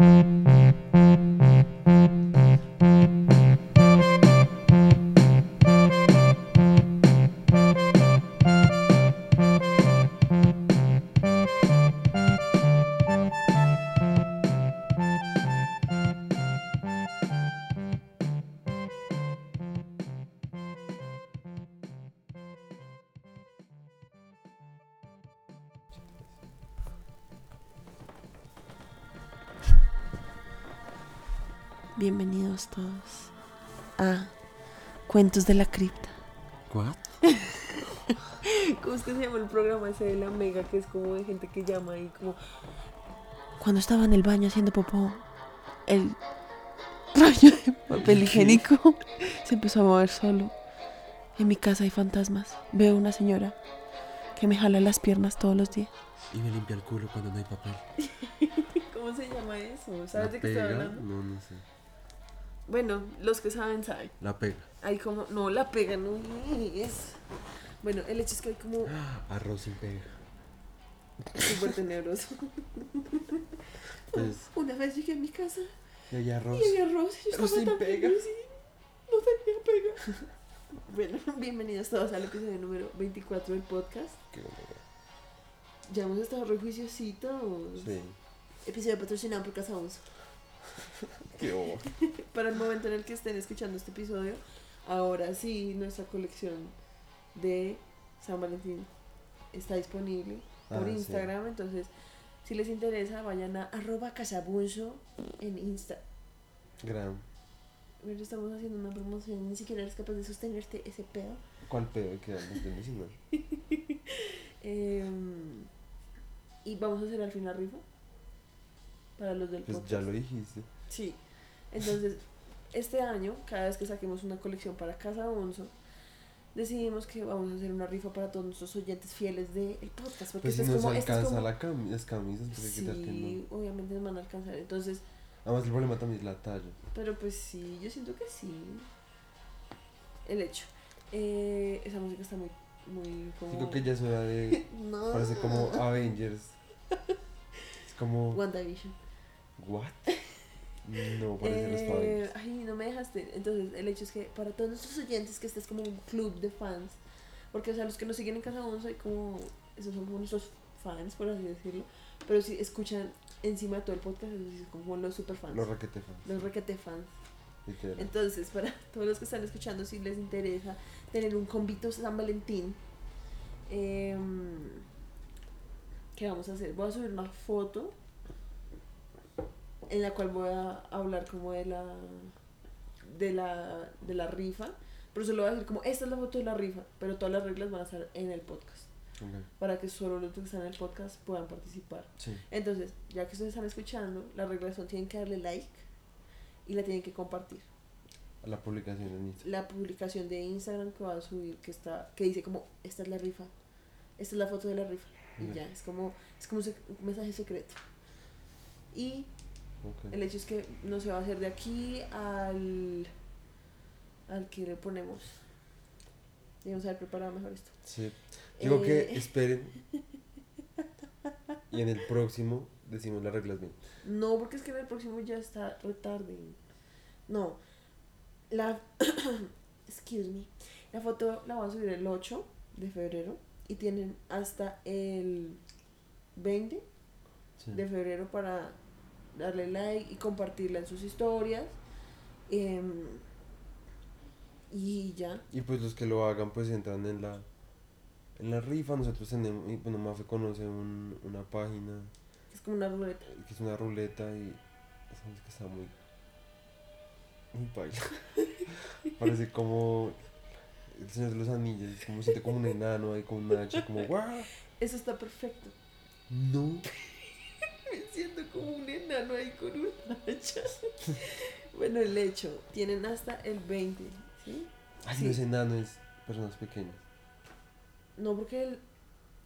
[0.00, 0.77] Mm-hmm.
[35.28, 36.08] Cuentos de la Cripta.
[36.72, 36.94] ¿What?
[38.82, 40.62] ¿Cómo es que se llama el programa ese de la Mega?
[40.62, 42.34] Que es como de gente que llama ahí como...
[43.58, 45.12] Cuando estaba en el baño haciendo popó,
[45.86, 46.14] el
[47.14, 48.94] rollo de papel higiénico
[49.44, 50.50] se empezó a mover solo.
[51.38, 52.56] En mi casa hay fantasmas.
[52.72, 53.54] Veo una señora
[54.40, 55.90] que me jala las piernas todos los días.
[56.32, 57.74] Y me limpia el culo cuando no hay papel.
[58.94, 59.92] ¿Cómo se llama eso?
[60.06, 61.02] ¿Sabes ¿La de qué estoy hablando?
[61.02, 61.54] No, no sé.
[62.66, 64.10] Bueno, los que saben, saben.
[64.22, 64.67] La pega.
[64.82, 65.26] Hay como...
[65.30, 66.16] No, la pega no
[66.74, 66.92] es...
[67.82, 68.86] Bueno, el hecho es que hay como...
[69.28, 70.00] Arroz sin pega.
[71.36, 72.28] Súper tenebroso.
[74.10, 75.60] Pues, Una vez llegué a mi casa
[76.10, 76.58] y hay arroz.
[76.58, 78.08] y había arroz y yo Arroz estaba sin tan pega.
[78.08, 80.18] feliz y no tenía pega.
[80.94, 84.08] Bueno, bienvenidos todos al episodio número 24 del podcast.
[84.32, 84.56] Qué bueno.
[85.92, 87.82] Ya hemos estado rejuiciositos.
[87.84, 88.00] Sí.
[88.66, 89.74] Episodio patrocinado por Casa.
[91.38, 91.78] Qué bobo.
[92.34, 94.34] Para el momento en el que estén escuchando este episodio,
[94.88, 96.54] ahora sí nuestra colección
[97.36, 97.76] de
[98.20, 98.84] San Valentín
[99.52, 100.90] está disponible por Ah, sí.
[100.92, 101.46] Instagram.
[101.46, 101.86] Entonces,
[102.44, 104.96] si les interesa, vayan a arroba casabunzo
[105.40, 105.98] en Insta.
[106.82, 107.16] Gran.
[108.04, 111.34] Bueno, estamos haciendo una promoción, ni siquiera eres capaz de sostenerte ese pedo.
[111.68, 113.10] ¿Cuál pedo que de 19?
[114.62, 115.64] Em,
[116.64, 117.76] y vamos a hacer al fin la rifa
[119.18, 119.92] para los del Pues podcast.
[119.92, 120.62] ya lo dijiste.
[120.88, 121.14] Sí.
[121.72, 122.16] Entonces,
[122.72, 125.66] este año, cada vez que saquemos una colección para Casa Onzo,
[126.54, 130.32] decidimos que vamos a hacer una rifa para todos nuestros oyentes fieles del podcast.
[130.32, 132.72] Porque Pues si este es nos como, este alcanza como- la cami- las camisas, porque
[132.74, 133.56] qué tal que Sí, no.
[133.56, 134.54] obviamente nos van a alcanzar.
[134.54, 135.00] Entonces,
[135.44, 136.64] Además, el problema también es la talla.
[136.94, 138.50] pero pues sí, yo siento que sí.
[140.28, 140.64] El hecho.
[141.12, 142.50] Eh, esa música está muy,
[142.86, 143.70] muy como...
[143.70, 144.66] Que ya es hora de.
[144.90, 145.12] No.
[145.12, 146.42] Parece como Avengers.
[146.90, 148.32] Es como.
[148.32, 148.92] WandaVision.
[149.66, 149.86] ¿What?
[150.88, 153.30] No, Eh, ay, no me dejaste.
[153.34, 156.40] Entonces, el hecho es que para todos nuestros oyentes, que este es como un club
[156.40, 156.92] de fans,
[157.52, 159.38] porque, o sea, los que nos siguen en Casa Onzo, hay como,
[159.76, 160.50] esos son como nuestros
[160.82, 161.84] fans, por así decirlo,
[162.26, 163.12] pero si escuchan
[163.42, 166.18] encima de todo el podcast, son como los super fans, Los raquete fans.
[166.26, 167.06] los requete fans.
[167.98, 170.74] Entonces, para todos los que están escuchando, si les interesa
[171.12, 172.74] tener un convito San Valentín,
[173.70, 174.56] em,
[176.16, 176.72] ¿qué vamos a hacer?
[176.72, 177.92] Voy a subir una foto
[179.90, 181.84] en la cual voy a hablar como de la
[183.18, 184.68] de la de la rifa,
[185.14, 187.32] pero solo voy a decir como esta es la foto de la rifa, pero todas
[187.32, 188.84] las reglas van a estar en el podcast
[189.20, 189.42] Ok.
[189.58, 192.04] para que solo los que están en el podcast puedan participar.
[192.18, 192.36] Sí.
[192.52, 195.66] Entonces, ya que ustedes están escuchando, las reglas son tienen que darle like
[196.68, 197.60] y la tienen que compartir
[198.44, 199.50] la publicación en Instagram.
[199.62, 203.08] la publicación de Instagram que va a subir que está que dice como esta es
[203.08, 203.44] la rifa
[204.16, 205.08] esta es la foto de la rifa
[205.40, 205.54] y Ya.
[205.54, 207.74] ya es como es como un mensaje secreto
[208.94, 209.24] y
[210.12, 213.06] El hecho es que no se va a hacer de aquí al
[214.28, 215.22] al que le ponemos
[216.64, 218.12] debemos haber preparado mejor esto Sí.
[218.60, 219.16] Digo que Eh.
[219.16, 219.66] esperen.
[221.70, 223.72] Y en el próximo decimos las reglas bien.
[224.04, 226.36] no porque es que en el próximo ya está retarde
[227.28, 227.56] no
[228.50, 228.80] la
[229.88, 230.44] excuse me
[230.92, 232.44] la foto la voy a subir el 8
[232.78, 233.36] de febrero
[233.68, 235.56] y tienen hasta el
[236.36, 236.82] 20
[237.58, 237.72] Sí.
[237.72, 238.70] de febrero para
[239.38, 241.64] darle like y compartirla en sus historias.
[242.50, 243.04] Em,
[244.72, 245.40] y ya.
[245.52, 247.38] Y pues los que lo hagan pues entran en la
[248.38, 248.96] en la rifa.
[248.96, 252.00] Nosotros tenemos, y bueno, Mafe conoce un- una página
[252.52, 253.24] Es como una ruleta.
[253.46, 254.52] que es una ruleta y
[255.12, 255.86] esa música está muy
[257.54, 257.98] muy baila.
[259.18, 260.12] Parece como
[261.00, 264.02] el Señor de los Anillos, como siente como un enano ahí con una hacha como
[264.06, 264.42] ¡guau!
[264.80, 265.68] Eso está perfecto.
[266.30, 266.80] No.
[267.92, 269.88] Me siento como un enano ahí con una
[270.26, 270.60] hacha.
[271.76, 272.50] bueno, el hecho.
[272.72, 274.02] Tienen hasta el 20.
[274.44, 274.66] ¿Sí?
[275.06, 275.24] Ay, Sí.
[275.24, 275.90] no es enano, es
[276.26, 276.94] personas pequeñas.
[278.16, 278.78] No, porque el,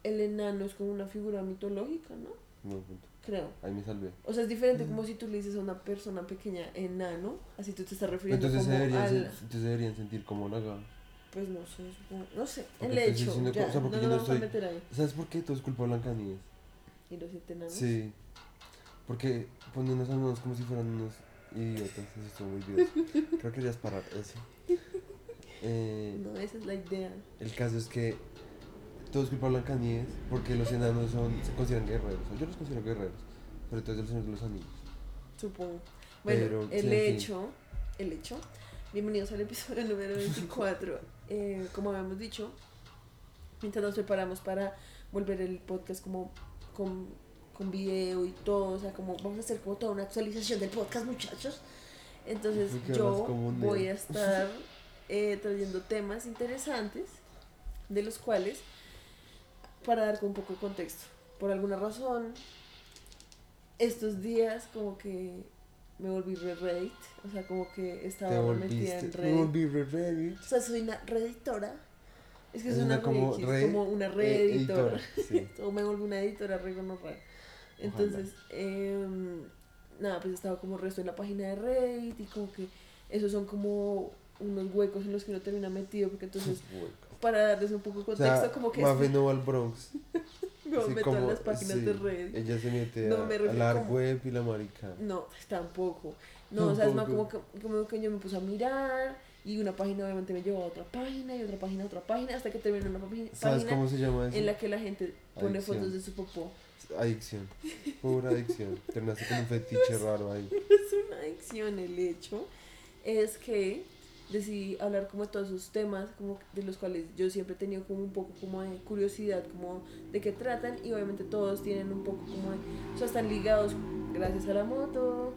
[0.03, 2.29] el enano es como una figura mitológica, ¿no?
[2.69, 3.07] No, punto.
[3.25, 3.49] Creo.
[3.61, 4.09] Ahí me salvé.
[4.25, 7.71] O sea, es diferente como si tú le dices a una persona pequeña enano, así
[7.71, 9.15] tú te estás refiriendo Entonces, como deberían, al...
[9.25, 10.83] entonces deberían sentir como la gama.
[11.31, 14.09] Pues no sé, supongo- no sé, el hecho, ya, co- o sea, porque no yo
[14.09, 14.81] no a estoy- meter ahí.
[14.93, 15.41] ¿Sabes por qué?
[15.41, 16.37] Todo es culpa de Blancanieves.
[17.13, 17.73] ¿Y los siete enanos?
[17.73, 18.11] Sí.
[19.07, 21.13] Porque poniéndonos a unos como si fueran unos
[21.55, 21.99] idiotas.
[21.99, 22.87] Eso estuvo muy bien.
[23.39, 24.39] Creo que querías parar eso.
[25.61, 27.13] Eh, No, esa es la idea.
[27.39, 28.15] el caso es que
[29.11, 32.19] todos culpan a Blancanieves porque los enanos son, se consideran guerreros.
[32.33, 33.13] O yo los considero guerreros.
[33.69, 34.67] Pero todo es del Señor de los Anillos.
[35.37, 35.79] Supongo.
[36.23, 37.49] Bueno, Pero, el sí, hecho,
[37.99, 38.39] el hecho.
[38.91, 40.99] Bienvenidos al episodio número 24.
[41.29, 42.51] Eh, como habíamos dicho,
[43.61, 44.75] mientras nos preparamos para
[45.11, 46.31] volver el podcast como
[46.75, 47.07] con,
[47.57, 50.69] con video y todo, o sea, como vamos a hacer como toda una actualización del
[50.69, 51.61] podcast, muchachos.
[52.25, 53.25] Entonces yo
[53.59, 54.49] voy a estar
[55.09, 57.05] eh, trayendo temas interesantes,
[57.89, 58.59] de los cuales,
[59.85, 61.05] para dar un poco de contexto,
[61.39, 62.33] por alguna razón,
[63.79, 65.43] estos días como que
[65.99, 66.93] me volví re Reddit,
[67.27, 69.37] o sea, como que estaba metida en Me Reddit.
[69.37, 70.39] volví re Reddit.
[70.39, 71.75] O sea, soy una redditora.
[72.53, 74.81] Es que Es es una, como re- como una eh, reeditora.
[74.95, 75.47] editora, sí.
[75.61, 77.17] o me volví una editora re gonorrea.
[77.79, 79.41] Entonces, em,
[79.99, 82.67] nada, pues estaba como resto en la página de Reddit y como que
[83.09, 86.59] esos son como unos huecos en los que uno termina metido, porque entonces,
[87.21, 89.89] para darles un poco de O contexto, sea, como que Mafe no va al Bronx.
[90.65, 92.35] me Así meto en las páginas sí, de Reddit.
[92.35, 94.93] Ella se mete No, a, me a la como- web y la marica.
[94.99, 96.13] No, tampoco.
[96.51, 97.45] No, o sea, es más como Tampoco.
[97.53, 100.67] que, como que yo me puse a mirar y una página obviamente me llevó a
[100.67, 103.69] otra página y otra página a otra página hasta que terminó una página, ¿Sabes página
[103.71, 104.37] cómo se llama eso?
[104.37, 105.77] en la que la gente pone Adicción.
[105.77, 106.51] fotos de su popó.
[106.97, 107.47] Adicción.
[108.01, 108.77] Pura adicción.
[108.93, 110.47] Terminaste con un fetiche raro ahí.
[110.51, 112.45] Es una adicción el hecho.
[113.03, 113.83] Es que
[114.31, 117.83] decidí hablar como de todos esos temas como de los cuales yo siempre he tenido
[117.83, 122.03] como un poco como de curiosidad como de qué tratan y obviamente todos tienen un
[122.03, 122.57] poco como de,
[122.95, 123.73] o sea, están ligados
[124.13, 125.33] gracias a la moto.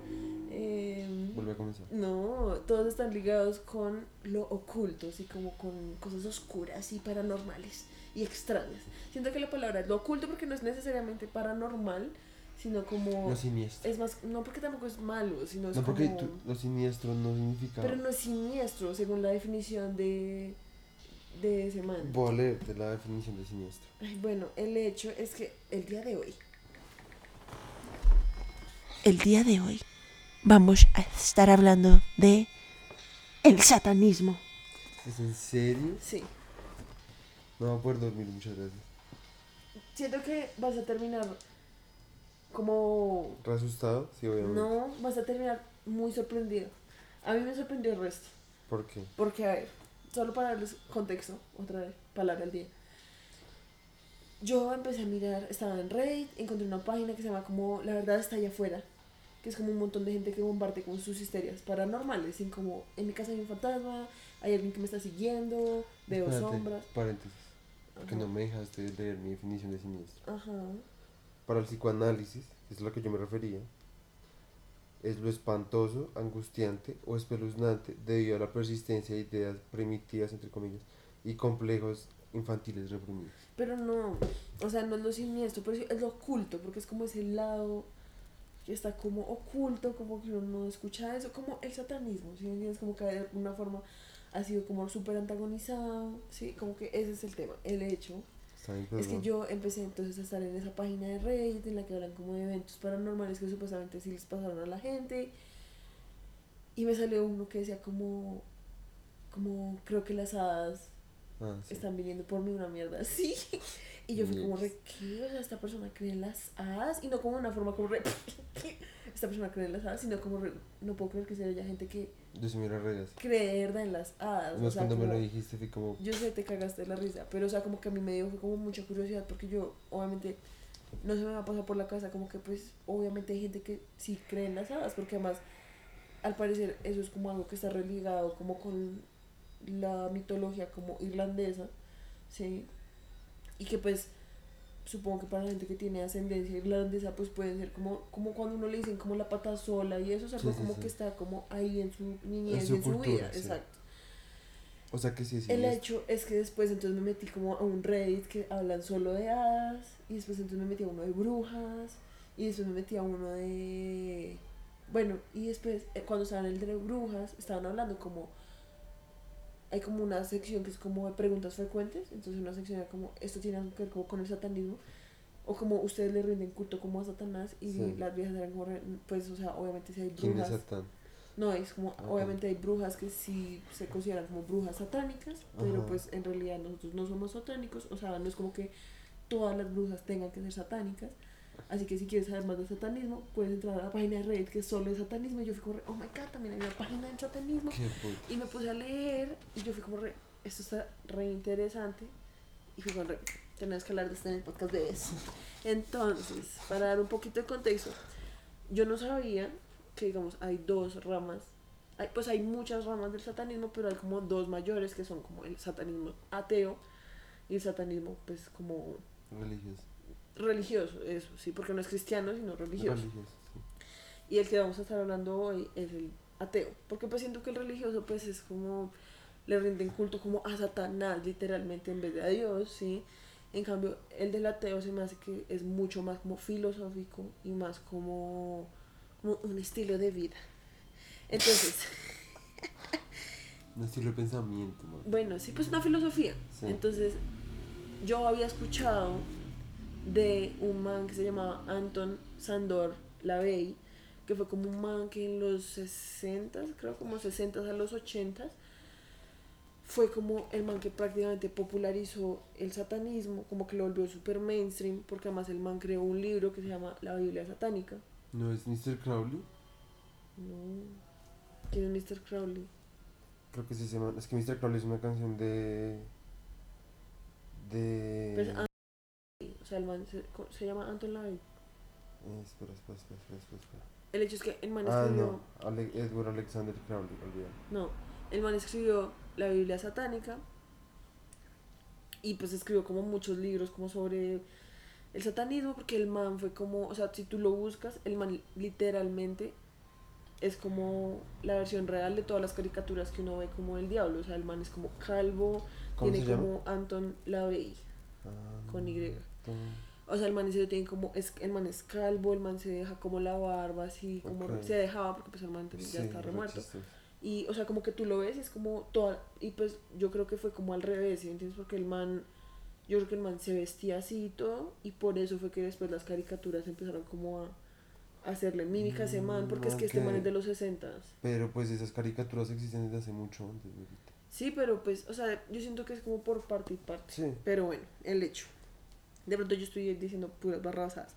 [0.56, 1.86] Em, Vuelve a comenzar.
[1.90, 8.22] No, todos están ligados con lo oculto, así como con cosas oscuras y paranormales y
[8.22, 8.80] extrañas.
[9.12, 12.10] Siento que la palabra es lo oculto porque no es necesariamente paranormal,
[12.62, 13.28] sino como...
[13.28, 13.90] Lo siniestro.
[13.90, 16.16] Es más, no porque tampoco es malo, sino es No, porque como...
[16.18, 17.82] tú- lo siniestro no significa.
[17.82, 20.54] Pero no es siniestro, según la definición de,
[21.42, 22.10] de ese man.
[22.14, 23.84] Voy a leerte la definición de siniestro.
[24.00, 26.34] Ay, bueno, el hecho es que el día de hoy...
[29.04, 29.80] El día de hoy
[30.46, 32.46] vamos a estar hablando de
[33.42, 34.38] el satanismo.
[35.04, 35.96] ¿Es en serio?
[36.00, 36.22] Sí.
[37.58, 38.80] No va a poder dormir, muchas gracias.
[39.94, 41.26] Siento que vas a terminar
[42.52, 43.36] como...
[43.44, 44.08] ¿Re asustado?
[44.20, 44.60] Sí, obviamente.
[44.60, 46.68] No, vas a terminar muy sorprendido.
[47.24, 48.28] A mí me sorprendió el resto.
[48.70, 49.02] ¿Por qué?
[49.16, 49.68] Porque, a ver,
[50.14, 52.66] solo para darles contexto, otra vez, palabra al día.
[54.42, 57.94] Yo empecé a mirar, estaba en Reddit, encontré una página que se llama como La
[57.94, 58.84] verdad está allá afuera,
[59.46, 62.82] que es como un montón de gente que comparte con sus histerias paranormales, sin como
[62.96, 64.08] en mi casa hay un fantasma,
[64.40, 66.84] hay alguien que me está siguiendo, veo Espérate, sombras.
[66.92, 67.38] Paréntesis.
[67.94, 68.24] Porque Ajá.
[68.24, 70.34] no me dejaste leer mi definición de siniestro.
[70.34, 70.52] Ajá.
[71.46, 73.60] Para el psicoanálisis, que es a lo que yo me refería,
[75.04, 80.82] es lo espantoso, angustiante o espeluznante debido a la persistencia de ideas primitivas, entre comillas,
[81.22, 83.30] y complejos infantiles reprimidos.
[83.56, 84.18] Pero no,
[84.60, 87.84] o sea, no es lo siniestro, pero es lo oculto, porque es como ese lado
[88.66, 92.78] que está como oculto, como que uno no escucha eso, como el satanismo, ¿sí entiendes?
[92.78, 93.82] Como que de alguna forma
[94.32, 96.52] ha sido como súper antagonizado, ¿sí?
[96.54, 98.22] Como que ese es el tema, el hecho.
[98.98, 101.94] Es que yo empecé entonces a estar en esa página de Reddit en la que
[101.94, 105.30] hablan como de eventos paranormales que supuestamente sí les pasaron a la gente.
[106.74, 108.42] Y me salió uno que decía como,
[109.30, 110.88] como creo que las hadas
[111.40, 111.74] Ah, sí.
[111.74, 113.34] están viniendo por mí una mierda así.
[114.08, 115.24] Y yo fui como, re, ¿qué?
[115.24, 117.02] O sea, esta persona cree en las hadas.
[117.02, 118.02] Y no como una forma como re,
[119.14, 121.64] esta persona cree en las hadas, sino como re, no puedo creer que sea haya
[121.64, 122.10] gente que
[122.40, 123.10] Yo sí me la regas.
[123.16, 124.58] cree de verdad en las hadas.
[124.60, 125.96] No o sea, cuando me como- lo dijiste, fui como.
[125.98, 128.12] yo sé, te cagaste de la risa, pero o sea, como que a mí me
[128.14, 130.36] dio fue como mucha curiosidad porque yo, obviamente,
[131.02, 133.60] no se me va a pasar por la cabeza como que pues, obviamente hay gente
[133.62, 135.38] que sí cree en las hadas, porque además,
[136.22, 139.02] al parecer, eso es como algo que está religado como con
[139.66, 141.66] la mitología como irlandesa,
[142.28, 142.66] ¿sí?
[143.58, 144.08] Y que pues,
[144.84, 148.56] supongo que para la gente que tiene ascendencia irlandesa, pues pueden ser como, como cuando
[148.56, 150.80] uno le dicen como la pata sola y eso es algo Sí, sí, como sí.
[150.80, 153.38] que está como ahí en su niñez su y en su cultura, vida, sí.
[153.40, 153.76] exacto.
[154.92, 157.62] O sea que sí es El hecho es que después entonces me metí como a
[157.62, 161.10] un Reddit que hablan solo de hadas y después entonces me metí a uno de
[161.10, 161.96] brujas
[162.36, 164.36] y después me metí a uno de...
[164.92, 168.28] Bueno, y después eh, cuando estaban en el de brujas estaban hablando como...
[169.70, 173.12] Hay como una sección que es como de preguntas frecuentes, entonces una sección era como,
[173.20, 174.76] esto tiene algo que ver como con el satanismo,
[175.44, 177.94] o como ustedes le rinden culto como a Satanás y Sí.
[177.98, 178.66] las viejas eran como,
[179.06, 180.60] pues, o sea, obviamente si hay ¿Quién es brujas.
[180.62, 180.84] Satán?
[181.36, 185.78] No, es como, Ah, obviamente hay brujas que sí se consideran como brujas satánicas, pero
[185.80, 185.86] Ajá.
[185.86, 188.70] pues en realidad nosotros no somos satánicos, o sea, no es como que
[189.28, 191.10] todas las brujas tengan que ser satánicas,
[191.68, 194.48] Así que si quieres saber más de satanismo, puedes entrar a la página de Reddit
[194.48, 195.40] que es solo de satanismo.
[195.40, 197.70] Y yo fui como, re, oh my god, también hay una página de satanismo.
[198.28, 202.06] Y me puse a leer y yo fui como, re, esto está re interesante.
[202.76, 203.18] Y fui como, re,
[203.58, 205.14] tenemos que hablar de esto en el podcast de eso.
[205.64, 207.90] Entonces, para dar un poquito de contexto,
[208.70, 209.50] yo no sabía
[209.94, 211.42] que, digamos, hay dos ramas.
[211.98, 215.44] Hay, pues hay muchas ramas del satanismo, pero hay como dos mayores que son como
[215.44, 216.76] el satanismo ateo
[217.48, 218.98] y el satanismo, pues, como
[219.30, 219.82] Religioso.
[220.36, 223.02] Religioso, eso, sí, porque no es cristiano, sino religioso.
[223.02, 223.60] Religioso, sí.
[224.28, 226.68] Y el que vamos a estar hablando hoy es el ateo.
[226.88, 228.92] Porque pues siento que el religioso pues es como,
[229.46, 233.02] le rinden culto como a Satanás literalmente en vez de a Dios, ¿sí?
[233.52, 237.50] En cambio, el del ateo se me hace que es mucho más como filosófico y
[237.50, 238.68] más como,
[239.22, 240.36] como un estilo de vida.
[241.28, 241.86] Entonces,
[243.76, 245.02] Un estilo de pensamiento, man.
[245.06, 246.34] bueno, sí, pues una filosofía.
[246.50, 246.66] Sí.
[246.66, 247.14] Entonces,
[248.04, 249.18] yo había escuchado
[250.06, 253.74] de un man que se llamaba Anton Sandor Lavey,
[254.26, 258.48] que fue como un man que en los 60, creo como 60 a los 80,
[259.84, 265.02] fue como el man que prácticamente popularizó el satanismo, como que lo volvió super mainstream,
[265.06, 267.96] porque además el man creó un libro que se llama La Biblia Satánica.
[268.32, 268.98] ¿No es Mr.
[268.98, 269.40] Crowley?
[270.36, 270.84] No.
[271.70, 272.20] ¿Quién es Mr.
[272.22, 272.66] Crowley?
[273.52, 274.14] Creo que sí se llama.
[274.18, 274.58] Es que Mr.
[274.58, 275.98] Crowley es una canción de.
[277.70, 278.32] De.
[278.34, 278.68] Pues,
[279.66, 281.34] o sea, el man se, se llama Anton Lavey.
[281.34, 283.82] Eh, espera, espera, espera, espera, espera.
[284.12, 285.40] El hecho es que el man Ah, escribió...
[285.60, 285.66] no.
[285.68, 287.10] Ale- Edward Alexander Crowley.
[287.72, 287.90] No,
[288.30, 290.36] el man escribió la Biblia satánica
[292.22, 294.40] y pues escribió como muchos libros como sobre
[295.14, 298.40] el satanismo porque el man fue como, o sea, si tú lo buscas, el man
[298.54, 299.52] literalmente
[300.40, 304.20] es como la versión real de todas las caricaturas que uno ve como el diablo,
[304.20, 305.64] o sea, el man es como calvo,
[305.96, 307.74] ¿Cómo tiene como Anton LaVey,
[308.26, 309.14] Ah, con Y.
[310.08, 312.70] O sea, el man serio tiene como, es, el man es calvo, el man se
[312.70, 316.30] deja como la barba así, como se dejaba porque pues el man ya está re
[316.30, 316.60] remuerto.
[317.20, 319.20] Y, o sea, como que tú lo ves y es como toda.
[319.40, 321.56] Y pues yo creo que fue como al revés, ¿sí entiendes?
[321.56, 322.24] Porque el man.
[322.88, 324.74] Yo creo que el man se vestía así y todo.
[324.84, 327.48] Y por eso fue que después las caricaturas empezaron como a,
[328.30, 329.48] hacerle mímica a ese man.
[329.48, 330.88] Porque es que este man es de los 60
[331.20, 334.12] Pero pues esas caricaturas existen desde hace mucho antes, ahorita.
[334.30, 337.12] Sí, pero pues, o sea, yo siento que es como por parte y parte.
[337.12, 337.34] Sí.
[337.42, 338.46] Pero bueno, el hecho.
[339.26, 341.14] De pronto yo estoy diciendo puras barrabasadas.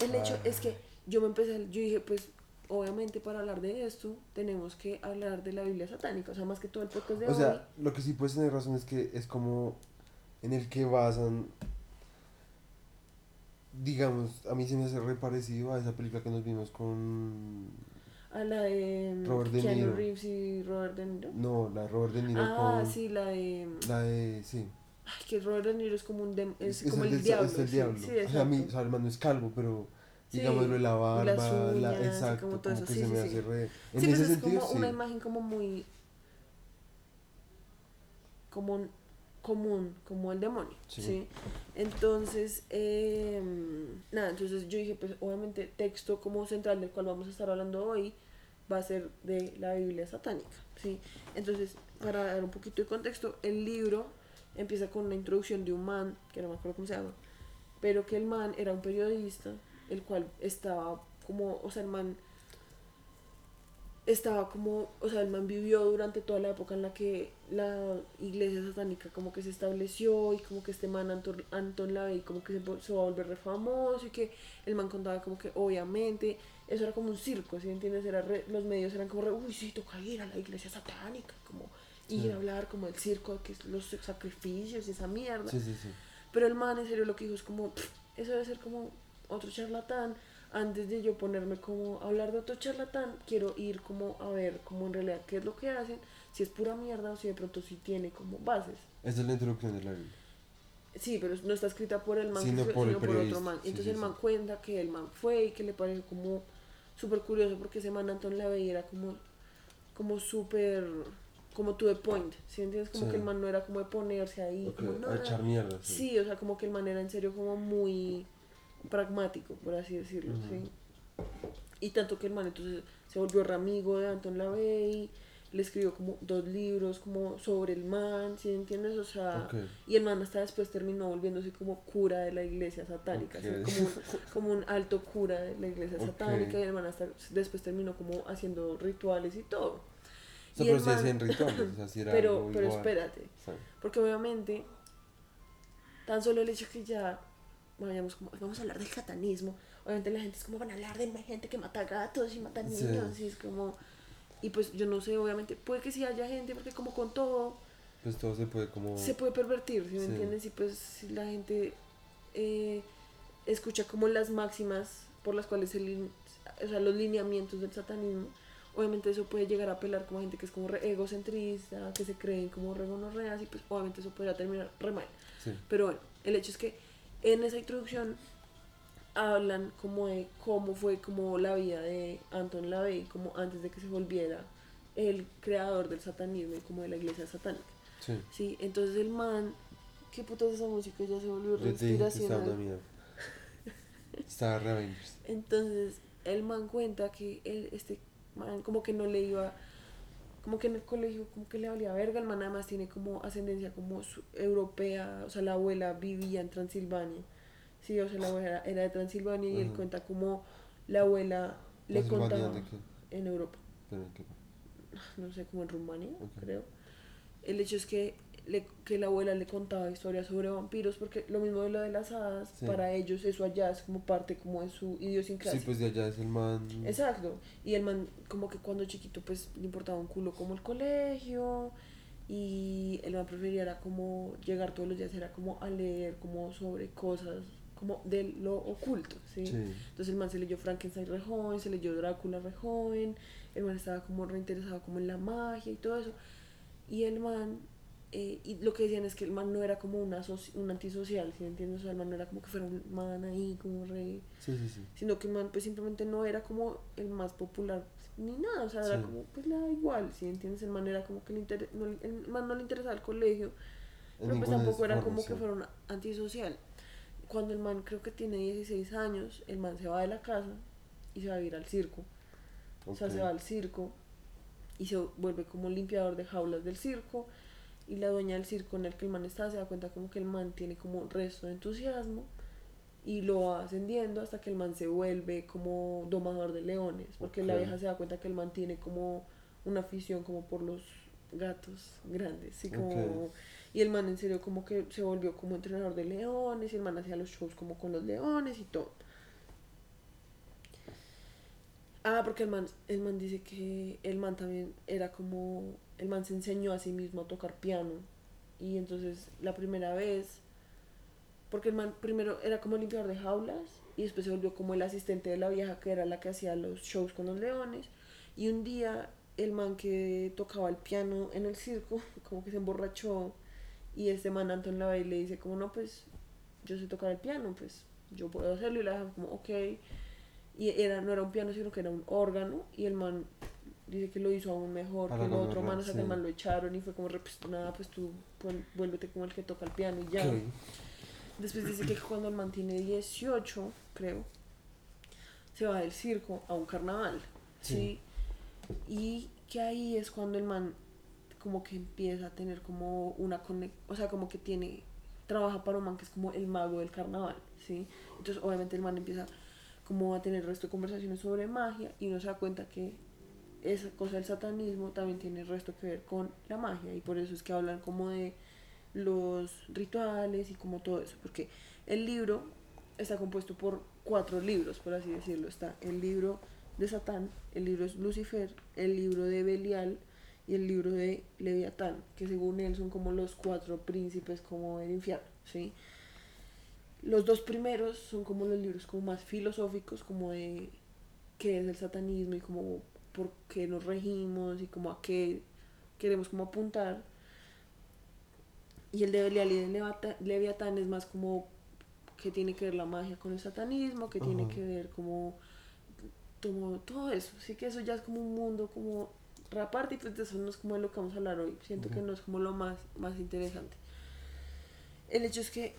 [0.00, 0.42] El hecho Ah.
[0.44, 2.28] es que yo me empecé, yo dije, pues,
[2.68, 6.32] obviamente para hablar de esto, tenemos que hablar de la Biblia satánica.
[6.32, 7.34] O sea, más que todo el podcast de O hoy.
[7.36, 9.76] sea, lo que sí puedes tener razón es que es como
[10.42, 11.46] en el que basan.
[13.82, 17.68] Digamos, a mí se me hace re parecido a esa película que nos vimos con.
[18.30, 19.94] A la de mm, Robert De Keanu Niro.
[19.96, 21.30] Reeves y Robert De Niro.
[21.34, 22.90] No, la de Robert De Niro ah, con.
[22.92, 23.68] sí, la de.
[23.88, 24.42] La de.
[24.44, 24.66] Sí.
[25.04, 27.46] Ay, que Robert De Niro es como un dem- es, Es, como el, el, diablo.
[27.46, 27.98] es el sí, diablo.
[27.98, 28.72] Sí, o sea, a mí, o exacto.
[28.72, 29.88] sea, el man no es calvo, pero.
[30.28, 33.00] Sí, Digámoslo, la barba, las la, uñas y exacto, como como, todo eso, que sí,
[33.00, 33.28] se sí, me sí.
[33.28, 33.62] hace re.
[33.92, 34.78] En sí, pues ese es sentido, como sí.
[34.78, 35.84] una imagen como muy.
[38.50, 38.90] como un-
[39.42, 40.76] común, como el demonio.
[40.88, 41.02] Sí.
[41.02, 41.26] Sí.
[41.74, 43.42] Entonces, eh,
[44.12, 47.84] nada, entonces yo dije, pues obviamente, texto como central del cual vamos a estar hablando
[47.84, 48.14] hoy
[48.70, 50.48] va a ser de la Biblia satánica.
[50.80, 51.00] ¿sí?
[51.34, 54.06] Entonces, para dar un poquito de contexto, el libro
[54.56, 57.12] empieza con una introducción de un man, que no me acuerdo cómo se llama,
[57.80, 59.52] pero que el man era un periodista,
[59.90, 62.16] el cual estaba como, o sea, el man
[64.04, 68.00] estaba como, o sea, el man vivió durante toda la época en la que la
[68.20, 72.42] iglesia satánica como que se estableció y como que este man Anton, Anton LaVey como
[72.42, 74.32] que se, va a volver re famoso y que
[74.66, 78.04] el man contaba como que obviamente eso era como un circo, ¿sí entiendes?
[78.04, 81.34] Era re- los medios eran como re, uy, sí, toca ir a la iglesia satánica,
[81.46, 81.66] como
[82.12, 85.50] ir a hablar como del circo, que es los sacrificios y esa mierda.
[85.50, 85.88] Sí, sí, sí.
[86.32, 88.90] Pero el man en serio lo que dijo es como, "Pff, eso debe ser como
[89.28, 90.14] otro charlatán.
[90.54, 94.60] Antes de yo ponerme como a hablar de otro charlatán, quiero ir como a ver
[94.64, 95.98] como en realidad qué es lo que hacen,
[96.34, 98.76] si es pura mierda o si de pronto sí tiene como bases.
[99.02, 100.12] Esa es la introducción de la Biblia.
[101.00, 103.56] Sí, pero no está escrita por el man, Sino por el otro man.
[103.62, 104.18] sí, Entonces sí, el man sí.
[104.20, 106.42] cuenta que el man fue y que le pareció como
[106.96, 109.16] súper curioso porque ese man Anton Lavey era como,
[109.96, 110.84] como súper,
[111.52, 112.90] como to the point, ¿sí entiendes?
[112.90, 113.10] Como Sí.
[113.10, 115.78] que el man no era como de ponerse ahí, como no, a echar mierda.
[115.82, 115.94] Sí.
[116.10, 118.26] Sí, o sea, como que el man era en serio como muy
[118.90, 120.70] pragmático, por así decirlo, sí.
[121.80, 125.10] Y tanto que el man entonces se volvió re amigo de Anton LaVey,
[125.52, 128.96] le escribió como dos libros como sobre el man, ¿sí entiendes?
[128.96, 129.48] O sea,
[129.86, 133.88] y el man hasta después terminó volviéndose como cura de la iglesia satánica, como, un,
[134.32, 138.22] como un alto cura de la iglesia satánica, y el man hasta después terminó como
[138.28, 139.80] haciendo rituales y todo.
[140.52, 142.78] O sea, pero man- hacían rituales, o sea, sí era Pero, algo pero igual.
[142.78, 143.52] espérate, Sí.
[143.80, 144.64] porque obviamente,
[146.06, 147.20] tan solo el hecho que ya
[147.78, 149.54] vayamos como, vamos a hablar del satanismo,
[149.84, 152.62] obviamente la gente es como van a hablar de gente que mata gatos y mata
[152.68, 152.84] Sí.
[152.84, 153.76] niños y es como
[154.42, 157.56] y pues yo no sé obviamente puede que sí haya gente porque como con todo
[158.02, 158.98] Pues todo se puede como...
[158.98, 160.06] se puede pervertir ¿sí me Sí.
[160.06, 160.44] entiendes?
[160.46, 161.72] y pues si la gente
[162.34, 162.82] eh,
[163.46, 166.10] escucha como las máximas por las cuales el
[166.64, 168.26] o sea los lineamientos del satanismo
[168.74, 172.14] obviamente eso puede llegar a apelar como gente que es como re egocentrista que se
[172.14, 175.04] creen como re gonorreas y pues obviamente eso podría terminar re mal
[175.44, 175.52] Sí.
[175.68, 176.74] pero bueno, el hecho es que
[177.22, 178.16] en esa introducción
[179.14, 183.80] hablan como de cómo fue como la vida de Anton LaVey, como antes de que
[183.80, 184.44] se volviera
[184.96, 187.64] el creador del satanismo y como de la iglesia satánica.
[188.00, 188.20] Sí.
[188.32, 189.54] Sí, entonces el man,
[190.12, 192.78] qué puta es esa música, ya se volvió inspiracional.
[194.26, 195.18] Estaba re Avengers.
[195.24, 197.98] Entonces el man cuenta que él, este
[198.36, 199.52] man como que no le iba,
[200.42, 203.22] como que en el colegio como que le valía verga, el man además tiene como
[203.22, 204.02] ascendencia como
[204.34, 207.22] europea, o sea la abuela vivía en Transilvania,
[207.80, 210.44] sí, o sea la abuela era, era de Transilvania y él cuenta como
[210.88, 211.56] la abuela
[211.88, 212.62] le ¿Transilvania contaba
[213.10, 213.58] en Europa,
[213.90, 214.24] Pero, ¿qué?
[215.16, 216.10] no sé, como en Rumania,
[216.40, 216.64] creo.
[217.42, 218.14] El hecho es que,
[218.46, 221.90] le- que la abuela le contaba historias sobre vampiros, porque lo mismo de lo de
[221.90, 222.66] las hadas, Sí.
[222.66, 225.58] para ellos eso allá es como parte como de su idiosincrasia.
[225.60, 226.66] Sí, pues de allá es el man...
[226.84, 227.38] Exacto.
[227.64, 231.70] Y el man, como que cuando chiquito, pues le importaba un culo como el colegio.
[232.28, 236.52] Y el man prefería era como llegar todos los días, era como a leer como
[236.52, 237.42] sobre cosas
[237.74, 239.44] como de lo oculto, ¿sí?
[239.44, 239.56] Sí.
[239.56, 243.16] Entonces el man se leyó Frankenstein re joven, se leyó Drácula re joven,
[243.56, 246.12] el man estaba como reinteresado como en la magia y todo eso.
[246.88, 247.58] Y el man,
[248.12, 250.70] eh, y lo que decían es que el man no era como una soci- un
[250.70, 251.80] antisocial, ¿sí me entiendes?
[251.80, 254.56] O sea, el man no era como que fuera un man ahí como re Sí,
[254.58, 254.84] sí, sí.
[254.94, 257.84] sino que el man pues simplemente no era como el más popular
[258.18, 259.04] ni nada, o sea, era Sí.
[259.04, 261.86] como pues le da igual, si entiendes, el man era como que le inter- no,
[261.86, 263.52] el man no le interesaba el colegio,
[264.20, 265.38] En pero pues tampoco era como que sí.
[265.38, 266.58] fuera un antisocial.
[267.28, 270.50] Cuando el man creo que tiene 16 años, el man se va de la casa
[271.14, 272.04] y se va a ir al circo,
[272.84, 273.90] o sea, se va al circo
[274.78, 277.26] y se vuelve como limpiador de jaulas del circo
[277.88, 280.10] y la dueña del circo en el que el man está se da cuenta como
[280.10, 282.24] que el man tiene como resto de entusiasmo
[283.04, 287.42] y lo va ascendiendo hasta que el man se vuelve como domador de leones porque
[287.42, 289.26] la vieja se da cuenta que el man tiene como
[289.64, 290.82] una afición como por los
[291.32, 293.32] gatos grandes sí como
[293.74, 296.82] y el man en serio como que se volvió como entrenador de leones y el
[296.82, 298.92] man hacía los shows como con los leones y todo.
[302.04, 306.24] Ah, porque el man, el man dice que el man también era como, el man
[306.24, 307.92] se enseñó a sí mismo a tocar piano.
[308.58, 310.40] Y entonces la primera vez,
[311.48, 314.82] porque el man primero era como limpiador de jaulas y después se volvió como el
[314.82, 317.86] asistente de la vieja que era la que hacía los shows con los leones.
[318.36, 322.56] Y un día el man que tocaba el piano en el circo, como que se
[322.56, 323.32] emborrachó
[323.94, 326.04] y este man Anton Lavey le dice como no, pues
[326.64, 329.50] yo sé tocar el piano, pues yo puedo hacerlo y la deja como ok
[330.58, 333.24] y era no era un piano sino que era un órgano y el man
[333.92, 336.06] dice que lo hizo aún mejor Para que el otro man o sea que el
[336.06, 336.08] sí.
[336.08, 338.10] man lo echaron y fue como pues, nada pues tú
[338.74, 340.24] vuélvete como el que toca el piano y ya
[341.38, 344.24] después dice que cuando el man tiene 18 creo
[345.54, 347.20] se va del circo a un carnaval
[347.60, 347.74] Sí.
[347.74, 347.98] ¿sí?
[348.88, 350.74] y que ahí es cuando el man
[351.38, 354.82] como que empieza a tener como una conexión o sea como que tiene
[355.26, 357.86] trabaja para un man que es como el mago del carnaval sí
[358.18, 359.26] entonces obviamente el man empieza
[359.84, 362.92] como a tener resto de conversaciones sobre magia y uno se da cuenta que
[363.62, 367.34] esa cosa del satanismo también tiene resto que ver con la magia y por eso
[367.34, 368.34] es que hablan como de
[368.94, 371.48] los rituales y como todo eso porque
[371.86, 372.44] el libro
[372.98, 375.48] está compuesto por cuatro libros por así decirlo.
[375.48, 376.40] Está el libro
[376.78, 379.98] de Satán el libro es Lucifer el libro de Belial
[380.46, 384.90] y el libro de Leviatán que según él son como los cuatro príncipes como del
[384.90, 385.72] infierno sí
[387.02, 390.70] los dos primeros son como los libros como más filosóficos, como de
[391.36, 392.80] qué es el satanismo y como
[393.12, 395.42] por qué nos regimos y como a qué
[395.98, 397.02] queremos como apuntar.
[398.92, 401.46] Y el de Belial y de Leviatán es más como
[402.16, 404.54] que tiene que ver la magia con el satanismo, que tiene Ajá.
[404.54, 405.38] que ver como,
[406.42, 407.32] como todo eso.
[407.38, 409.10] Así que eso ya es como un mundo como
[409.60, 411.56] aparte y pues de eso no es como de lo que vamos a hablar hoy.
[411.66, 412.06] Siento que Ujú.
[412.06, 413.76] no es como lo más, más interesante.
[415.08, 415.74] El hecho es que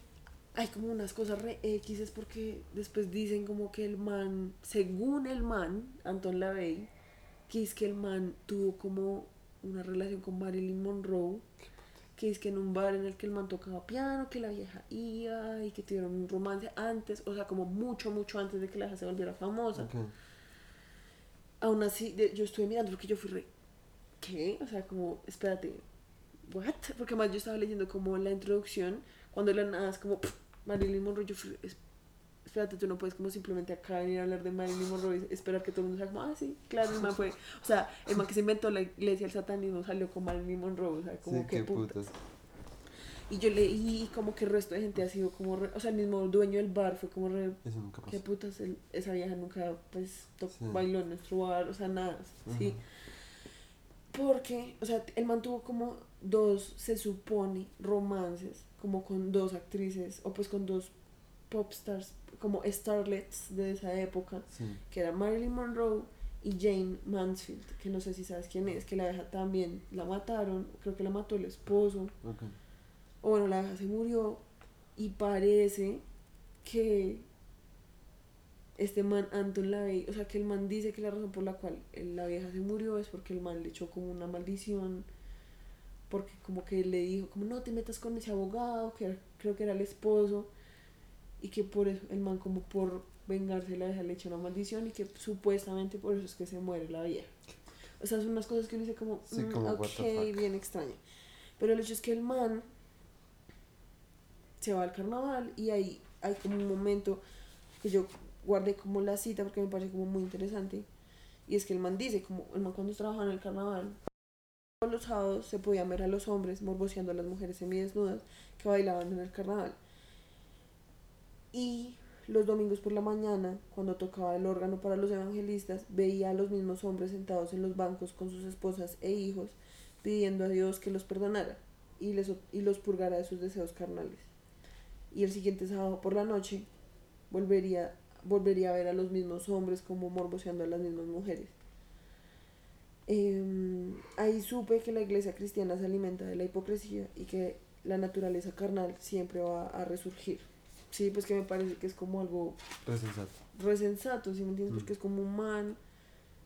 [0.55, 5.25] hay como unas cosas re X es porque después dicen como que el man, según
[5.27, 6.87] el man, Anton LaVey,
[7.53, 9.27] que es que el man tuvo como
[9.61, 11.37] una relación con Marilyn Monroe,
[12.15, 14.49] que es que en un bar en el que el man tocaba piano, que la
[14.49, 18.67] vieja iba y que tuvieron un romance antes, o sea, como mucho, mucho antes de
[18.69, 19.83] que la vieja se volviera famosa.
[19.83, 19.93] Ok.
[21.59, 23.45] Aún así, de- yo estuve mirando porque yo fui re,
[24.19, 24.57] ¿qué?
[24.59, 25.73] O sea, como, espérate,
[26.55, 26.73] ¿what?
[26.97, 30.33] Porque más yo estaba leyendo como la introducción, cuando la nada es como, pff,
[30.65, 31.77] Marilyn Monroe, yo fui, es-
[32.53, 35.63] espérate, tú no puedes como simplemente acá venir a hablar de Marilyn Monroe y esperar
[35.63, 38.15] que todo el mundo sea como, ah, sí, claro, el man fue, o sea, el
[38.15, 41.41] man que se inventó la iglesia, el satanismo salió con Marilyn Monroe, o sea, como
[41.41, 42.05] Sí, que qué putas.
[42.05, 42.13] putas.
[43.31, 45.89] Y yo leí como que el resto de gente ha sido como, re- o sea,
[45.89, 48.23] el mismo dueño del bar fue como, re, Eso nunca qué pasó.
[48.23, 50.57] putas, el- esa vieja nunca, pues, to- Sí.
[50.71, 52.19] bailó en nuestro bar, o sea, nada,
[52.59, 52.67] sí.
[52.67, 52.77] Ujú.
[54.27, 60.33] Porque, o sea, él mantuvo como dos, se supone, romances, como con dos actrices, o
[60.35, 60.91] pues con dos
[61.53, 64.65] pop stars, como starlets de esa época, Sí.
[64.91, 66.01] que era Marilyn Monroe
[66.43, 70.03] y Jane Mansfield, que no sé si sabes quién es, que la vieja también la
[70.03, 72.41] mataron, creo que la mató el esposo, Ok.
[73.21, 74.37] o bueno, la vieja se murió,
[74.97, 75.99] y parece
[76.65, 77.21] que
[78.77, 81.53] este man Anton LaVey, o sea que el man dice que la razón por la
[81.53, 85.03] cual la vieja se murió es porque el man le echó como una maldición,
[86.09, 89.55] porque como que le dijo como no te metas con ese abogado, que era- creo
[89.55, 90.47] que era el esposo,
[91.43, 94.87] y que por eso el man como por vengarse la vieja le echó una maldición
[94.87, 97.27] y que supuestamente por eso es que se muere la vieja.
[98.01, 100.37] O sea, son unas cosas que uno dice como, Sí, "Mm, como, ok, the fuck".
[100.39, 100.93] bien extraño.
[101.59, 102.63] Pero el hecho es que el man
[104.59, 107.21] se va al carnaval y ahí hay como un momento
[107.81, 108.07] que yo
[108.45, 110.83] guardé como la cita porque me parece como muy interesante
[111.47, 113.93] y es que el man dice como el man cuando trabajaba en el carnaval
[114.81, 118.21] todos los sábados se podían ver a los hombres morboseando a las mujeres semidesnudas
[118.61, 119.73] que bailaban en el carnaval
[121.53, 121.95] y
[122.27, 126.51] los domingos por la mañana cuando tocaba el órgano para los evangelistas veía a los
[126.51, 129.51] mismos hombres sentados en los bancos con sus esposas e hijos
[130.01, 131.57] pidiendo a Dios que los perdonara
[131.99, 134.19] y, les, y los purgara de sus deseos carnales
[135.15, 136.63] y el siguiente sábado por la noche
[137.31, 141.49] volvería, volvería a ver a los mismos hombres como morboseando a las mismas mujeres.
[143.05, 147.97] Em, ahí supe que la iglesia cristiana se alimenta de la hipocresía y que la
[147.97, 150.39] naturaleza carnal siempre va a resurgir.
[150.93, 152.53] Sí, pues que me parece que es como algo
[152.85, 153.31] Re sensato.
[153.59, 154.75] resensato, ¿sí me entiendes?
[154.75, 154.77] Mm.
[154.77, 155.75] Porque es como un man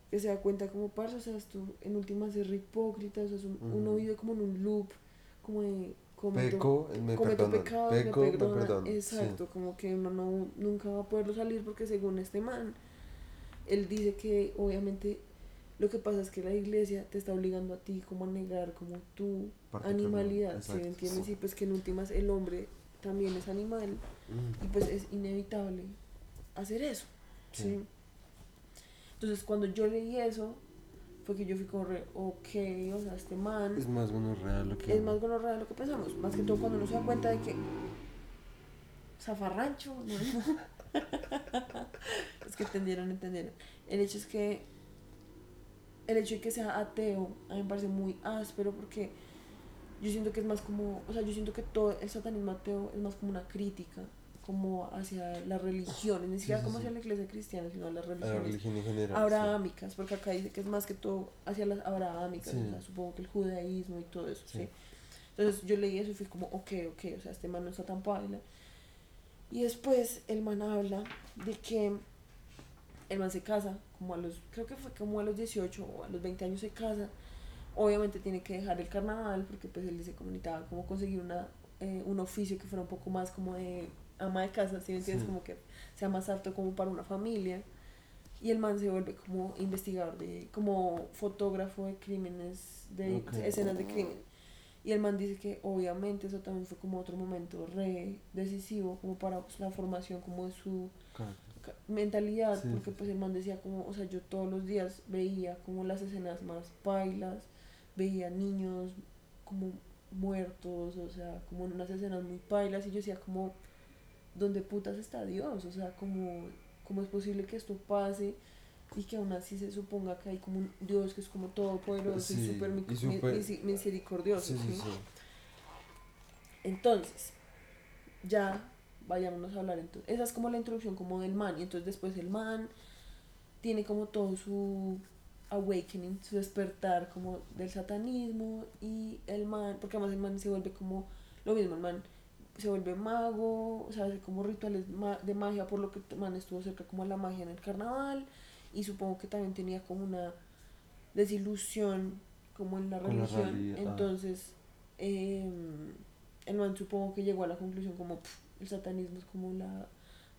[0.10, 3.28] que se da cuenta como, parce, o sea, esto en últimas es re hipócrita, o
[3.28, 4.88] sea, es un- uno vive como en un loop,
[5.42, 5.94] como de...
[6.16, 8.90] cometo- Peco, me cometo pecados, Peco, me me perdona.
[8.90, 12.74] Exacto, como que uno no, nunca va a poderlo salir porque según este man,
[13.66, 15.20] él dice que obviamente
[15.78, 18.74] lo que pasa es que la iglesia te está obligando a ti como a negar
[18.74, 19.50] como tu
[19.90, 21.26] animalidad, ¿sí me entiendes?
[21.26, 21.34] sí.
[21.34, 22.68] Y pues que en últimas el hombre
[23.02, 23.98] también es animal
[24.30, 24.66] Mm.
[24.66, 25.84] y pues es inevitable
[26.56, 27.06] hacer eso,
[27.54, 27.64] ¿sí?
[27.64, 27.86] Sí.
[29.14, 30.56] Entonces cuando yo leí eso,
[31.26, 34.70] fue que yo fui como, re, ok, o sea, este man Es más bueno real
[34.70, 34.96] lo que.
[34.96, 36.16] es más de lo que pensamos.
[36.18, 37.56] Más que todo cuando uno se da cuenta de que.
[39.20, 40.14] Zafarrancho, ¿no?
[42.48, 43.52] es que entendieron, entendieron.
[43.88, 44.62] El hecho es que.
[46.08, 49.12] El hecho de que sea ateo a mí me parece muy áspero porque
[50.02, 51.02] yo siento que es más como.
[51.08, 54.02] O sea, yo siento que todo el satanismo ateo es más como una crítica,
[54.46, 56.86] como hacia las religiones, ni siquiera sí, como sí.
[56.86, 59.22] hacia la iglesia cristiana, sino a las A la religiones religión en general.
[59.24, 63.16] abrahámicas, porque acá dice que es más que todo hacia las abrahámicas, o sea, supongo
[63.16, 64.60] que el judaísmo y todo eso, ¿sí?
[64.60, 64.70] Sí.
[65.38, 67.84] Entonces yo leí eso y fui como, ok, ok, o sea, este man no está
[67.84, 68.40] tan paila.
[69.52, 71.04] Y después el man habla
[71.46, 71.96] de que
[73.10, 76.04] el man se casa, como a los, creo que fue como a los 18 o
[76.04, 77.10] a los 20 años se casa.
[77.78, 81.48] Obviamente tiene que dejar el carnaval porque pues él dice como necesitaba como conseguir una,
[81.80, 83.88] eh, un oficio que fuera un poco más como de
[84.20, 85.26] ama de casa, ¿sí me entiendes?
[85.26, 85.28] Sí.
[85.28, 85.58] Como que
[85.96, 87.64] sea más apto como para una familia.
[88.42, 93.86] Y el man se vuelve como investigador de, como fotógrafo de crímenes, de escenas de
[93.88, 94.28] crimen.
[94.84, 99.18] Y el man dice que obviamente eso también fue como otro momento re decisivo como
[99.18, 100.90] para pues, la formación como de su
[101.88, 105.58] mentalidad, Sí, porque pues el man decía como, o sea, yo todos los días veía
[105.66, 107.44] como las escenas más bailas,
[107.98, 108.94] veía niños
[109.44, 109.74] como
[110.12, 113.54] muertos, o sea, como en unas escenas muy bailas y yo decía como,
[114.36, 115.66] ¿dónde putas está Dios?
[115.66, 116.46] O sea, como,
[116.86, 118.36] ¿cómo es posible que esto pase?
[118.96, 122.34] Y que aún así se suponga que hay como un Dios que es como todopoderoso
[122.34, 124.56] Sí, y súper- misericordioso.
[124.58, 124.80] Sí.
[126.64, 127.34] Entonces,
[128.24, 128.72] ya
[129.08, 130.10] vayámonos a hablar entonces.
[130.14, 131.58] Esa es como la introducción como del man.
[131.60, 132.70] Y entonces después el man
[133.62, 135.00] tiene como todo su
[135.50, 138.66] awakening, su despertar como del satanismo.
[138.82, 141.08] Y el man, porque además el man se vuelve como
[141.46, 142.04] lo mismo, el man
[142.58, 144.86] se vuelve mago, o sea, hace como rituales
[145.24, 147.60] de magia, por lo que el man estuvo cerca como a la magia en el
[147.62, 148.26] carnaval.
[148.74, 150.34] Y supongo que también tenía como una
[151.14, 152.20] desilusión
[152.56, 153.44] como en la Con religión.
[153.44, 153.78] realidad.
[153.80, 154.54] Entonces,
[154.98, 155.94] em,
[156.46, 159.88] el man supongo que llegó a la conclusión como "Pf, el satanismo es como la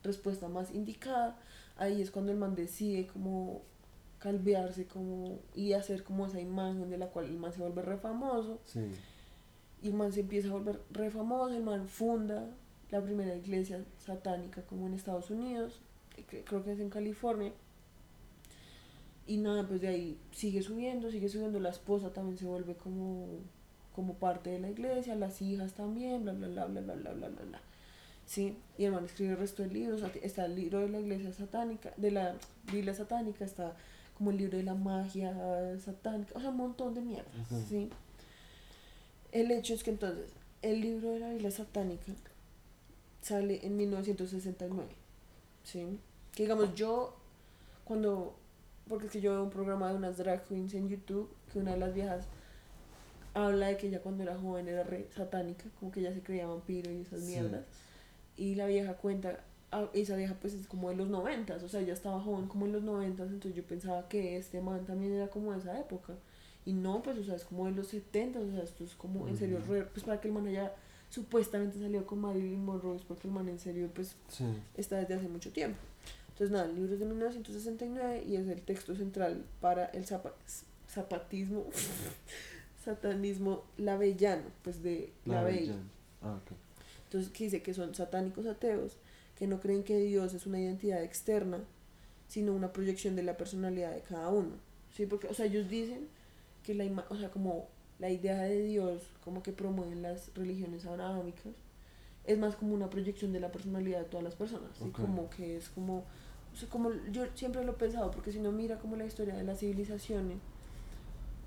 [0.03, 1.37] respuesta más indicada.
[1.77, 3.63] Ahí es cuando el man decide como
[4.19, 7.97] calvearse como y hacer como esa imagen de la cual el man se vuelve re
[7.99, 8.81] famoso Sí.
[9.83, 12.49] y el man se empieza a volver re famoso, el man funda
[12.91, 15.81] la primera iglesia satánica como en Estados Unidos,
[16.47, 17.53] creo que es en California.
[19.27, 23.27] Y nada, pues de ahí sigue subiendo, sigue subiendo, la esposa también se vuelve como,
[23.95, 27.29] como parte de la iglesia, las hijas también, bla, bla, bla, bla, bla, bla, bla,
[27.29, 27.61] bla, bla.
[28.25, 31.93] Sí, y hermano escribe el resto de libros, está el libro de la iglesia satánica,
[31.99, 32.35] de la
[32.73, 33.77] Biblia satánica, está
[34.19, 35.33] como el libro de la magia
[35.79, 37.63] satánica, o sea, un montón de mierda, Ujú.
[37.69, 37.89] ¿sí?
[39.33, 40.31] El hecho es que entonces,
[40.63, 42.13] el libro de la Biblia satánica
[43.23, 44.89] sale en 1969,
[45.65, 45.87] ¿sí?
[46.33, 47.15] Que digamos, yo,
[47.85, 48.35] cuando,
[48.89, 51.73] porque es que yo veo un programa de unas drag queens en YouTube, que una
[51.73, 52.27] de las viejas
[53.35, 56.47] habla de que ella cuando era joven era re satánica, como que ella se creía
[56.47, 57.27] vampiro y esas Sí.
[57.27, 57.65] mierdas,
[58.37, 59.41] y la vieja cuenta,
[59.93, 62.73] esa vieja pues es como de los noventas, o sea, ella estaba joven como en
[62.73, 66.15] los noventas, entonces yo pensaba que este man también era como de esa época,
[66.65, 69.27] y no, pues, o sea, es como de los setentas, o sea, esto es como,
[69.29, 70.73] en serio, re- pues para que el man haya
[71.11, 74.45] supuestamente salió con Marilyn Monroe, es porque el man en serio, pues, Sí.
[74.75, 75.79] está desde hace mucho tiempo.
[76.31, 80.35] Entonces, nada, el libro es de 1969 y es el texto central para el zapa-
[80.89, 81.65] zapatismo,
[82.85, 85.61] satanismo lavellano, pues de La Lavey.
[85.61, 85.75] Bella.
[86.23, 86.53] Ah, ok.
[87.05, 88.97] Entonces, que dice que son satánicos ateos,
[89.39, 91.59] que no creen que Dios es una identidad externa,
[92.27, 94.57] sino una proyección de la personalidad de cada uno.
[94.95, 95.07] ¿Sí?
[95.07, 96.09] Porque, o sea, ellos dicen
[96.65, 97.69] que la ima- o sea, como
[98.01, 101.53] la idea de Dios, como que promueven las religiones abrahámicas,
[102.25, 104.71] es más como una proyección de la personalidad de todas las personas.
[105.07, 106.05] Como que es como,
[106.53, 109.35] o sea, como yo siempre lo he pensado, porque si no mira como la historia
[109.37, 110.39] de las civilizaciones,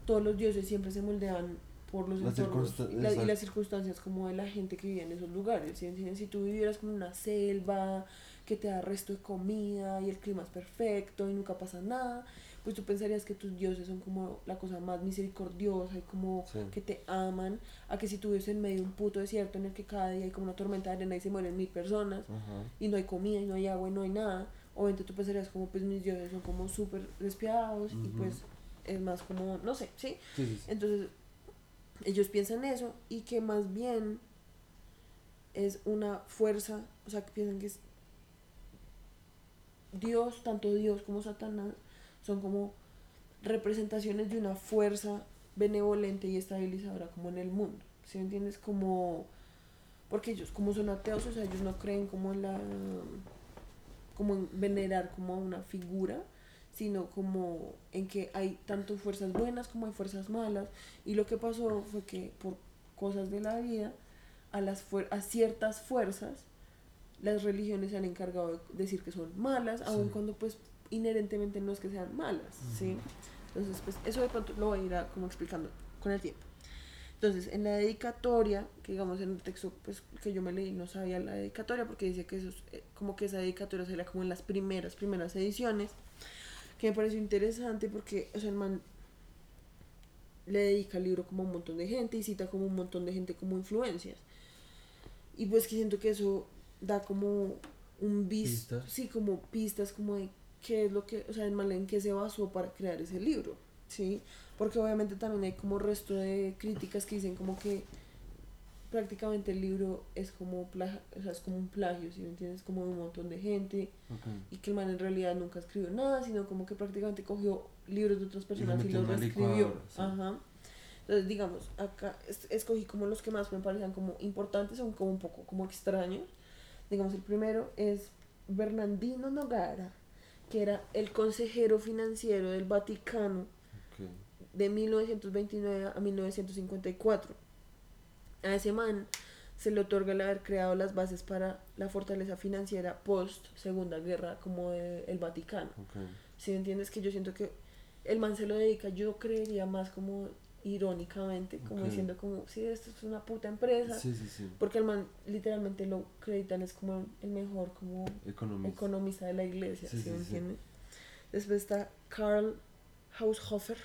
[0.06, 1.58] todos los dioses siempre se moldean
[1.92, 5.04] por los Las entornos y, la- y las circunstancias como de la gente que vive
[5.04, 5.78] en esos lugares.
[5.78, 5.94] ¿sí?
[6.16, 8.06] Si tú vivieras como en una selva,
[8.46, 12.26] que te da resto de comida y el clima es perfecto y nunca pasa nada,
[12.64, 16.60] pues tú pensarías que tus dioses son como la cosa más misericordiosa y como Sí.
[16.72, 19.66] que te aman, a que si tú vives en medio de un puto desierto en
[19.66, 22.22] el que cada día hay como una tormenta de arena y se mueren mil personas
[22.22, 22.64] Ajá.
[22.80, 25.50] y no hay comida y no hay agua y no hay nada, obviamente tú pensarías
[25.50, 28.18] como pues mis dioses son como súper despiadados y Ujú.
[28.18, 28.44] pues
[28.86, 29.90] es más como, no sé.
[29.96, 30.62] Sí, sí, sí.
[30.68, 31.08] Entonces,
[32.06, 34.20] ellos piensan eso y que más bien
[35.54, 37.80] es una fuerza, o sea, que piensan que es
[39.92, 41.74] Dios, tanto Dios como Satanás,
[42.22, 42.74] son como
[43.44, 45.24] representaciones de una fuerza
[45.56, 47.84] benevolente y estabilizadora como en el mundo.
[48.06, 48.58] ¿Sí me entiendes?
[48.58, 49.26] Como,
[50.10, 52.60] porque ellos como son ateos, o sea, ellos no creen como en la,
[54.16, 56.24] como en venerar como una figura,
[56.74, 60.68] sino como en que hay tanto fuerzas buenas como hay fuerzas malas.
[61.06, 62.56] Y lo que pasó fue que por
[62.96, 63.94] cosas de la vida,
[64.52, 66.44] a, las fuer- a ciertas fuerzas,
[67.22, 70.10] las religiones se han encargado de decir que son malas, aun Sí.
[70.12, 70.58] cuando pues
[70.90, 72.98] inherentemente no es que sean malas, ¿sí?
[73.50, 75.70] Entonces, pues eso de pronto lo voy a ir a- como explicando
[76.02, 76.42] con el tiempo.
[77.16, 80.88] Entonces, en la dedicatoria, que digamos en el texto pues, que yo me leí, no
[80.88, 84.24] sabía la dedicatoria porque dice que eso es, eh, como que esa dedicatoria salía como
[84.24, 85.92] en las primeras, primeras ediciones,
[86.82, 88.82] que me pareció interesante porque, o sea, el man
[90.48, 93.06] le dedica el libro como a un montón de gente y cita como un montón
[93.06, 94.18] de gente como influencias.
[95.38, 96.48] Y pues que siento que eso
[96.82, 97.54] da como
[98.00, 98.92] un visto, Pistas.
[98.92, 100.30] sí, como pistas como de
[100.66, 103.20] qué es lo que, o sea, el man en qué se basó para crear ese
[103.20, 103.56] libro,
[103.88, 104.24] ¿sí?
[104.58, 107.84] Porque obviamente también hay como resto de críticas que dicen como que
[108.92, 112.62] prácticamente el libro es como, o sea, es como un plagio, ¿sí me entiendes?
[112.62, 113.90] Como de un montón de gente
[114.52, 118.20] y que el man en realidad nunca escribió nada, sino como que prácticamente cogió libros
[118.20, 119.74] de otras personas y, los reescribió.
[119.88, 120.02] sí.
[120.02, 120.38] Ajá.
[121.02, 125.12] Entonces, digamos, acá es- escogí como los que más me parecían como importantes, son como
[125.12, 126.30] un poco como extraños.
[126.90, 128.12] Digamos, el primero es
[128.48, 129.94] Bernardino Nogara,
[130.50, 134.08] que era el consejero financiero del Vaticano Ok.
[134.54, 137.34] de 1929 a 1954.
[138.44, 139.08] A ese man
[139.58, 144.40] se le otorga el haber creado las bases para la fortaleza financiera post Segunda Guerra
[144.40, 145.70] como de- el Vaticano.
[145.78, 145.98] Ok.
[146.38, 147.52] Si entiendes que yo siento que
[148.04, 150.30] el man se lo dedica, yo creería más como
[150.64, 153.98] irónicamente, como diciendo como, sí, esto es una puta empresa.
[154.00, 154.50] Sí, sí, sí.
[154.60, 158.70] Porque el man literalmente lo acreditan es como el mejor como Economista.
[158.70, 160.58] economista de la iglesia, Sí, ¿sí, sí, me entiendes?
[161.32, 162.56] Después está Karl
[163.20, 163.78] Haushofer,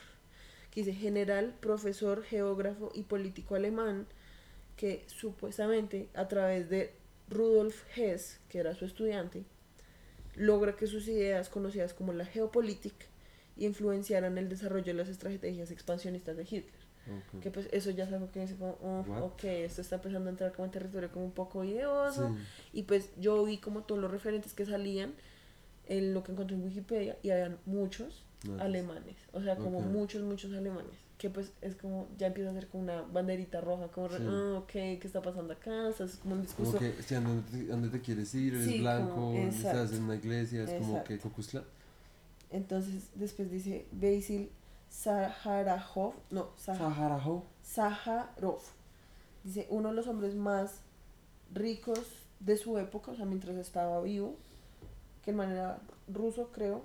[0.71, 4.07] que dice general, profesor, geógrafo y político alemán,
[4.77, 6.93] que supuestamente a través de
[7.29, 9.45] Rudolf Hess, que era su estudiante,
[10.35, 13.07] logra que sus ideas conocidas como la geopolítica
[13.57, 16.87] influenciaran el desarrollo de las estrategias expansionistas de Hitler.
[17.41, 20.33] Que pues eso ya es algo que dice como, oh, ok, esto está empezando a
[20.33, 22.35] entrar como en territorio como un poco ideoso.
[22.35, 22.81] Sí.
[22.81, 25.15] Y pues yo vi como todos los referentes que salían
[25.87, 28.25] en lo que encontré en Wikipedia y habían muchos.
[28.61, 32.69] alemanes, o sea, como muchos, muchos alemanes, que pues es como, ya empieza a ser
[32.69, 34.17] como una banderita roja, como, Sí.
[34.21, 35.89] ah, ok, ¿qué está pasando acá?
[35.89, 38.55] Estás como un discurso, Como que, sí, ¿a dónde te, a dónde te quieres ir?
[38.55, 41.65] Eres Sí, blanco, como- estás en una iglesia, es como que Cocusla.
[42.51, 44.51] entonces después dice Basil
[44.93, 47.45] Zaharajov, no, Zah- Saharajo.
[47.65, 48.61] Zaharov,
[49.45, 50.81] dice, uno de los hombres más
[51.53, 52.01] ricos
[52.41, 54.37] de su época, o sea, mientras estaba vivo,
[55.25, 56.83] que el man era ruso, creo,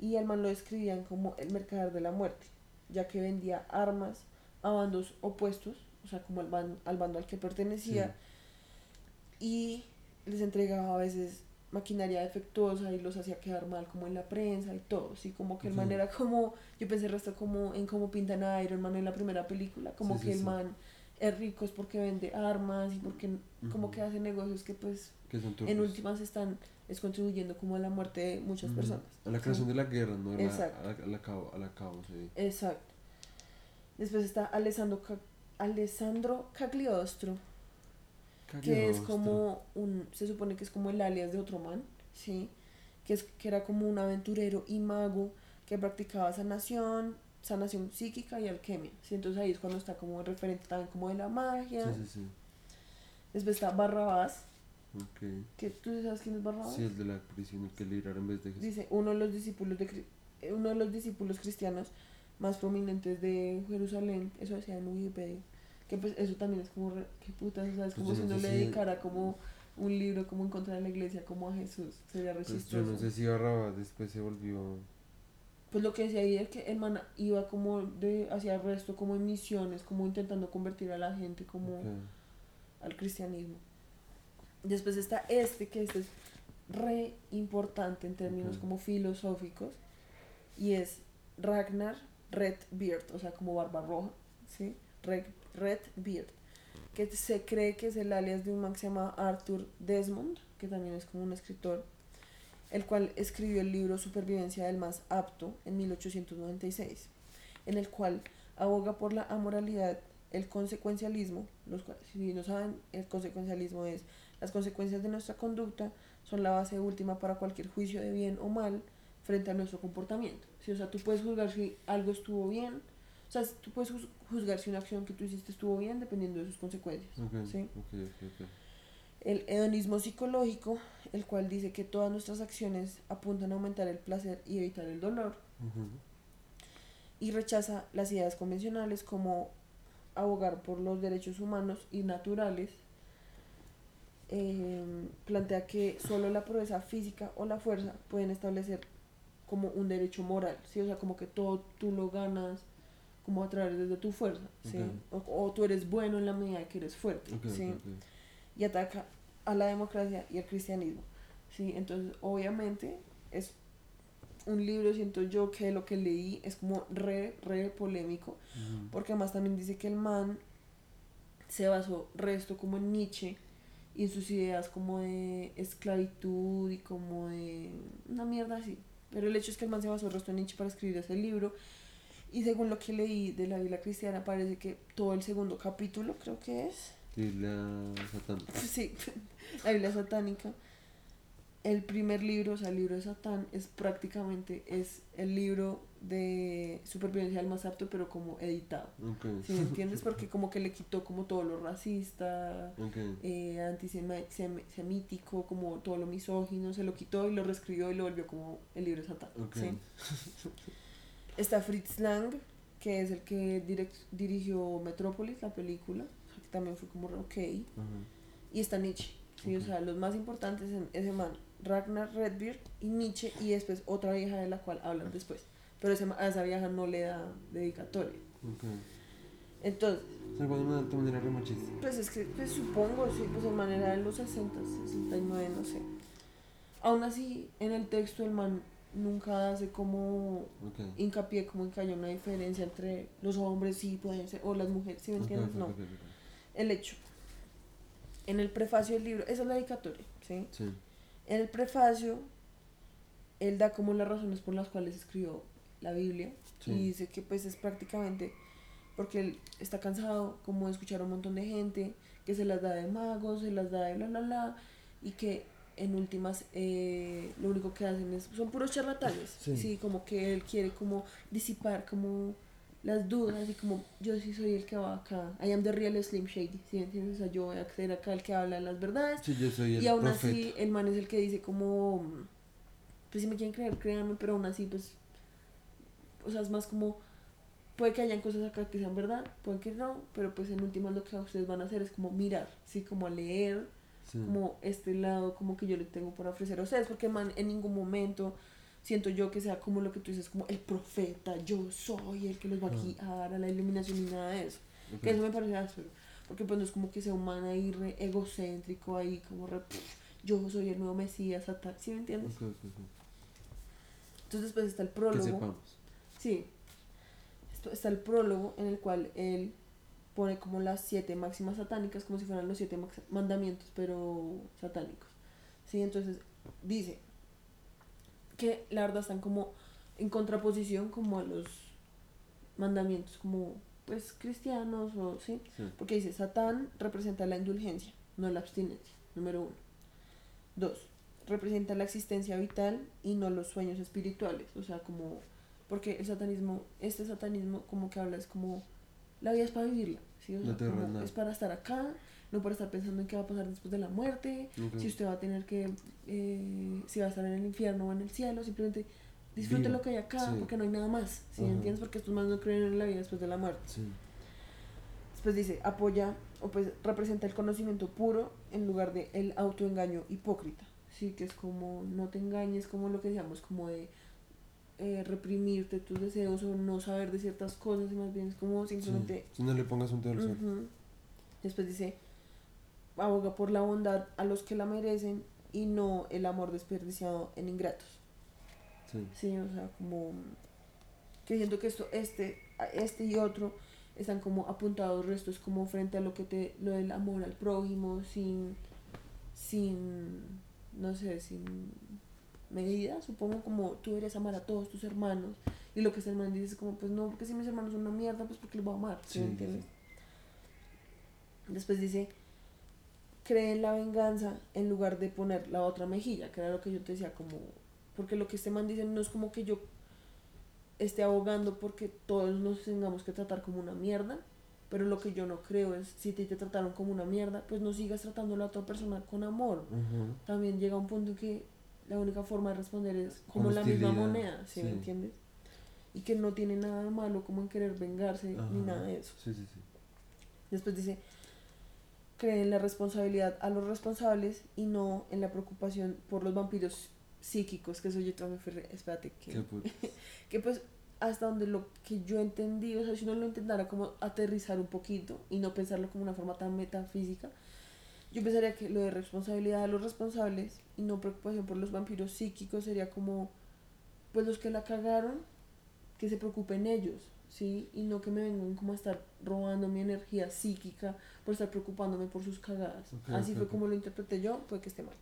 [0.00, 2.46] y el man lo describían como el mercader de la muerte,
[2.88, 4.24] ya que vendía armas
[4.62, 8.14] a bandos opuestos, o sea, como al, ban- al bando al que pertenecía,
[9.40, 9.84] y
[10.26, 14.74] les entregaba a veces maquinaria defectuosa y los hacía quedar mal como en la prensa
[14.74, 18.10] y todo, sí, como que el man era como, yo pensé resto como en cómo
[18.10, 20.74] pintan a Iron Man en la primera película, como Sí, que el man
[21.20, 23.28] es rico es porque vende armas y porque
[23.70, 25.36] como que hace negocios que pues Que
[25.70, 29.02] en últimas están es contribuyendo como a la muerte de muchas personas.
[29.26, 29.72] A la creación Sí.
[29.72, 30.80] de la guerra, no a la, Exacto.
[30.88, 32.30] a la, a la cabo, a la cabo, sí.
[32.36, 32.92] Exacto.
[33.98, 35.18] Después está Alessandro, Ca-
[35.58, 37.36] Alessandro Cagliostro,
[38.62, 39.06] que es Cagliostro.
[39.06, 41.82] como un, se supone que es como el alias de otro man,
[42.14, 42.48] ¿sí?
[43.04, 45.32] Que, es, que era como un aventurero y mago
[45.66, 49.16] que practicaba sanación, sanación psíquica y alquimia, ¿sí?
[49.16, 51.92] Entonces ahí es cuando está como referente también como de la magia.
[51.92, 52.26] Sí, sí, sí.
[53.34, 54.44] Después está Barrabás,
[55.02, 55.46] Ok.
[55.56, 56.74] que tú sabes quién es Barrabás.
[56.74, 58.62] Sí, el de la prisión, el que libraron en vez de Jesús.
[58.62, 60.04] Dice, uno de los discípulos de
[60.42, 61.88] eh, uno de los discípulos cristianos
[62.38, 65.40] más prominentes de Jerusalén, eso decía en Wikipedia,
[65.88, 68.36] que pues eso también es como, qué putas, o sea, es Pues como si no
[68.36, 69.36] le si- dedicara como
[69.76, 72.82] un libro como en contra de la iglesia, como a Jesús, sería re Pues yo
[72.82, 74.76] no sé si Barrabás después se volvió.
[75.70, 78.96] Pues lo que decía ahí es que el man iba como de hacia el resto,
[78.96, 81.86] como en misiones, como intentando convertir a la gente como Ok.
[82.82, 83.56] al cristianismo.
[84.68, 86.06] Después está este, que este es
[86.68, 89.72] re importante en términos como filosóficos,
[90.58, 90.98] y es
[91.38, 91.96] Ragnar
[92.30, 94.10] Redbeard, o sea, como barba roja,
[94.46, 94.76] ¿sí?
[95.02, 96.26] Red, Redbeard,
[96.94, 100.38] que se cree que es el alias de un man que se llama Arthur Desmond,
[100.58, 101.86] que también es como un escritor,
[102.70, 107.08] el cual escribió el libro Supervivencia del más apto en 1896,
[107.64, 108.20] en el cual
[108.56, 110.00] aboga por la amoralidad,
[110.30, 114.02] el consecuencialismo, los cuales, si no saben, el consecuencialismo es
[114.40, 115.92] las consecuencias de nuestra conducta
[116.24, 118.82] son la base última para cualquier juicio de bien o mal
[119.24, 120.46] frente a nuestro comportamiento.
[120.60, 120.72] ¿sí?
[120.72, 122.74] O sea, tú puedes juzgar si algo estuvo bien,
[123.28, 126.38] o sea, tú puedes juz- juzgar si una acción que tú hiciste estuvo bien dependiendo
[126.40, 127.18] de sus consecuencias.
[129.20, 130.78] El hedonismo psicológico,
[131.12, 135.00] el cual dice que todas nuestras acciones apuntan a aumentar el placer y evitar el
[135.00, 135.34] dolor,
[137.20, 139.50] y rechaza las ideas convencionales como
[140.14, 142.70] abogar por los derechos humanos y naturales.
[144.30, 148.80] Eh, plantea que solo la proeza física o la fuerza pueden establecer
[149.46, 150.80] como un derecho moral, ¿sí?
[150.80, 152.60] O sea, como que todo tú lo ganas
[153.24, 154.78] como a través de tu fuerza, ¿sí?
[155.10, 157.74] O, o tú eres bueno en la medida que eres fuerte, ¿sí?
[158.56, 159.06] y ataca
[159.44, 161.02] a la democracia y al cristianismo.
[161.56, 161.72] ¿sí?
[161.76, 162.98] Entonces, obviamente,
[163.30, 163.54] es
[164.46, 168.36] un libro, siento yo, que lo que leí es como re, re polémico,
[168.90, 170.38] porque además también dice que el man
[171.48, 173.36] se basó resto como en Nietzsche
[173.98, 177.72] y en sus ideas como de esclavitud y como de
[178.08, 178.78] una mierda así.
[179.10, 181.16] Pero el hecho es que el man se basó resto en Nietzsche para escribir ese
[181.16, 181.52] libro.
[182.30, 186.14] Y según lo que leí de la Biblia cristiana, parece que todo el segundo capítulo,
[186.16, 188.38] creo que es, Sí, la Satán.
[188.54, 188.94] Sí,
[189.64, 190.52] la Biblia satánica.
[191.64, 196.80] El primer libro, o sea, el libro de Satán, es prácticamente es el libro de
[196.84, 198.88] supervivencia del más apto, pero como editado.
[199.02, 199.26] Ok.
[199.44, 200.00] ¿Sí me entiendes?
[200.04, 202.96] Porque como que le quitó como todo lo racista, Ok.
[203.24, 208.26] eh, antisemítico, como todo lo misógino, se lo quitó y lo reescribió y lo volvió
[208.26, 209.30] como el libro de Satán.
[211.36, 212.34] Está Fritz Lang,
[212.80, 213.62] que es el que
[214.12, 217.36] dirigió Metrópolis, la película, que también fue como ok.
[217.36, 217.86] Ajá.
[218.52, 219.10] Y está Nietzsche.
[219.42, 219.54] ¿sí?
[219.56, 224.12] O sea, los más importantes en ese man, Ragnar Redbeard y Nietzsche, y después otra
[224.12, 225.44] vieja de la cual hablan después.
[225.80, 228.18] Pero a esa vieja no le da dedicatoria.
[228.42, 228.64] Ok.
[229.62, 230.04] Entonces,
[230.38, 231.64] sea, cuando una de manera re machista.
[231.80, 234.54] pues es que pues supongo, sí, pues en manera de los 60,
[234.86, 235.80] 69, no sé.
[236.80, 238.62] Aún así, en el texto el man
[238.94, 240.80] nunca hace como Ok.
[240.96, 244.68] hincapié como en que haya una diferencia entre los hombres sí pueden ser, o las
[244.68, 245.54] mujeres, ¿sí me entiendes?
[245.54, 245.68] no.
[246.54, 246.96] El hecho.
[248.26, 250.46] En el prefacio del libro, esa es la dedicatoria, ¿sí?
[250.50, 250.70] Sí.
[251.28, 252.18] En el prefacio,
[253.40, 255.42] él da como las razones por las cuales escribió
[255.80, 256.72] la Biblia Sí.
[256.72, 258.32] y dice que pues es prácticamente
[258.96, 261.94] porque él está cansado como de escuchar a un montón de gente
[262.26, 264.56] que se las da de magos, se las da de bla bla bla
[265.02, 265.44] y que
[265.76, 269.56] en últimas eh, lo único que hacen es, son puros charlatanes, Sí.
[269.56, 269.76] sí.
[269.76, 272.34] como que él quiere como disipar como
[272.84, 276.02] las dudas y como yo sí soy el que va acá, I am the real
[276.02, 277.16] Slim Shady, ¿sí entiendes?
[277.16, 279.76] O sea, yo voy a ser acá el que habla las verdades Sí, yo soy
[279.76, 280.28] el y aún profeta.
[280.28, 282.04] así el man es el que dice como,
[283.10, 284.92] pues si me quieren creer, créanme, pero aún así pues,
[286.24, 286.96] o sea, es más como,
[287.76, 290.94] puede que hayan cosas acá que sean verdad, puede que no, pero pues en últimas
[290.94, 293.66] lo que ustedes van a hacer es como mirar, sí, como a leer
[294.10, 294.18] Sí.
[294.24, 297.48] como este lado como que yo le tengo por ofrecer a ustedes, porque man, en
[297.48, 298.34] ningún momento
[298.88, 302.38] siento yo que sea como lo que tú dices, como el profeta, yo soy el
[302.38, 304.60] que los va a guiar a la iluminación y nada de eso.
[304.94, 305.02] Ok.
[305.02, 305.88] Que eso me parece áspero,
[306.26, 310.24] porque pues no es como que sea humano ahí re egocéntrico ahí, como re, pff,
[310.24, 312.32] yo soy el nuevo Mesías, tal, ¿sí me entiendes?
[312.36, 312.80] Ok, ok, ok.
[314.24, 315.22] Entonces pues está el Que prólogo.
[315.22, 315.56] sepamos.
[316.18, 316.46] Sí.
[317.70, 319.52] Está el prólogo en el cual él
[320.14, 322.78] pone como las siete máximas satánicas, como si fueran los siete
[323.10, 324.32] mandamientos, pero
[324.62, 325.08] satánicos.
[325.66, 326.16] Sí, entonces
[326.62, 326.98] dice
[328.38, 329.52] que la verdad están como
[329.98, 331.46] en contraposición como a los
[332.56, 335.64] mandamientos como pues cristianos o sí, Sí.
[335.78, 339.54] porque dice Satán representa la indulgencia, no la abstinencia, número uno.
[340.56, 340.78] Dos,
[341.26, 345.20] representa la existencia vital y no los sueños espirituales, o sea, como,
[345.68, 348.62] porque el satanismo, este satanismo como que habla es como,
[349.20, 350.36] la vida es para vivirla, ¿sí?
[350.36, 351.86] O sea, como es para estar acá,
[352.30, 355.06] no para estar pensando en qué va a pasar después de la muerte, si usted
[355.06, 355.70] va a tener que,
[356.06, 358.84] eh, si va a estar en el infierno o en el cielo, simplemente
[359.34, 360.36] disfrute Viva, lo que hay acá, sí.
[360.38, 361.42] porque no hay nada más, ¿sí?
[361.42, 361.52] Ajá.
[361.52, 361.80] ¿Entiendes?
[361.80, 363.60] Porque estos más no creen en la vida después de la muerte.
[363.66, 363.82] Sí.
[365.12, 370.64] Después dice, apoya o pues representa el conocimiento puro en lugar de el autoengaño hipócrita.
[370.90, 373.88] Sí, que es como no te engañes, como lo que decíamos, como de
[374.78, 378.66] eh, reprimirte tus deseos o no saber de ciertas cosas y más bien es como
[378.66, 379.26] simplemente...
[379.30, 379.38] Sí.
[379.38, 380.30] Si no le pongas un dedo al.
[380.30, 380.66] Ujú.
[381.42, 381.96] Después dice,
[382.98, 387.48] aboga por la bondad a los que la merecen y no el amor desperdiciado en
[387.48, 387.98] ingratos.
[388.90, 389.06] Sí.
[389.14, 390.12] Sí, o sea, como
[391.26, 392.38] que siento que esto, este,
[392.72, 393.52] este y otro
[393.96, 398.02] están como apuntados restos como frente a lo que te, lo del amor al prójimo,
[398.04, 398.56] sin,
[399.34, 400.22] sin,
[400.72, 401.72] no sé, sin
[402.50, 405.36] medida, supongo como tú deberías amar a todos tus hermanos,
[405.74, 407.82] y lo que ese hermano dice es como, pues no, porque si mis hermanos son
[407.82, 409.64] una mierda, pues porque los voy a amar, ¿sí, sí, entiendes?
[411.48, 412.08] Después dice,
[413.28, 416.72] cree en la venganza en lugar de poner la otra mejilla, que era lo que
[416.72, 417.36] yo te decía, como,
[417.94, 419.60] porque lo que este man dice no es como que yo
[420.78, 424.18] esté abogando porque todos nos tengamos que tratar como una mierda,
[424.70, 427.60] pero lo que yo no creo es, si te, te trataron como una mierda, pues
[427.60, 429.64] no sigas tratando a la otra persona con amor.
[430.26, 431.44] También llega un punto en que
[431.86, 434.76] la única forma de responder es como la misma moneda, ¿sí, me sí.
[434.76, 435.12] entiendes?
[435.92, 439.12] Y que no tiene nada de malo como en querer vengarse ni nada de eso.
[439.22, 439.60] Sí, sí, sí.
[440.50, 440.98] Después dice,
[442.18, 446.90] cree en la responsabilidad a los responsables y no en la preocupación por los vampiros
[447.20, 449.42] psíquicos, que eso yo también fui, espérate, que,
[450.28, 450.60] que pues
[451.00, 454.66] hasta donde lo que yo entendí, o sea, si uno lo intentara como aterrizar un
[454.66, 457.30] poquito y no pensarlo como una forma tan metafísica,
[458.12, 462.12] yo pensaría que lo de responsabilidad a los responsables y no preocupación por los vampiros
[462.12, 463.30] psíquicos sería como,
[464.12, 465.20] pues los que la cagaron,
[465.98, 467.68] que se preocupen ellos, ¿sí?
[467.72, 472.06] Y no que me vengan como a estar robando mi energía psíquica por estar preocupándome
[472.06, 472.90] por sus cagadas.
[473.08, 474.94] Así fue como lo interpreté yo, puede que esté mal.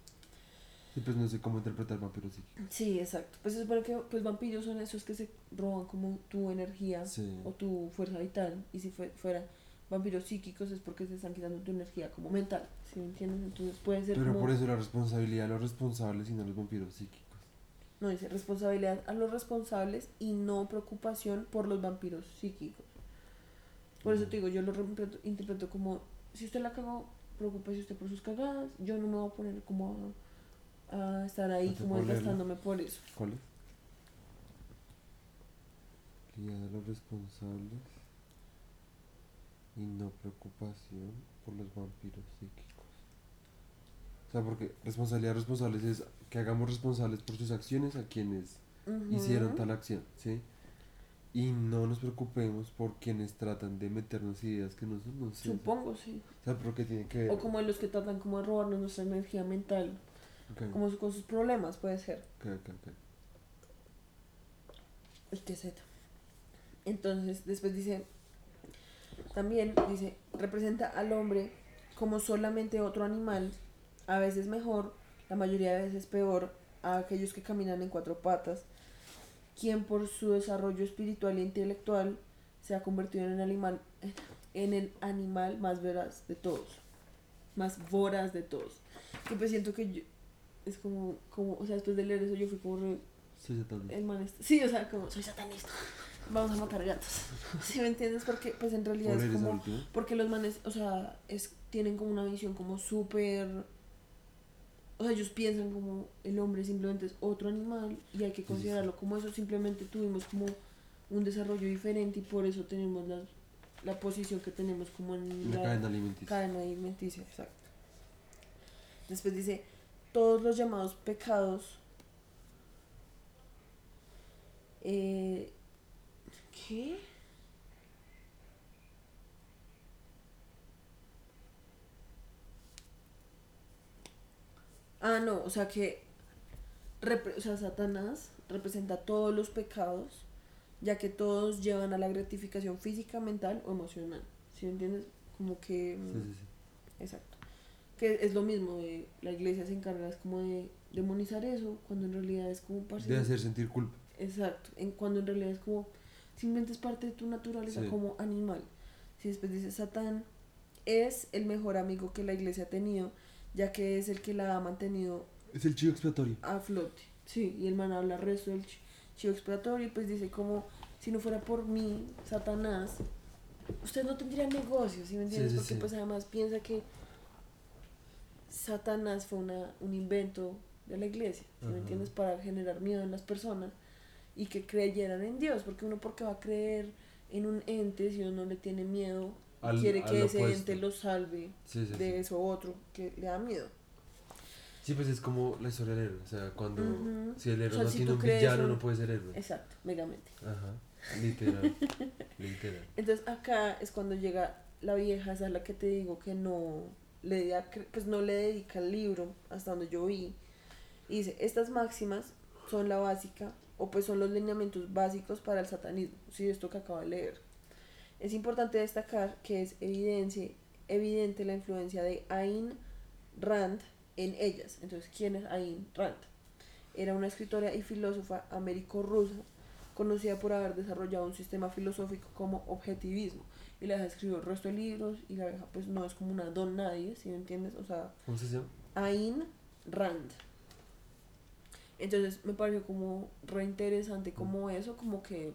[0.95, 2.49] Sí, pues no sé cómo interpretar vampiro psíquico.
[2.70, 3.39] Sí, exacto.
[3.43, 7.39] Pues se supone que pues, vampiros son esos que se roban como tu energía Sí.
[7.45, 8.64] o tu fuerza vital.
[8.72, 9.45] Y si fue, fuera
[9.91, 12.66] vampiros psíquicos es porque se están quitando tu energía como mental.
[12.93, 13.43] ¿Sí me entiendes?
[13.43, 14.41] Entonces puede ser Pero como...
[14.41, 17.26] por eso la responsabilidad de los responsables y no los vampiros psíquicos.
[18.01, 22.84] No, dice responsabilidad a los responsables y no preocupación por los vampiros psíquicos.
[24.03, 24.72] Por eso te digo, yo lo
[25.24, 26.01] interpreto, como,
[26.34, 27.07] si usted la cagó,
[27.38, 28.68] preocúpese usted por sus cagadas.
[28.78, 30.12] Yo no me voy a poner como
[30.90, 33.01] a, a estar ahí como desgastándome por eso.
[33.14, 33.38] ¿Cuál es?
[36.36, 37.80] Los responsables
[39.76, 41.12] y no preocupación
[41.44, 42.66] por los vampiros psíquicos.
[44.29, 48.57] O sea, porque responsabilidad responsables es que hagamos responsables por sus acciones a quienes
[49.11, 49.57] hicieron Ujú.
[49.57, 50.41] tal acción, ¿sí?
[51.33, 55.45] Y no nos preocupemos por quienes tratan de meternos ideas que no son, no sé.
[55.49, 56.22] Supongo, sí.
[56.43, 57.31] O sea, porque tiene que ver.
[57.31, 59.91] O como los que tratan como de robarnos nuestra energía mental,
[60.53, 62.22] Ok, como con sus problemas, puede ser.
[62.41, 62.93] ok, ok, ok.
[65.33, 65.77] El que Z.
[66.85, 68.05] Entonces, después dice,
[69.35, 71.51] también dice, representa al hombre
[71.99, 73.53] como solamente otro animal,
[74.07, 74.94] a veces mejor,
[75.28, 76.52] la mayoría de veces peor,
[76.82, 78.64] a aquellos que caminan en cuatro patas,
[79.59, 82.18] quien por su desarrollo espiritual e intelectual
[82.62, 83.80] se ha convertido en el animal,
[84.54, 86.66] en el animal más veraz de todos,
[87.57, 88.80] más voraz de todos.
[89.30, 90.02] Y pues siento que yo,
[90.66, 92.98] es como, como, o sea, después de leer eso yo fui como, re-
[93.38, 93.94] Soy satanista.
[93.94, 95.68] el man está- sí, o sea, como, soy satanista,
[96.30, 97.22] vamos a matar gatos.
[97.62, 98.24] ¿Sí me entiendes?
[98.24, 102.11] Porque, pues en realidad ¿Cuál es como, porque los manes, o sea, es, tienen como
[102.11, 103.64] una visión como súper,
[104.99, 108.97] o sea, ellos piensan como el hombre simplemente es otro animal y hay que considerarlo
[108.97, 110.47] como eso, simplemente tuvimos como
[111.11, 113.20] un desarrollo diferente y por eso tenemos la,
[113.84, 116.26] la posición que tenemos como en La cadena alimenticia.
[116.28, 117.53] cadena alimenticia, exacto.
[119.09, 119.62] Después dice,
[120.12, 121.78] todos los llamados pecados,
[124.82, 125.51] eh,
[126.68, 126.97] ¿qué?
[135.07, 136.00] Ah, no, o sea que,
[137.36, 140.24] o sea, Satanás representa todos los pecados,
[140.80, 144.20] ya que todos llevan a la gratificación física, mental o emocional.
[144.59, 145.04] ¿Sí me entiendes?
[145.38, 145.96] Como que...
[145.96, 147.04] Sí, sí, sí.
[147.04, 147.36] Exacto.
[147.98, 152.07] Que es lo mismo, de, la iglesia se encarga es como de demonizar eso, cuando
[152.07, 153.94] en realidad es como parte De hacer sentir culpa.
[154.18, 155.86] Exacto, en, cuando en realidad es como,
[156.36, 158.61] simplemente es parte de tu naturaleza como animal.
[159.22, 160.24] Si después dice Satán
[160.84, 163.12] es el mejor amigo que la iglesia ha tenido,
[163.57, 166.36] ya que es el que la ha mantenido Es el chivo expiatorio.
[166.42, 167.02] a flote.
[167.24, 168.78] Sí, y el man habla resto del chi-
[169.16, 170.64] chivo expiatorio y pues dice como,
[171.00, 172.98] si no fuera por mí, Satanás,
[173.82, 175.52] usted no tendría negocio, ¿sí me entiendes?
[175.52, 175.80] sí, Porque sí.
[175.80, 176.82] pues además piensa que
[178.48, 182.11] Satanás fue una, un invento de la iglesia, ¿sí me entiendes?
[182.11, 183.72] Para generar miedo en las personas
[184.36, 186.90] y que creyeran en Dios, porque uno porque va a creer
[187.30, 189.32] en un ente si uno no le tiene miedo
[189.69, 190.59] Al- quiere que ese opuesto.
[190.73, 192.17] ente lo salve Sí, sí, de sí.
[192.17, 193.69] eso otro que le da miedo.
[194.83, 196.21] Sí, pues es como la historia del héroe.
[196.25, 196.83] O sea, cuando.
[196.83, 197.35] Ujú.
[197.37, 199.33] Si el héroe O sea, no si tiene un villano, un- no puede ser héroe.
[199.37, 200.31] Exacto, megamente.
[200.43, 200.75] Ajá.
[201.21, 201.77] Literal.
[202.39, 202.85] Literal.
[202.97, 206.85] Entonces acá es cuando llega la vieja, esa es la que te digo que no
[207.23, 210.35] le, da- pues no le dedica el libro, hasta donde yo vi.
[211.09, 212.33] Y dice, estas máximas
[212.71, 216.79] son la básica, o pues son los lineamientos básicos para el satanismo, sí, esto que
[216.79, 217.41] acabo de leer.
[218.21, 220.49] Es importante destacar que es evidencia,
[220.89, 222.79] evidente la influencia de Ayn
[223.41, 223.81] Rand
[224.17, 224.79] en ellas.
[224.83, 226.17] Entonces, ¿quién es Ayn Rand?
[226.95, 229.43] Era una escritora y filósofa américo-rusa
[229.95, 233.43] conocida por haber desarrollado un sistema filosófico como objetivismo.
[233.81, 236.33] Y la vieja escribió el resto de libros y la vieja pues no es como
[236.33, 237.75] una don nadie, si me entiendes?
[237.77, 238.67] O sea, ¿Cómo se llama?
[238.95, 239.45] Ayn
[239.91, 240.31] Rand.
[241.99, 245.53] Entonces me pareció como re interesante como eso, como que...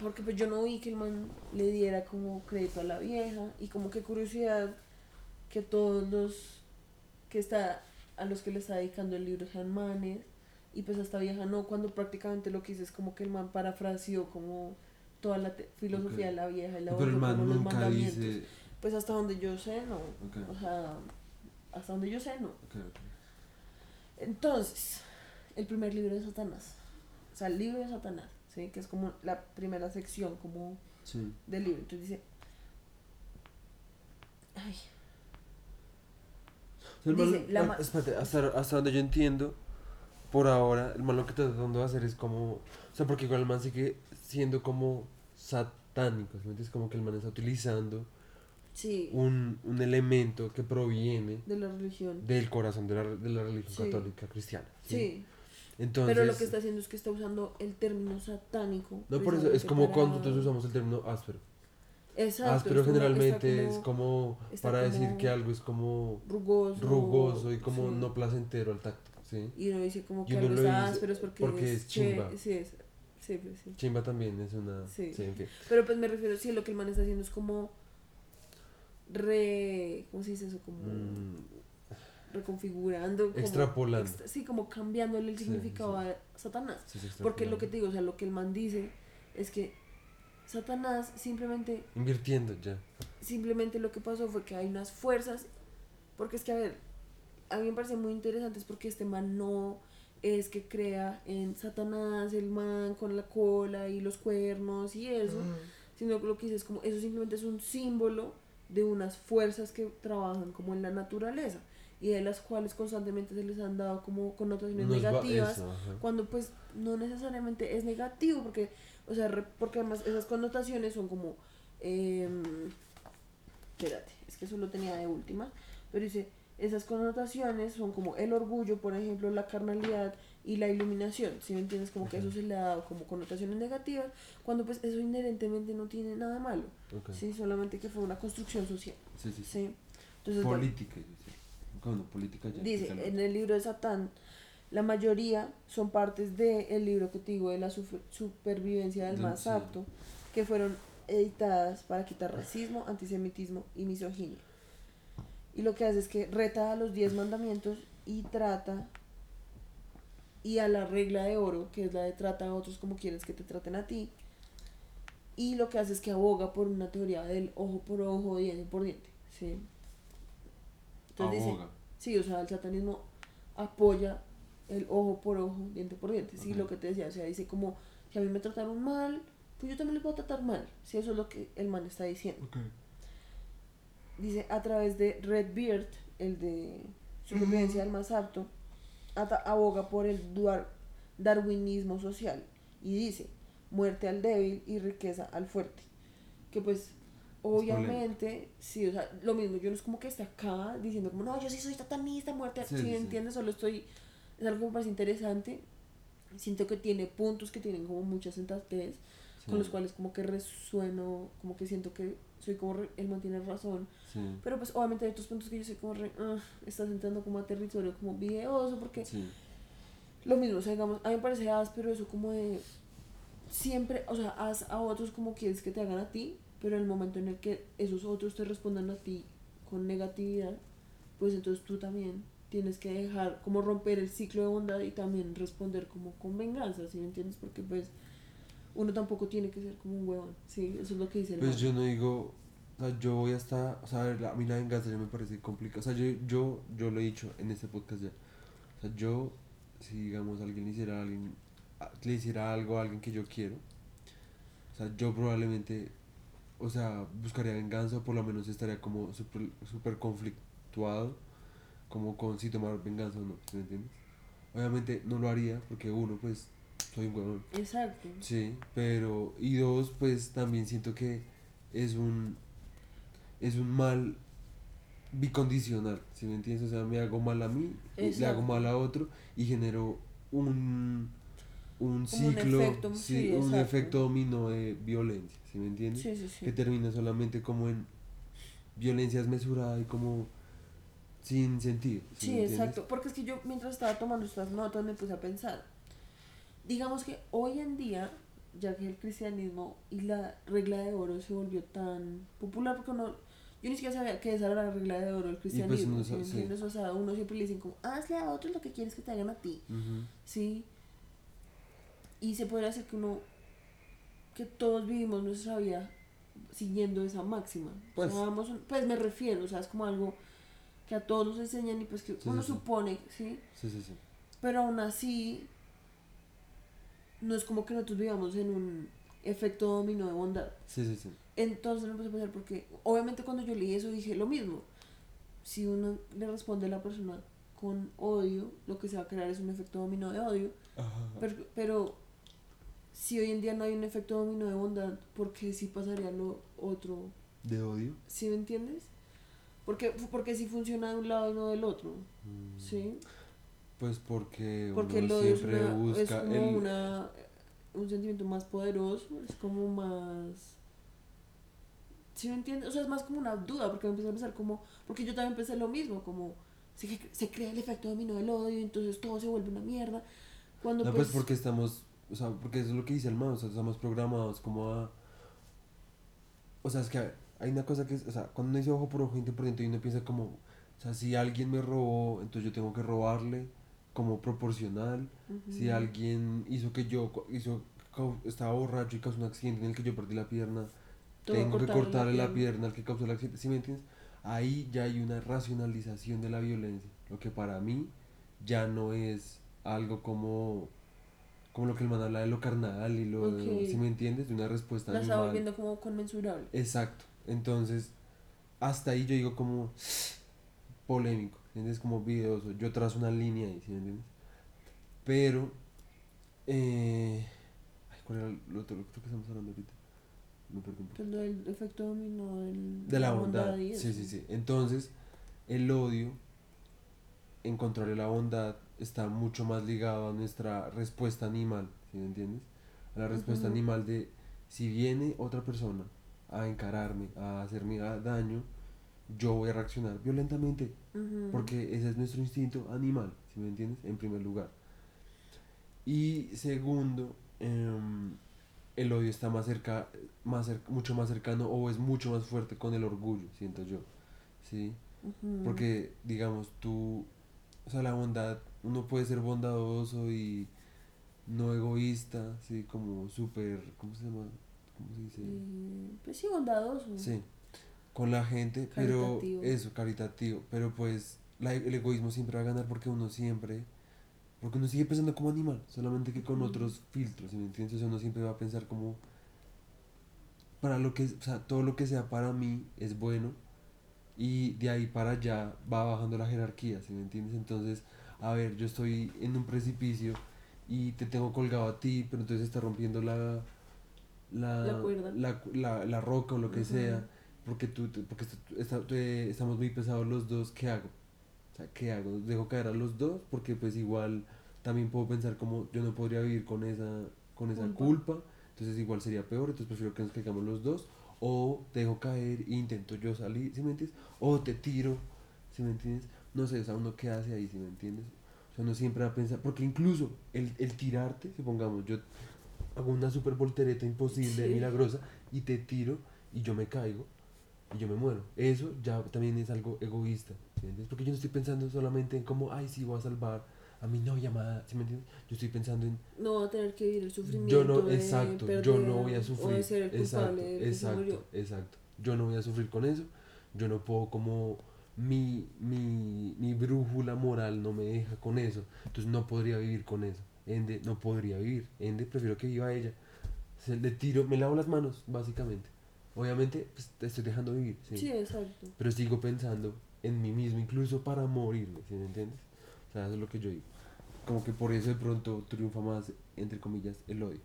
[0.00, 3.52] Porque pues yo no vi que el man le diera como crédito a la vieja
[3.58, 4.74] y como que curiosidad
[5.50, 6.60] que todos los
[7.30, 7.82] que está
[8.16, 10.18] a los que le está dedicando el libro sean manes
[10.74, 13.48] y pues esta vieja no, cuando prácticamente lo que hice es como que el man
[13.48, 14.76] parafraseó como
[15.20, 18.18] toda la filosofía de la vieja y la Pero el man como los nunca mandamientos.
[18.18, 18.46] dice.
[18.80, 19.96] Pues hasta donde yo sé, no.
[19.96, 20.48] Ok.
[20.50, 20.94] O sea,
[21.72, 22.50] hasta donde yo sé, no.
[24.18, 25.00] Entonces,
[25.56, 26.74] el primer libro de Satanás.
[27.32, 28.68] O sea, el libro de Satanás, ¿sí?
[28.68, 31.32] Que es como la primera sección como Sí.
[31.46, 31.78] del libro.
[31.80, 32.22] Entonces dice...
[34.54, 34.74] Ay,
[37.00, 39.54] O sea, Dice, la ah, ma- espérate, hasta, hasta donde yo entiendo,
[40.32, 42.54] por ahora, el man lo que está tratando de hacer es como.
[42.54, 42.60] O
[42.92, 46.70] sea, porque igual el man sigue siendo como satánico, ¿sí entiendes?
[46.70, 48.04] Como que el man está utilizando
[48.74, 52.26] sí, un, un elemento que proviene de la religión.
[52.26, 53.92] del corazón de la, de la religión Sí.
[53.92, 54.66] católica cristiana.
[54.82, 55.24] ¿sí?
[55.78, 56.12] Entonces.
[56.14, 59.00] pero lo que está haciendo es que está usando el término satánico.
[59.08, 61.38] No, por eso es como para- cuando nosotros usamos el término áspero.
[62.16, 62.52] Exacto.
[62.52, 66.80] áspero como- generalmente es como para decir que algo es como rugoso.
[66.84, 67.94] rugoso y como sí.
[67.96, 69.52] no placentero al tacto, ¿sí?
[69.56, 72.28] Y uno dice como que algo lo está áspero es porque, porque es chimba.
[72.36, 72.72] Sí, es,
[73.20, 73.72] sí, pues, sí.
[73.76, 74.84] Chimba también es una...
[74.88, 75.12] Sí.
[75.14, 75.46] Sí, en fin.
[75.68, 77.70] Pero pues me refiero, sí, lo que el man está haciendo es como
[79.12, 80.06] re...
[80.10, 80.58] ¿Cómo se dice eso?
[80.64, 81.36] Como Mm,
[82.32, 83.26] reconfigurando.
[83.32, 84.06] como Extrapolando.
[84.08, 86.08] extra- sí, como cambiándole el significado sí.
[86.08, 86.78] a Satanás.
[86.86, 88.90] sí, sí, Porque lo que te digo, o sea, lo que el man dice
[89.34, 89.72] es que
[90.46, 92.78] Satanás simplemente, Invirtiendo ya.
[93.20, 95.46] simplemente lo que pasó fue que hay unas fuerzas,
[96.16, 96.76] porque es que, a ver,
[97.50, 99.78] a mí me parece muy interesante es porque este man no
[100.22, 105.40] es que crea en Satanás, el man con la cola y los cuernos y eso,
[105.96, 108.32] sino que lo que dice es como, eso simplemente es un símbolo
[108.68, 111.60] de unas fuerzas que trabajan como en la naturaleza
[112.00, 115.74] y de las cuales constantemente se les han dado como connotaciones Unos va- negativas eso,
[116.00, 118.70] cuando pues no necesariamente es negativo porque
[119.08, 121.34] o sea re- porque además esas connotaciones son como
[121.80, 122.42] em,
[123.76, 125.48] espérate es que eso lo tenía de última
[125.92, 126.28] pero dice
[126.58, 131.60] esas connotaciones son como el orgullo por ejemplo la carnalidad y la iluminación si me
[131.60, 134.06] entiendes como que eso se le ha dado como connotaciones negativas
[134.44, 136.64] cuando pues eso inherentemente no tiene nada malo
[136.96, 137.10] Ok.
[137.12, 139.50] sí solamente que fue una construcción social Sí, sí, sí.
[139.50, 139.74] sí
[140.18, 140.96] entonces Política,
[141.88, 142.62] bueno, política ya.
[142.62, 144.10] Dice, en el libro de Satán,
[144.70, 149.48] la mayoría son partes del libro que te digo de la supervivencia del más sí.
[149.48, 149.84] apto,
[150.34, 150.76] que fueron
[151.06, 154.38] editadas para quitar racismo, antisemitismo y misoginia.
[155.54, 158.86] Y lo que hace es que reta a los diez mandamientos y trata
[160.42, 163.24] y a la regla de oro, que es la de trata a otros como quieres
[163.24, 164.08] que te traten a ti.
[165.36, 168.64] Y lo que hace es que aboga por una teoría del ojo por ojo, diente
[168.64, 169.08] por diente.
[169.38, 169.58] ¿sí?
[171.10, 171.70] Entonces dice, Aboga.
[171.98, 173.00] Sí, o sea, el satanismo
[173.56, 174.22] apoya
[174.68, 176.36] el ojo por ojo, diente por diente.
[176.36, 177.76] Sí, lo que te decía, o sea, dice como,
[178.12, 179.22] si a mí me trataron mal,
[179.58, 180.68] pues yo también les puedo tratar mal.
[180.84, 182.48] Sí, eso es lo que el man está diciendo.
[184.18, 185.86] Dice, a través de Redbeard,
[186.18, 186.80] el de
[187.24, 188.46] supervivencia del más apto,
[189.14, 190.66] aboga por el duar-
[191.18, 192.44] darwinismo social
[192.82, 193.26] y dice,
[193.70, 195.82] muerte al débil y riqueza al fuerte.
[196.50, 196.90] Que pues,
[197.42, 201.22] obviamente, sí, o sea, lo mismo, yo no es como que esté acá diciendo como,
[201.24, 203.84] no, yo sí soy satanista, muerte, Sí, sí, sí, entiendes, solo estoy,
[204.38, 205.60] es algo que me parece interesante.
[206.36, 210.22] Siento que tiene puntos que tienen como mucha sensatez, Sí, con los cuales como que
[210.22, 213.86] resueno, como que siento que soy como, re- él mantiene razón.
[214.44, 216.36] Pero pues obviamente hay otros puntos que yo soy como re, "Ah",
[216.66, 219.04] estás entrando como a territorio como videoso, porque
[220.26, 222.60] lo mismo, o sea, digamos, a mí me parece áspero eso como de
[223.50, 226.82] siempre, o sea, haz a otros como quieres que te hagan a ti, pero en
[226.82, 229.24] el momento en el que esos otros te respondan a ti
[229.68, 230.56] con negatividad,
[231.18, 235.34] pues entonces tú también tienes que dejar como romper el ciclo de bondad y también
[235.34, 237.36] responder como con venganza, ¿sí me entiendes?
[237.36, 237.90] Porque pues
[238.74, 240.78] uno tampoco tiene que ser como un huevón, ¿sí?
[240.80, 241.58] Eso es lo que dice el Pues man.
[241.58, 242.32] yo no digo,
[242.78, 245.80] o sea, yo voy hasta, o sea, a mí la venganza ya me parece complicada.
[245.80, 248.12] O sea, yo, yo, yo lo he dicho en este podcast ya.
[248.78, 249.32] O sea, yo,
[249.80, 251.34] si digamos alguien le hiciera, alguien,
[252.04, 255.90] le hiciera algo a alguien que yo quiero, o sea, yo probablemente,
[256.58, 261.16] o sea, buscaría venganza o por lo menos estaría como súper super conflictuado,
[261.88, 263.90] como con si tomar venganza o no, ¿sí ¿me entiendes?
[264.54, 266.48] Obviamente no lo haría porque uno, pues,
[266.94, 267.44] soy un huevón.
[267.52, 268.08] Exacto.
[268.20, 271.22] Sí, pero y dos, pues también siento que
[271.72, 272.36] es un
[273.40, 274.16] es un mal
[275.12, 276.66] bicondicional, ¿sí me entiendes?
[276.66, 279.98] O sea, me hago mal a mí, le hago mal a otro y genero
[280.32, 281.10] un
[281.80, 286.02] un un ciclo, efecto, sí, sí, un efecto dominó de violencia, ¿sí me entiendes?
[286.02, 286.44] Sí, sí, sí.
[286.44, 287.86] Que termina solamente como en
[288.76, 290.26] violencia desmesurada y como
[291.22, 292.02] sin sentido.
[292.16, 292.86] ¿sí Sí, me exacto.
[292.88, 295.64] Porque es que yo mientras estaba tomando estas notas me puse a pensar.
[296.64, 298.10] Digamos que hoy en día,
[298.58, 303.06] ya que el cristianismo y la regla de oro se volvió tan popular, porque uno,
[303.62, 305.96] yo ni siquiera sabía que esa era la regla de oro del cristianismo.
[305.96, 306.30] uno ¿sí sa- me sí.
[306.32, 306.62] entiendes?
[306.62, 309.10] O sea, uno siempre le dicen como, hazle a otros lo que quieres que te
[309.12, 309.62] hagan a ti.
[310.24, 310.64] ¿sí?
[312.20, 313.20] Y se podría hacer que uno,
[314.34, 315.90] que todos vivimos nuestra vida
[316.54, 317.70] siguiendo esa máxima.
[317.94, 320.14] Pues- o sea, vamos un- pues me refiero, o sea, es como algo
[320.88, 323.38] que a todos nos enseñan y pues que Sí, uno sí, supone, ¿sí?
[323.54, 323.92] Sí, sí, sí.
[324.40, 325.46] Pero aún así,
[327.20, 328.88] no es como que nosotros vivamos en un
[329.24, 330.48] efecto dominó de bondad.
[330.66, 331.10] Sí, sí, sí.
[331.36, 334.62] Entonces me puse a pensar porque obviamente cuando yo leí eso dije lo mismo.
[335.44, 337.20] Si uno le responde a la persona
[337.60, 340.50] con odio, lo que se va a crear es un efecto dominó de odio.
[340.76, 340.90] Ajá.
[341.20, 341.94] Pero, pero
[342.98, 346.10] si hoy en día no hay un efecto dominó de bondad, ¿por qué sí pasaría
[346.10, 347.10] lo otro?
[347.44, 347.94] De odio.
[348.08, 348.82] ¿Sí me entiendes?
[349.64, 351.90] Porque, porque sí funciona de un lado y no del otro.
[352.24, 352.58] Mm.
[352.58, 352.98] ¿Sí?
[353.78, 356.56] Pues porque, Porque el uno es, siempre una- es busca como el...
[356.56, 357.10] una,
[357.74, 360.56] un sentimiento más poderoso, es como más...
[362.16, 362.68] ¿Sí me entiendes?
[362.68, 364.64] O sea, es más como una duda, porque me empecé a pensar como...
[364.88, 366.34] Porque yo también pensé lo mismo, como...
[366.74, 370.02] Se, se crea el efecto dominó del odio, entonces todo se vuelve una mierda.
[370.62, 371.06] Cuando No, pues...
[371.08, 373.48] pues porque estamos, o sea, porque eso es lo que dice el man, o sea,
[373.48, 374.90] estamos programados como a...
[376.62, 378.88] O sea, es que hay una cosa que es, o sea, cuando uno dice ojo
[378.88, 382.20] por ojo, diente por diente, y uno piensa como, o sea, si alguien me robó,
[382.20, 383.46] entonces yo tengo que robarle
[383.92, 385.08] como proporcional.
[385.48, 385.76] Si Ujú.
[385.76, 387.62] alguien hizo que yo, hizo,
[388.24, 390.66] estaba borracho y causó un accidente en el que yo perdí la pierna,
[391.24, 393.84] tengo que cortarle la la, pierna al que causó el accidente, ¿sí me entiendes?
[394.22, 397.88] Ahí ya hay una racionalización de la violencia, lo que para mí
[398.44, 400.68] ya no es algo como
[401.58, 403.66] como lo que el man habla de lo carnal y lo, Ok.
[403.66, 404.28] ¿sí me entiendes?
[404.28, 406.46] De una respuesta La está volviendo como conmensurable.
[406.52, 407.04] Exacto.
[407.26, 407.90] Entonces,
[408.60, 409.72] hasta ahí yo digo como
[410.86, 411.80] polémico, ¿entiendes?
[411.80, 412.52] Como videoso.
[412.52, 414.04] Yo trazo una línea ahí, ¿sí me entiendes?
[415.02, 415.50] Pero,
[416.46, 417.26] eh,
[417.90, 418.76] ay, ¿cuál era el otro?
[418.76, 419.72] Creo que estamos hablando ahorita.
[420.50, 420.76] Me poco.
[420.94, 423.56] Pues lo del efecto dominó del, De la bondad.
[423.58, 424.24] y Sí, sí, sí.
[424.28, 424.92] Entonces,
[425.48, 426.12] el odio,
[427.42, 432.06] en contrario a la bondad, está mucho más ligado a nuestra respuesta animal, ¿sí me
[432.06, 432.42] entiendes?
[432.96, 434.08] A la respuesta animal de
[434.48, 435.84] si viene otra persona
[436.30, 438.42] a encararme, a hacerme daño,
[439.18, 440.72] yo voy a reaccionar violentamente.
[441.32, 443.78] Porque ese es nuestro instinto animal, ¿sí me entiendes?
[443.84, 444.50] En primer lugar.
[445.84, 448.12] Y segundo, em,
[448.76, 449.88] el odio está más cerca,
[450.24, 453.78] más cer- mucho más cercano o es mucho más fuerte con el orgullo, siento yo.
[454.50, 454.72] ¿Sí?
[455.44, 457.04] Porque, digamos, tú,
[457.68, 460.48] o sea, la bondad, uno puede ser bondadoso y
[461.26, 462.64] no egoísta, ¿sí?
[462.64, 464.24] Como súper, ¿cómo se llama?
[464.76, 465.22] ¿Cómo se dice?
[465.22, 466.86] Eh, pues sí, bondadoso.
[466.98, 467.22] Sí,
[467.92, 469.42] con la gente, pero Caritativo.
[469.44, 473.64] eso, caritativo, pero pues la- el egoísmo siempre va a ganar porque uno siempre,
[474.40, 477.76] porque uno sigue pensando como animal, solamente que con otros filtros, ¿sí me entiendes?
[477.76, 478.96] O sea, uno siempre va a pensar como,
[480.60, 483.32] para lo que, o sea, todo lo que sea para mí es bueno
[484.18, 487.34] y de ahí para allá va bajando la jerarquía, ¿sí me entiendes?
[487.36, 487.84] Entonces,
[488.20, 490.12] a ver, yo estoy en un precipicio
[490.68, 493.40] y te tengo colgado a ti, pero entonces está rompiendo la...
[494.30, 495.10] La, La cuerda.
[495.14, 497.06] la, la- la roca o lo que sea,
[497.46, 498.26] porque tú, porque
[498.58, 500.88] está- estamos muy pesados los dos, ¿qué hago?
[501.54, 502.18] O sea, ¿qué hago?
[502.20, 503.22] ¿Dejo caer a los dos?
[503.30, 504.24] Porque pues igual
[504.62, 507.04] también puedo pensar como yo no podría vivir con esa,
[507.34, 508.14] con esa Culpa.
[508.14, 508.18] culpa,
[508.50, 510.88] entonces igual sería peor, entonces prefiero que nos caigamos los dos,
[511.20, 513.96] o te dejo caer e intento yo salir, ¿sí me entiendes?
[514.20, 514.96] O te tiro,
[515.52, 516.06] ¿sí me entiendes?
[516.34, 518.04] No sé, o sea, uno qué hace ahí, ¿sí me entiendes?
[518.52, 521.98] O sea, uno siempre va a pensar, porque incluso el, el tirarte, supongamos, yo
[522.76, 524.54] hago una super voltereta imposible, Sí.
[524.54, 525.00] milagrosa,
[525.32, 525.98] y te tiro
[526.32, 527.06] y yo me caigo
[527.74, 528.22] y yo me muero.
[528.36, 530.88] Eso ya también es algo egoísta, ¿sí me entiendes?
[530.88, 533.44] Porque yo no estoy pensando solamente en cómo, ay, sí, voy a salvar
[533.80, 535.08] a mi novia amada, ¿sí me entiendes?
[535.28, 537.52] Yo estoy pensando en, No va a tener que vivir el sufrimiento.
[537.52, 539.56] yo no, de exacto, yo no voy a O sufrir.
[539.56, 541.78] de ser el exacto, exacto, exacto.
[542.02, 543.02] Yo no voy a sufrir con eso.
[543.54, 544.58] Yo no puedo como
[544.96, 548.64] mi, mi, mi brújula moral no me deja con eso.
[548.86, 550.20] Entonces no podría vivir con eso.
[550.46, 551.66] Ende no podría vivir.
[551.78, 552.92] Ende prefiero que viva ella.
[553.64, 555.68] Se le tiro, me lavo las manos, básicamente.
[556.14, 557.76] Obviamente, pues, te estoy dejando vivir.
[557.88, 557.96] ¿sí?
[557.96, 558.66] Sí, exacto.
[558.76, 562.38] Pero sigo pensando en mí mismo, incluso para morirme, ¿sí me entiendes?
[562.88, 563.62] O sea, eso es lo que yo digo.
[564.26, 567.40] Como que por eso de pronto triunfa más, entre comillas, el odio.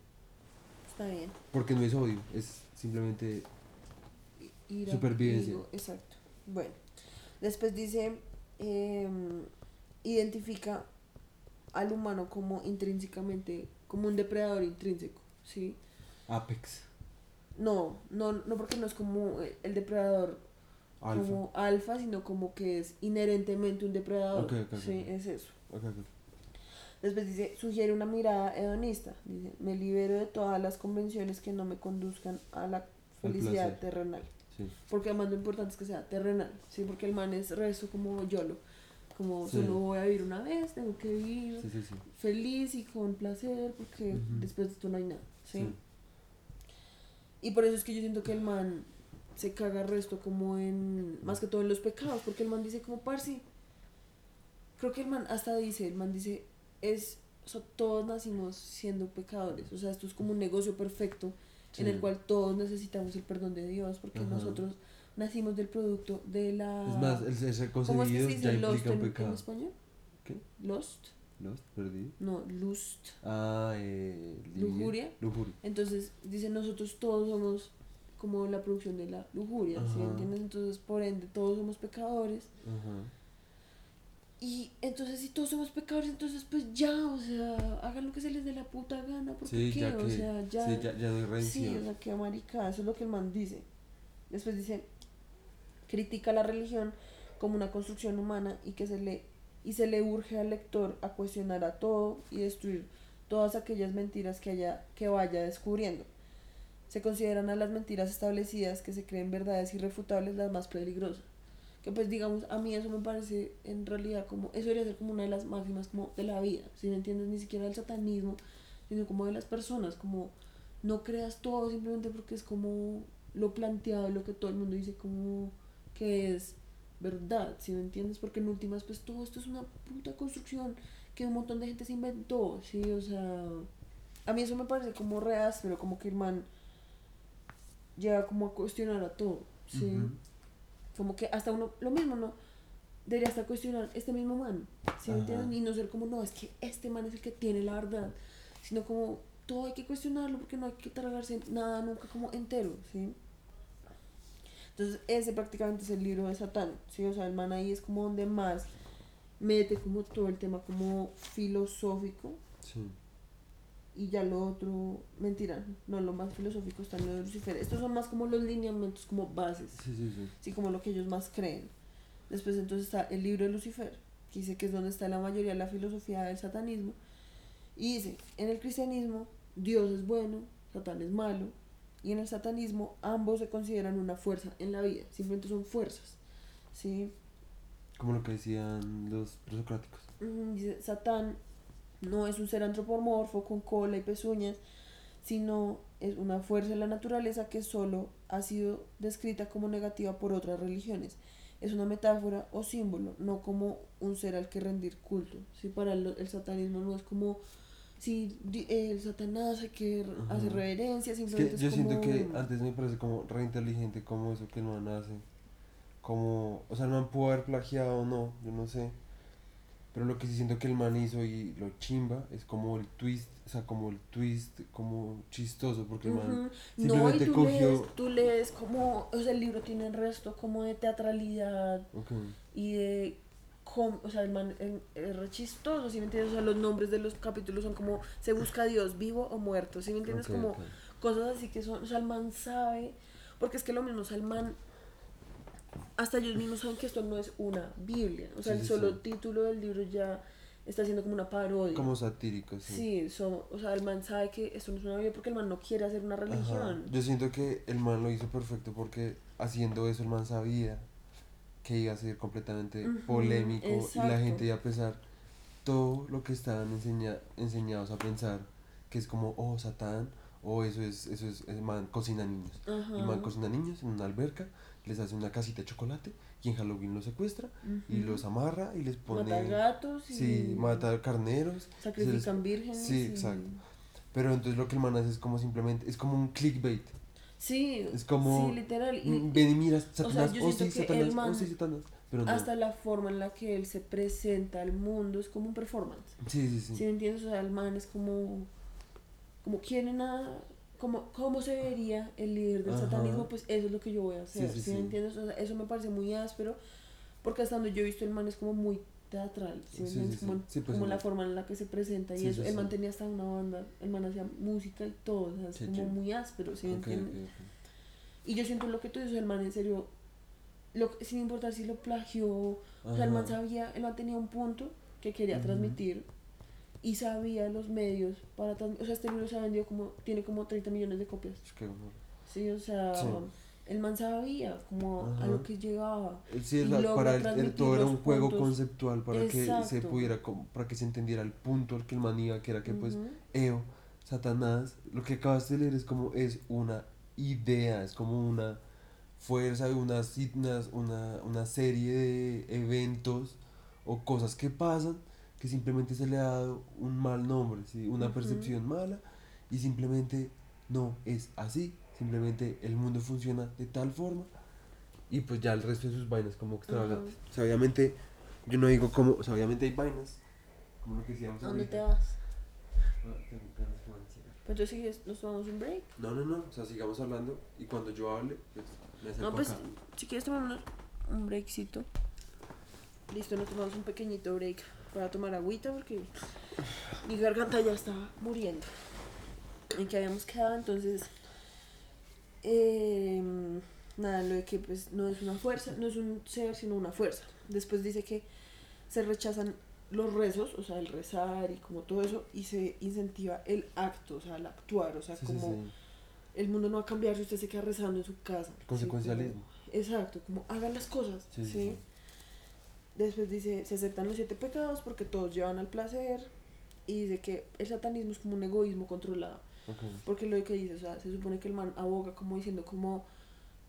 [0.86, 1.30] Está bien.
[1.52, 3.42] Porque no es odio, es simplemente
[4.68, 5.54] Ira, Supervivencia.
[5.72, 6.16] exacto.
[6.46, 6.70] Bueno,
[7.40, 8.16] después dice,
[8.58, 9.42] em,
[10.04, 10.84] identifica
[11.72, 15.74] al humano como intrínsecamente, como un depredador intrínseco, ¿sí?
[16.28, 16.82] Apex,
[17.58, 20.38] No, no, no porque no es como eh, el depredador
[21.00, 21.22] alfa.
[21.26, 24.44] como alfa, sino como que es inherentemente un depredador.
[24.44, 24.78] Ok, ok, ok.
[24.80, 25.52] Sí, es eso.
[27.02, 29.14] Después dice, sugiere una mirada hedonista.
[29.26, 32.86] Dice, me libero de todas las convenciones que no me conduzcan a la
[33.20, 34.22] felicidad terrenal.
[34.56, 36.84] Sí, Porque además lo importante es que sea terrenal, ¿sí?
[36.86, 38.56] Porque el man es rezo como YOLO.
[39.18, 39.58] Como Sí.
[39.60, 41.68] solo voy a vivir una vez, tengo que vivir sí,
[42.16, 45.20] feliz y con placer, porque después de esto no hay nada.
[45.44, 45.66] Sí.
[47.42, 48.84] Y por eso es que yo siento que el man
[49.36, 52.80] se caga resto como en, más que todo en los pecados, porque el man dice
[52.80, 53.40] como, parce,
[54.78, 56.44] creo que el man hasta dice, el man dice,
[56.82, 61.32] es, o sea, todos nacimos siendo pecadores, o sea, esto es como un negocio perfecto
[61.78, 64.28] en el cual todos necesitamos el perdón de Dios, porque Ajá.
[64.28, 64.76] nosotros
[65.16, 66.88] nacimos del producto de la...
[66.88, 69.12] Es más, el ser ¿Cómo es que concebido se dice lost implica un en, en
[69.12, 69.34] pecado.
[69.34, 69.70] español?
[70.24, 70.36] ¿Qué?
[70.62, 71.06] Lost,
[71.40, 71.62] ¿Lost?
[71.74, 72.12] ¿Perdí?
[72.20, 73.08] no, lust.
[73.24, 74.40] Ah, eh.
[74.56, 75.10] ¿Lujuria?
[75.20, 75.52] Lujuria.
[75.62, 77.72] Entonces, dice, nosotros todos somos
[78.24, 80.10] como la producción de la lujuria, ¿sí Ajá.
[80.10, 80.40] entiendes?
[80.40, 82.48] Entonces, por ende, todos somos pecadores.
[82.66, 83.02] Ajá.
[84.40, 88.30] Y entonces, si todos somos pecadores, entonces, pues ya, o sea, hagan lo que se
[88.30, 90.04] les dé la puta gana, porque Sí, qué, ya que.
[90.04, 90.66] o sea, ya.
[90.66, 93.10] Sí, ya, ya no hay Sí, o sea, qué maricada, eso es lo que el
[93.10, 93.58] man dice.
[94.30, 94.84] Después dice,
[95.86, 96.94] critica la religión
[97.38, 99.22] como una construcción humana y que se le
[99.64, 102.86] y se le urge al lector a cuestionar a todo y destruir
[103.28, 106.04] todas aquellas mentiras que haya que vaya descubriendo.
[106.94, 111.24] Se consideran a las mentiras establecidas que se creen verdades irrefutables las más peligrosas.
[111.82, 115.10] Que pues digamos, a mí eso me parece en realidad como, eso debería ser como
[115.10, 118.36] una de las máximas como de la vida, si no entiendes ni siquiera del satanismo,
[118.88, 120.30] sino como de las personas, como
[120.84, 123.02] no creas todo simplemente porque es como
[123.34, 125.50] lo planteado, lo que todo el mundo dice como
[125.94, 126.54] que es
[127.00, 130.76] verdad, si me entiendes, porque en últimas pues todo esto es una puta construcción
[131.16, 133.48] que un montón de gente se inventó, sí, o sea,
[134.26, 136.44] a mí eso me parece como reas, pero como que el man
[137.96, 140.10] llega como a cuestionar a todo, sí, Ujú.
[140.96, 142.32] como que hasta uno, lo mismo, ¿no?
[143.06, 144.66] Debería hasta cuestionar este mismo man,
[145.00, 145.52] ¿sí me entiendes?
[145.52, 148.10] Y no ser como, no, es que este man es el que tiene la verdad,
[148.62, 152.70] sino como todo hay que cuestionarlo porque no hay que tragarse nada nunca como entero,
[152.92, 153.14] ¿sí?
[154.70, 157.04] Entonces ese prácticamente es el libro de Satán, ¿sí?
[157.04, 158.66] O sea, el man ahí es como donde más
[159.38, 162.80] mete como todo el tema como filosófico Sí.
[163.96, 167.56] Y ya lo otro, mentira, no, lo más filosófico está en lo de Lucifer.
[167.56, 170.28] Estos son más como los lineamientos, como bases, Sí, sí, sí.
[170.40, 171.68] sí, como lo que ellos más creen.
[172.30, 173.96] Después entonces está el libro de Lucifer,
[174.32, 176.92] que dice que es donde está la mayoría de la filosofía del satanismo.
[177.76, 179.26] Y dice, en el cristianismo
[179.56, 180.42] Dios es bueno,
[180.72, 181.46] Satán es malo,
[182.02, 186.16] y en el satanismo ambos se consideran una fuerza en la vida, simplemente son fuerzas.
[186.72, 187.12] ¿sí?
[187.98, 190.00] Como lo que decían los presocráticos.
[190.52, 191.36] Dice, Satán
[192.10, 194.56] no es un ser antropomorfo con cola y pezuñas,
[195.22, 200.32] sino es una fuerza de la naturaleza que solo ha sido descrita como negativa por
[200.32, 201.16] otras religiones.
[201.60, 205.38] Es una metáfora o símbolo, no como un ser al que rendir culto.
[205.60, 205.68] ¿sí?
[205.68, 207.38] Para el, el satanismo no es como
[207.98, 208.38] si
[208.68, 210.34] el satanás hay que r- Ajá.
[210.36, 214.46] hacer reverencia, Es que yo siento que antes me parece como re inteligente como eso
[214.48, 215.12] que man hace.
[216.02, 218.90] Como, o sea, el man pudo haber plagiado o no, yo no sé.
[219.94, 222.86] Pero lo que sí siento que el man hizo y lo chimba es como el
[222.88, 226.30] twist, o sea, como el twist, como chistoso, porque el man.
[226.30, 227.68] No, y simplemente tú cogió.
[227.70, 232.10] lees, tú lees como, o sea, el libro tiene el resto como de teatralidad, Ok,
[232.56, 233.16] y de
[233.62, 234.54] com- o sea el man
[234.94, 236.32] es re chistoso ¿sí me entiendes?
[236.32, 239.38] o sea los nombres de los capítulos son como se busca a Dios vivo o
[239.38, 240.26] muerto ¿sí me entiendes?
[240.26, 240.58] ok, como ok.
[241.00, 242.92] cosas así que son o sea el man sabe
[243.40, 244.54] porque es que lo mismo o sea el man
[245.96, 248.90] hasta ellos mismos saben que esto no es una Biblia o sea Sí, el solo
[248.90, 248.96] sí.
[249.02, 250.22] título del libro ya
[250.66, 252.74] está siendo como una parodia Como satírico, sí.
[253.04, 255.34] sí so- o sea el man sabe que esto no es una Biblia porque el
[255.36, 256.24] man no quiere hacer una Ajá.
[256.24, 260.78] religión Yo siento que el man lo hizo perfecto porque haciendo eso el man sabía
[261.62, 263.80] que iba a ser completamente Ujú, polémico y la
[264.14, 264.18] exacto.
[264.24, 264.94] gente iba a pensar
[265.64, 268.40] todo lo que estaban enseña- enseñados a pensar
[268.90, 270.08] que es como oh Satán
[270.42, 272.96] o eso es eso es el man cocina niños Ajá.
[272.98, 274.46] el man cocina niños en una alberca
[274.86, 276.12] les hace una casita de chocolate
[276.42, 277.48] y en Halloween los secuestra
[277.88, 282.84] y los amarra y les pone mata gatos y sí mata carneros les- sacrifican vírgenes
[282.86, 283.48] sí, y- exacto.
[284.12, 286.82] pero entonces lo que el man hace es como simplemente es como un clickbait
[287.36, 288.96] Sí, Es como, sí, literal.
[288.96, 291.80] Y Ven y mira, Satanás, yo oh sí, Satanás, el man- oh sí, Satanás.
[292.10, 292.30] Pero no.
[292.30, 296.00] hasta la forma en la que él se presenta al mundo es como un performance.
[296.26, 296.74] Sí, sí, sí.
[296.76, 297.22] ¿Sí me entiendes?
[297.24, 298.46] O sea, el man es como.
[299.42, 300.38] Como quieren a.
[300.84, 302.82] Como, ¿Cómo se vería el líder del Ajá.
[302.84, 303.26] satanismo?
[303.26, 304.50] Pues eso es lo que yo voy a hacer.
[304.50, 305.16] Sí, Sí, sí, entiendes?
[305.16, 306.56] O sea, eso me parece muy áspero.
[307.22, 308.78] Porque hasta donde yo he visto el man es como muy
[309.08, 309.62] teatral.
[309.66, 310.18] ¿sí me Sí, entiendes?
[310.20, 312.42] sí, como pues, como la forma en la que se presenta y eso.
[312.42, 313.66] el man tenía hasta una banda.
[313.80, 315.32] El man hacía música y todo.
[315.34, 316.54] O sea, es como muy áspero.
[316.54, 317.14] ¿sí me Ok, ok, entiendes?
[317.24, 317.30] ok.
[318.26, 319.86] Y yo siento lo que tú dices, el man en serio,
[320.74, 322.60] lo, sin importar si lo plagió, o
[322.94, 323.36] sea, el man Ajá.
[323.36, 324.70] sabía, el man tenía un punto
[325.00, 326.04] que quería transmitir
[326.84, 330.46] y sabía los medios para o sea, este libro se ha vendido como, tiene como
[330.46, 331.66] 30 millones de copias, Es que,
[332.32, 333.06] sí, o sea, Sí.
[333.66, 335.26] el man sabía como a Ajá.
[335.26, 336.20] lo que llegaba.
[336.32, 340.20] Eh, Sí, Y la- para transmitir todo era un juego conceptual para que se pudiera,
[340.52, 342.94] para que se entendiera el punto al que el man iba, que era que pues
[342.94, 343.08] Ujú.
[343.32, 343.62] Eo,
[344.04, 346.84] Satanás, lo que acabas de leer es como, es una
[347.16, 348.58] idea, es como una
[349.18, 349.66] fuerza,
[350.02, 353.36] si- unas- una, una serie de eventos
[353.86, 354.98] o cosas que pasan
[355.38, 357.86] que simplemente se le ha dado un mal nombre, ¿sí?
[357.88, 358.14] una Ujú.
[358.14, 359.00] percepción mala
[359.50, 360.30] y simplemente
[360.68, 364.24] no es así, simplemente el mundo funciona de tal forma
[365.10, 367.14] y pues ya el resto de sus vainas como extravagantes.
[367.30, 367.94] O sea, obviamente,
[368.46, 370.18] yo no digo como, o sea, obviamente hay vainas,
[370.82, 371.94] como lo que decíamos ¿A dónde te ahorita.
[371.98, 372.16] vas?
[373.06, 374.34] Ah, tengo un cigarro.
[374.46, 375.82] Pero entonces sigues- nos tomamos un break.
[375.98, 378.66] No, no, no, o sea, sigamos hablando y cuando yo hable, pues
[379.02, 379.60] me acerco No, pues acá.
[379.96, 380.60] si quieres tomarnos
[381.10, 381.84] un breakcito.
[383.14, 384.62] Listo, nos tomamos un pequeñito break
[384.94, 386.00] para tomar agüita porque
[387.08, 387.92] mi garganta ya está
[388.22, 388.64] muriendo.
[389.78, 391.02] En que habíamos quedado, entonces.
[392.42, 393.60] em,
[393.96, 396.92] nada, lo de que pues no es una fuerza, no es un ser, sino una
[396.92, 397.24] fuerza.
[397.48, 398.22] Después dice que
[398.88, 399.54] se rechazan
[399.90, 404.16] los rezos, o sea, el rezar y como todo eso, y se incentiva el acto,
[404.16, 405.70] o sea, el actuar, o sea, Sí, como sí.
[406.34, 408.52] el mundo no va a cambiar si usted se queda rezando en su casa.
[408.66, 409.40] Consecuencialismo.
[409.42, 411.26] Como- exacto, como hagan las cosas.
[411.34, 411.76] Sí.
[412.96, 416.20] Después dice, se aceptan los siete pecados porque todos llevan al placer.
[416.86, 419.40] Y dice que el satanismo es como un egoísmo controlado.
[419.66, 419.82] Ok.
[420.04, 423.04] Porque lo que dice, o sea, se supone que el man aboga como diciendo como,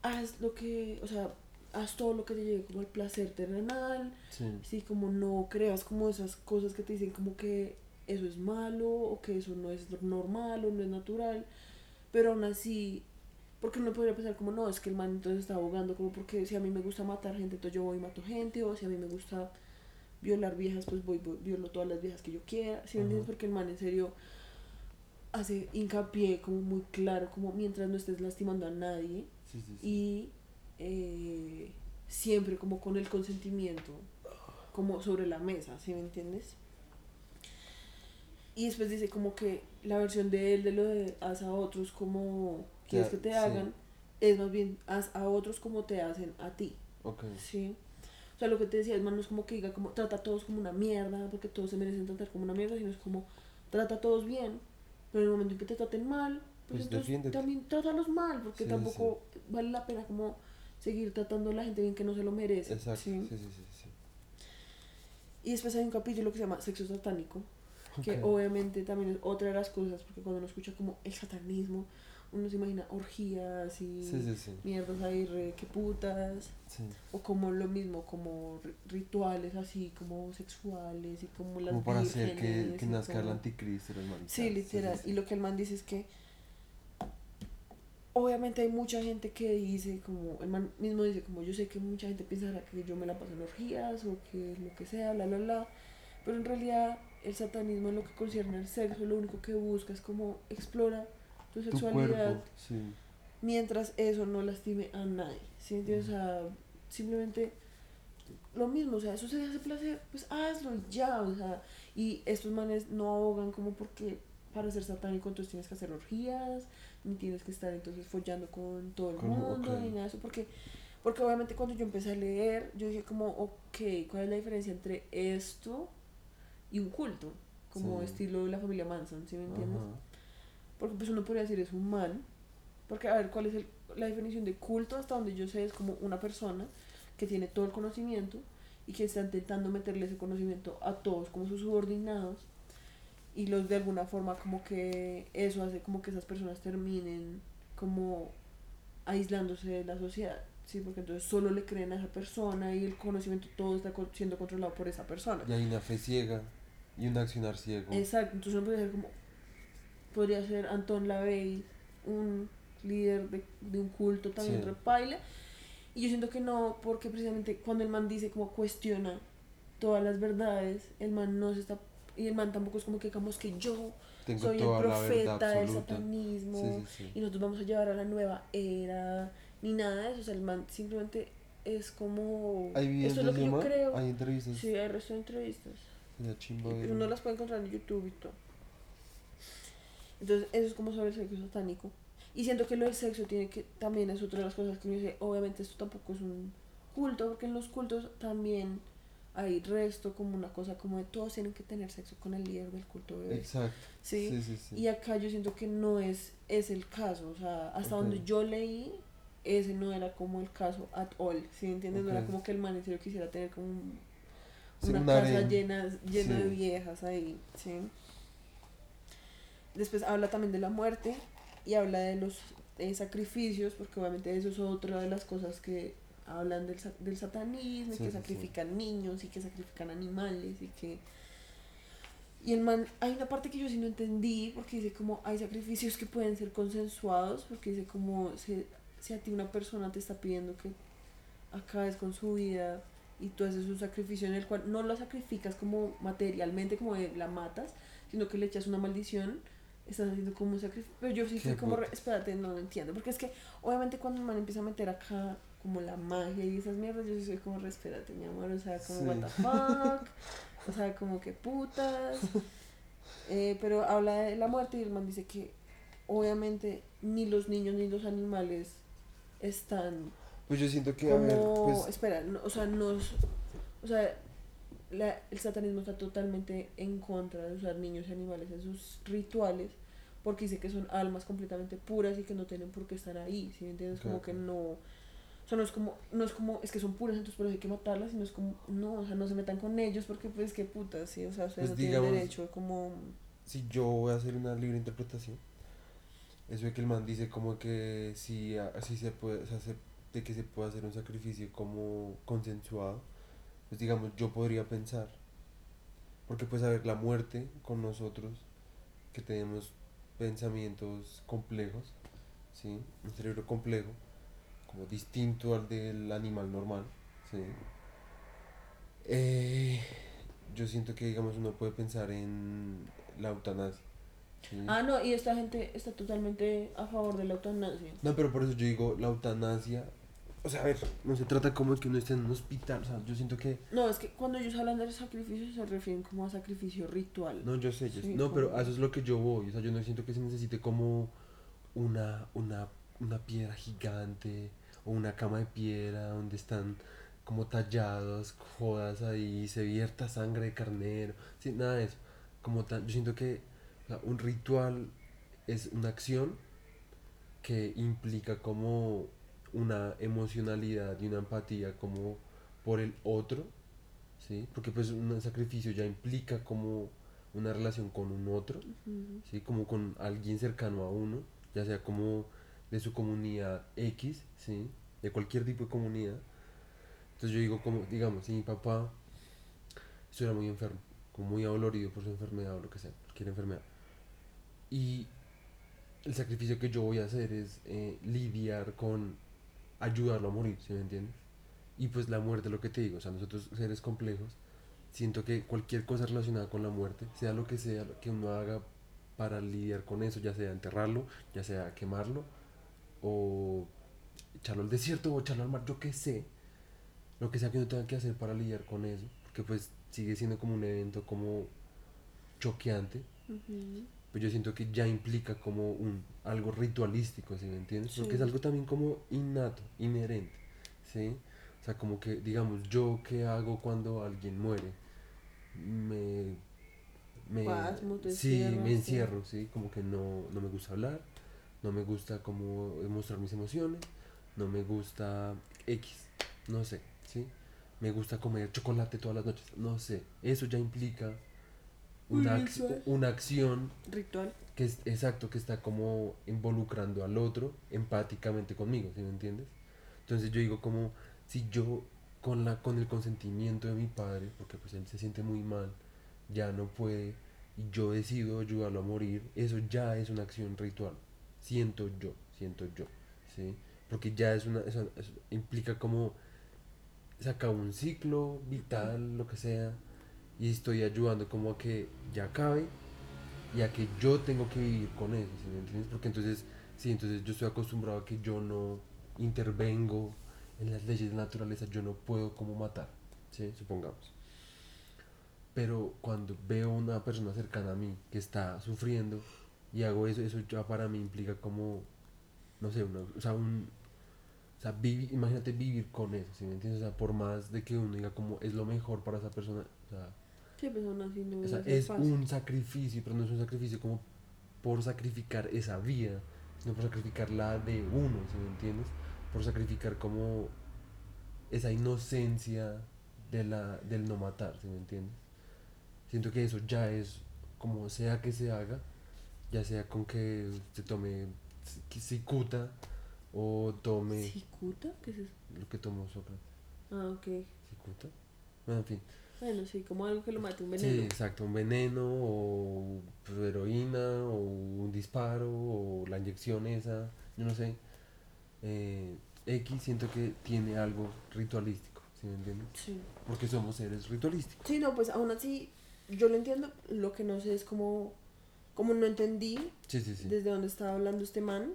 [0.01, 1.34] haz lo que, o sea,
[1.73, 4.13] haz todo lo que te llegue como el placer terrenal.
[4.30, 4.45] Sí.
[4.63, 7.76] Sí, como no creas como esas cosas que te dicen como que
[8.07, 11.45] eso es malo o que eso no es normal o no es natural.
[12.11, 13.03] Pero aún así,
[13.66, 16.45] porque uno podría pensar como no, es que el man entonces está abogando como porque
[16.45, 18.61] si a mí me gusta matar gente, entonces yo voy y mato gente.
[18.61, 19.51] O si a mí me gusta
[20.22, 22.86] violar viejas, pues voy, voy violo todas las viejas que yo quiera.
[22.86, 23.26] ¿Sí me entiendes?
[23.26, 24.11] Porque el man en serio
[25.32, 29.88] hace hincapié como muy claro, como mientras no estés lastimando a nadie Sí, sí, sí.
[29.88, 30.30] y
[30.78, 31.72] eh,
[32.07, 33.93] siempre como con el consentimiento
[34.74, 36.55] como sobre la mesa, ¿sí me entiendes?
[38.53, 41.91] Y después dice como que la versión de él de lo de haz a otros
[41.91, 43.35] como quieres que te sí.
[43.35, 43.73] hagan,
[44.21, 46.75] es más bien haz a otros como te hacen a ti.
[47.03, 47.23] Ok.
[47.37, 47.75] Sí.
[48.35, 50.17] O sea, lo que te decía, es más, no es como que diga como trata
[50.17, 52.97] a todos como una mierda, porque todos se merecen tratar como una mierda, sino es
[52.97, 53.25] como
[53.69, 54.59] trata a todos bien,
[55.11, 58.41] pero en el momento en que te traten mal, pues, Pues entonces también trátalos mal,
[58.41, 60.35] porque Sí, tampoco vale la pena como
[60.79, 62.73] seguir tratando a la gente bien que no se lo merece.
[62.73, 63.01] Exacto.
[63.01, 63.25] ¿sí?
[63.29, 63.63] Sí, sí, sí.
[63.83, 63.89] sí.
[65.43, 67.41] Y después hay un capítulo que se llama Sexo Satánico,
[68.03, 68.25] que Ok.
[68.25, 71.85] obviamente también es otra de las cosas, porque cuando uno escucha como el satanismo,
[72.36, 74.51] uno se imagina orgías y Sí, sí, sí.
[74.63, 76.49] mierdas ahí re que putas.
[77.11, 82.01] O como lo mismo, como ri- rituales así, como sexuales y como las Como para
[82.01, 83.93] hacer que, que nazca el anticristo.
[83.99, 84.27] el marica.
[84.27, 84.99] Sí, literal.
[85.05, 86.05] Y lo que el man dice es que
[88.13, 91.79] obviamente hay mucha gente que dice, como el man mismo dice, como yo sé que
[91.79, 95.13] mucha gente piensa que yo me la paso en orgías o que lo que sea,
[95.13, 95.67] bla, bla, bla.
[96.23, 99.93] Pero en realidad el satanismo en lo que concierne al sexo, lo único que busca
[99.93, 101.07] es como explora
[101.55, 102.43] tu sexualidad.
[102.57, 102.75] Sí.
[103.41, 105.39] mientras eso no lastime a nadie.
[105.59, 105.75] ¿sí?
[105.75, 106.07] entiendes?
[106.09, 106.41] O sea,
[106.89, 107.53] simplemente
[108.55, 111.61] lo mismo, o sea, eso se hace placer, pues hazlo y ya, o sea,
[111.95, 114.17] y estos manes no ahogan como porque
[114.53, 116.63] para ser satánico entonces tienes que hacer orgías,
[117.03, 119.81] ni tienes que estar entonces follando con todo el mundo, ok.
[119.81, 120.47] ni nada de eso, porque,
[121.03, 124.71] porque obviamente cuando yo empecé a leer, yo dije como, ok, ¿cuál es la diferencia
[124.71, 125.87] entre esto
[126.71, 127.31] y un culto?
[127.73, 128.05] Como Sí.
[128.05, 129.77] estilo de la familia Manson, ¿sí me entiendes?
[129.77, 129.99] Ajá.
[130.88, 132.21] Porque pues uno podría decir es un mal.
[132.88, 134.97] Porque a ver, ¿cuál es el- la definición de culto?
[134.97, 136.65] Hasta donde yo sé es como una persona
[137.17, 138.38] que tiene todo el conocimiento
[138.88, 142.38] y que está intentando meterle ese conocimiento a todos como sus subordinados
[143.36, 147.41] y los de alguna forma como que eso hace como que esas personas terminen
[147.75, 148.31] como
[149.05, 150.41] aislándose de la sociedad.
[150.65, 154.38] Sí, porque entonces solo le creen a esa persona y el conocimiento todo está siendo
[154.38, 155.43] controlado por esa persona.
[155.47, 156.41] Y hay una fe ciega
[156.97, 157.91] y un accionar ciego.
[157.93, 159.09] Exacto, entonces uno podría ser como,
[160.16, 161.63] podría ser Anton Lavey,
[162.05, 162.49] un
[162.84, 164.66] líder de, de un culto también Sí.
[164.66, 165.18] repaila.
[165.93, 169.20] Y yo siento que no, porque precisamente cuando el man dice como cuestiona
[169.80, 171.78] todas las verdades, el man no se está,
[172.18, 173.91] y el man tampoco es como que digamos que yo
[174.26, 177.93] Tengo soy el la profeta del satanismo Sí, sí, y nosotros vamos a llevar a
[177.93, 181.28] la nueva era, ni nada de eso, o sea, el man simplemente
[181.66, 183.97] es como, ¿Hay videos esto es lo que yo creo.
[183.97, 184.57] ¿Hay entrevistas?
[184.57, 185.74] Sí, hay resto de entrevistas.
[186.39, 186.80] Chimba ver.
[186.80, 188.32] pues uno las puede encontrar en YouTube y todo.
[190.22, 191.91] Entonces, eso es como sobre el sexo satánico.
[192.34, 194.88] Y siento que lo del sexo tiene que, también es otra de las cosas que
[194.88, 196.51] uno dice, obviamente esto tampoco es un
[196.93, 198.80] culto, porque en los cultos también
[199.34, 202.72] hay resto como una cosa como de todos tienen que tener sexo con el líder
[202.72, 203.36] del culto bebé.
[203.36, 203.76] Exacto.
[204.01, 204.30] Sí.
[204.30, 204.76] Sí, sí, sí.
[204.80, 208.43] Y acá yo siento que no es, es el caso, o sea, hasta donde yo
[208.43, 208.93] leí,
[209.43, 212.03] ese no era como el caso at all, ¿sí entiendes?
[212.03, 213.99] No era como que el man en serio quisiera tener como un-
[214.89, 217.72] una un casa llena, llena de viejas ahí, ¿sí?
[219.76, 221.15] Después habla también de la muerte
[221.65, 222.39] y habla de los
[222.78, 225.93] eh, sacrificios, porque obviamente eso es otra de las cosas que
[226.28, 228.11] hablan del, del satanismo, y que sí.
[228.11, 230.99] sacrifican niños y que sacrifican animales y que...
[232.43, 235.39] Y el man, hay una parte que yo sí no entendí, porque dice como hay
[235.39, 238.65] sacrificios que pueden ser consensuados, porque dice como si,
[238.99, 240.69] si a ti una persona te está pidiendo que
[241.51, 242.84] acabes con su vida
[243.19, 247.15] y tú haces un sacrificio en el cual no la sacrificas como materialmente, como de
[247.15, 247.73] la matas,
[248.11, 249.39] sino que le echas una maldición,
[249.89, 250.95] estás haciendo como un sacrificio.
[250.99, 253.31] Pero yo sí fui como, re- espérate, no lo entiendo, porque es que
[253.61, 257.13] obviamente cuando el man empieza a meter acá como la magia y esas mierdas, yo
[257.15, 259.05] sí soy como, re, espérate, mi amor, o sea, como, Sí.
[259.07, 260.09] what the fuck,
[260.69, 262.19] o sea, como que putas.
[263.29, 265.51] Eh, pero habla de la muerte y el man dice que
[266.05, 268.69] obviamente ni los niños ni los animales
[269.39, 270.11] están
[270.47, 271.88] Pues yo siento que, a ver, pues.
[271.88, 273.13] espera no, o sea nos
[273.83, 274.15] o sea
[274.97, 279.71] la- el satanismo está totalmente en contra de usar niños y animales en sus rituales
[280.23, 283.53] porque dice que son almas completamente puras y que no tienen por qué estar ahí
[283.57, 284.01] ¿sí me entiendes?
[284.01, 286.93] como Ok, que no o sea no es como no es como es que son
[286.93, 289.35] puras entonces por eso hay que matarlas sino es como no o sea no se
[289.35, 292.11] metan con ellos porque pues qué putas sí o sea ustedes Pues no tienen digamos-
[292.11, 292.91] derecho como
[293.45, 295.37] si yo voy a hacer una libre interpretación,
[296.49, 299.75] eso de que el man dice como que si así se puede, o sea, se-
[300.13, 303.01] de que se puede hacer un sacrificio como consensuado,
[303.70, 305.09] pues digamos, yo podría pensar,
[306.28, 308.34] porque pues a ver, la muerte con nosotros,
[309.13, 309.72] que tenemos
[310.18, 311.93] pensamientos complejos,
[312.53, 312.82] ¿sí?
[313.03, 313.89] Un cerebro complejo,
[314.68, 316.86] como distinto al del animal normal,
[317.32, 317.41] ¿sí?
[319.05, 319.82] Eh,
[320.55, 322.88] yo siento que, digamos, uno puede pensar en
[323.20, 323.82] la eutanasia.
[324.49, 324.63] ¿sí?
[324.68, 328.43] ah no y esta gente está totalmente a favor de la eutanasia No, pero por
[328.43, 329.86] eso yo digo la eutanasia
[330.45, 332.83] O sea, a ver, no se trata como de que uno esté en un hospital.
[332.83, 333.57] O sea, yo siento que.
[333.71, 337.43] No, es que cuando ellos hablan de sacrificio se refieren como a sacrificio ritual.
[337.43, 338.13] No, yo sé, yo sé.
[338.15, 339.49] No, pero a eso es lo que yo voy.
[339.49, 341.09] O sea, yo no siento que se necesite como
[341.73, 342.67] una, una,
[342.99, 344.51] una piedra gigante
[344.85, 346.75] o una cama de piedra donde están
[347.23, 351.15] como tallados, jodas ahí, se vierta sangre de carnero.
[351.39, 351.97] Sí, nada de eso.
[352.43, 353.41] Como tan, yo siento que
[353.85, 354.91] o sea, un ritual
[355.47, 356.35] es una acción
[357.41, 359.07] que implica como
[359.55, 362.17] una emocionalidad y una empatía como
[362.63, 363.45] por el otro,
[364.27, 364.47] ¿sí?
[364.53, 366.89] Porque pues un sacrificio ya implica como
[367.33, 368.59] una relación con un otro.
[369.29, 369.41] ¿sí?
[369.41, 371.21] Como con alguien cercano a uno,
[371.53, 372.25] ya sea como
[372.71, 374.69] de su comunidad X, ¿sí?
[375.01, 376.17] De cualquier tipo de comunidad.
[377.13, 378.89] Entonces yo digo como, digamos, si mi papá
[380.09, 380.79] estuviera muy enfermo,
[381.11, 383.61] como muy adolorido por su enfermedad o lo que sea, cualquier enfermedad.
[384.69, 385.07] Y
[386.05, 389.17] el sacrificio que yo voy a hacer es eh, lidiar con
[389.80, 391.13] ayudarlo a morir, ¿sí me entiendes?
[391.78, 394.38] Y pues la muerte, lo que te digo, o sea, nosotros seres complejos,
[394.91, 398.61] siento que cualquier cosa relacionada con la muerte, sea lo que sea que uno haga
[399.17, 402.23] para lidiar con eso, ya sea enterrarlo, ya sea quemarlo,
[403.01, 403.67] o
[404.36, 406.26] echarlo al desierto, o echarlo al mar, yo qué sé,
[407.19, 410.15] lo que sea que uno tenga que hacer para lidiar con eso, porque pues sigue
[410.15, 411.47] siendo como un evento como
[412.39, 413.86] choqueante, Ujú.
[414.16, 417.91] Pues yo siento que ya implica como un algo ritualístico, ¿sí me entiendes?
[417.97, 418.16] Porque Sí.
[418.16, 420.32] es algo también como innato, inherente,
[420.93, 421.18] ¿sí?
[421.61, 424.72] O sea, como que, digamos, yo qué hago cuando alguien muere,
[425.61, 426.34] me...
[427.30, 428.76] me te sí, encierras, me sí.
[428.76, 429.49] encierro, ¿sí?
[429.51, 431.01] Como que no, no me gusta hablar,
[431.61, 433.82] no me gusta como mostrar mis emociones,
[434.38, 435.36] no me gusta
[435.68, 435.91] X,
[436.47, 437.26] no sé, ¿sí?
[437.82, 441.11] Me gusta comer chocolate todas las noches, no sé, eso ya implica
[442.09, 442.83] una, ac- ritual.
[442.85, 444.33] una acción Ritual.
[444.55, 449.47] que es exacto, que está como involucrando al otro empáticamente conmigo, ¿sí me entiendes?
[450.01, 450.91] Entonces yo digo como
[451.27, 451.83] si yo
[452.21, 455.71] con la con el consentimiento de mi padre, porque pues él se siente muy mal,
[456.33, 457.13] ya no puede
[457.57, 460.93] y yo decido ayudarlo a morir, eso ya es una acción ritual.
[461.41, 462.85] Siento yo, siento yo,
[463.35, 463.55] ¿sí?
[463.89, 466.13] Porque ya es una eso, eso implica como
[467.19, 469.71] saca un ciclo vital, lo que sea,
[470.39, 472.65] y estoy ayudando como a que ya acabe
[473.55, 475.88] y a que yo tengo que vivir con eso, ¿sí me entiendes?
[475.91, 476.45] Porque entonces,
[476.77, 478.79] sí, entonces yo estoy acostumbrado a que yo no
[479.17, 480.13] intervengo
[480.59, 482.89] en las leyes de la naturaleza, yo no puedo como matar,
[483.31, 483.51] ¿sí?
[483.57, 484.13] Supongamos.
[485.53, 489.21] Pero cuando veo una persona cercana a mí que está sufriendo
[489.73, 491.81] y hago eso, eso ya para mí implica como,
[492.61, 493.69] no sé, una, o sea, un,
[494.59, 496.81] o sea, vivi- imagínate vivir con eso, ¿sí me entiendes?
[496.83, 499.61] O sea, por más de que uno diga como es lo mejor para esa persona,
[499.88, 500.09] o sea,
[500.59, 502.13] Sí, pues aún así no o sea, es fácil.
[502.13, 503.99] un sacrificio, pero no es un sacrificio como
[504.61, 506.19] por sacrificar esa vida,
[506.59, 508.87] sino por sacrificar la de uno, ¿sí me entiendes?
[509.33, 510.47] Por sacrificar como
[511.51, 512.81] esa inocencia
[513.31, 515.13] de la, del no matar, ¿sí me entiendes?
[516.09, 517.19] Siento que eso ya es
[517.57, 518.79] como sea que se haga,
[519.51, 521.25] ya sea con que se tome
[521.89, 522.71] ci- cicuta
[523.33, 524.89] o tome ¿Cicuta?
[525.01, 525.31] ¿Qué es eso?
[525.59, 526.39] lo que tomó Sócrates,
[526.91, 527.27] Ah, ok.
[527.69, 528.07] cicuta.
[528.65, 528.99] Bueno, en fin.
[529.41, 531.03] Bueno, sí, como algo que lo mate, un Sí, veneno.
[531.03, 537.53] exacto, un veneno o pues, heroína o un disparo o la inyección esa, yo no
[537.53, 537.75] sé.
[538.61, 539.15] Eh,
[539.45, 542.67] X siento que tiene algo ritualístico, ¿sí me entiendes?
[542.73, 542.97] Sí.
[543.27, 544.65] Porque somos seres ritualísticos.
[544.67, 545.69] Sí, no, pues aún así,
[546.09, 546.71] yo lo entiendo.
[546.89, 548.13] Lo que no sé es como,
[548.76, 549.57] como no entendí
[549.88, 550.28] Sí, sí, sí.
[550.28, 551.71] desde dónde estaba hablando este man.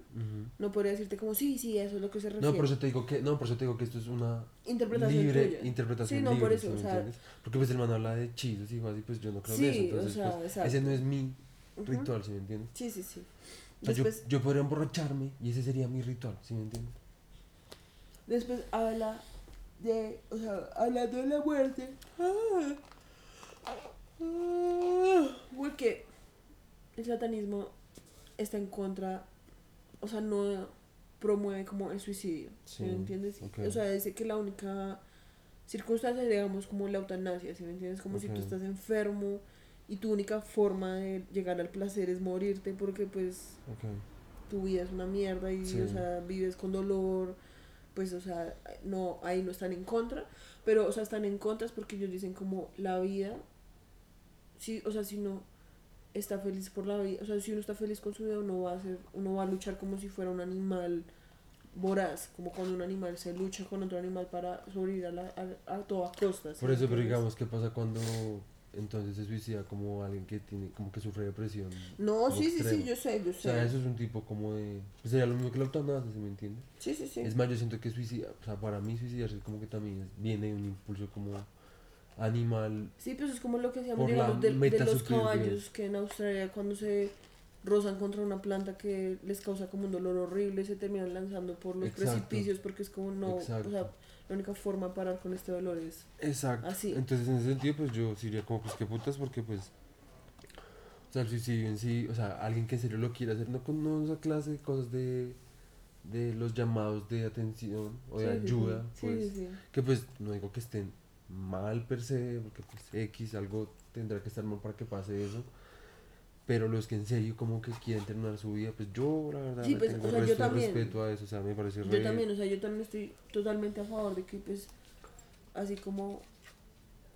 [0.58, 2.46] No podría decirte como, sí, sí, eso es lo que se refiere.
[2.46, 4.44] No, por eso te digo que no, por eso te digo que esto es una
[4.66, 5.60] Interpretación libre tuya.
[5.64, 7.04] interpretación Sí, no, libre, por eso, ¿sí me o sea-?
[7.42, 9.80] Porque pues el man habla de hechizos y así, pues yo no creo en eso,
[9.80, 11.32] o entonces sea, pues, ese no es mi
[11.86, 12.68] ritual, ¿sí me entiendes?
[12.74, 13.22] Sí, sí, sí.
[13.82, 16.92] O sea, yo, yo podría emborracharme y ese sería mi ritual, ¿sí me entiendes?
[18.26, 19.20] después habla
[19.80, 21.88] de, o sea, hablando de la muerte.
[22.18, 22.74] Ah,
[24.20, 26.04] ah, porque
[27.00, 27.70] el satanismo
[28.38, 29.24] está en contra,
[30.00, 30.68] o sea, no
[31.18, 33.42] promueve como el suicidio, ¿sí me entiendes?
[33.66, 35.00] O sea, dice que la única
[35.66, 38.00] circunstancia, digamos, como la eutanasia, ¿sí me entiendes?
[38.00, 38.34] Como si Ok.
[38.34, 39.40] tú estás enfermo
[39.88, 43.84] y tu única forma de llegar al placer es morirte porque pues Ok.
[44.48, 45.80] tu vida es una mierda y, Sí.
[45.80, 47.36] o sea, vives con dolor,
[47.94, 50.24] pues, o sea, no, ahí no están en contra,
[50.64, 53.36] pero, o sea, están en contra es porque ellos dicen como la vida,
[54.58, 55.42] sí, o sea, si uno
[56.14, 58.62] está feliz por la vida, o sea, si uno está feliz con su vida, uno
[58.62, 61.04] va a hacer, uno va a luchar como si fuera un animal
[61.74, 65.32] voraz, como cuando un animal se lucha con otro animal para sobrevivir a, la,
[65.66, 66.52] a, a toda costa.
[66.54, 68.00] ¿sí Por eso, pero digamos, ¿qué pasa cuando
[68.72, 71.70] entonces se suicida como alguien que tiene, como que sufre depresión.
[71.98, 73.66] No, sí, sí, sí, yo sé, yo O sea, sé.
[73.66, 74.80] eso es un tipo como de...
[75.02, 76.62] Pues sería lo mismo que la eutanasia, ¿sí me entiendes?
[76.78, 77.20] Sí, sí, sí.
[77.20, 80.48] Es más, yo siento que suicida, o sea, para mí suicidarse como que también viene
[80.48, 81.32] de un impulso como
[82.20, 82.90] animal.
[82.98, 86.52] Sí, pues es como lo que la digamos, de, de los caballos que en Australia
[86.52, 87.10] cuando se
[87.64, 91.76] rozan contra una planta que les causa como un dolor horrible se terminan lanzando por
[91.76, 92.12] los Exacto.
[92.28, 93.68] precipicios porque es como no, Exacto.
[93.68, 93.90] o sea,
[94.28, 96.68] la única forma de parar con este dolor es Exacto.
[96.68, 96.92] así.
[96.94, 99.72] Entonces, en ese sentido, pues yo diría como, pues qué putas, porque pues...
[101.08, 103.48] O sea, el suicidio en sí, o sea, alguien que en serio lo quiere hacer,
[103.48, 105.34] no con no esa clase de cosas de,
[106.04, 109.48] de los llamados de atención o de Sí, ayuda, Sí, pues, sí, sí.
[109.72, 110.92] que pues no digo que estén
[111.30, 115.42] mal per se, porque pues X algo tendrá que estar mal para que pase eso,
[116.46, 119.66] pero los que en serio como que quieren terminar su vida, pues yo la verdad
[119.66, 120.72] Sí, pues, tengo o sea, yo de también.
[120.72, 123.12] respeto a eso, o sea, me parece Yo re- también, o sea, yo también estoy
[123.32, 124.68] totalmente a favor de que pues
[125.54, 126.20] así como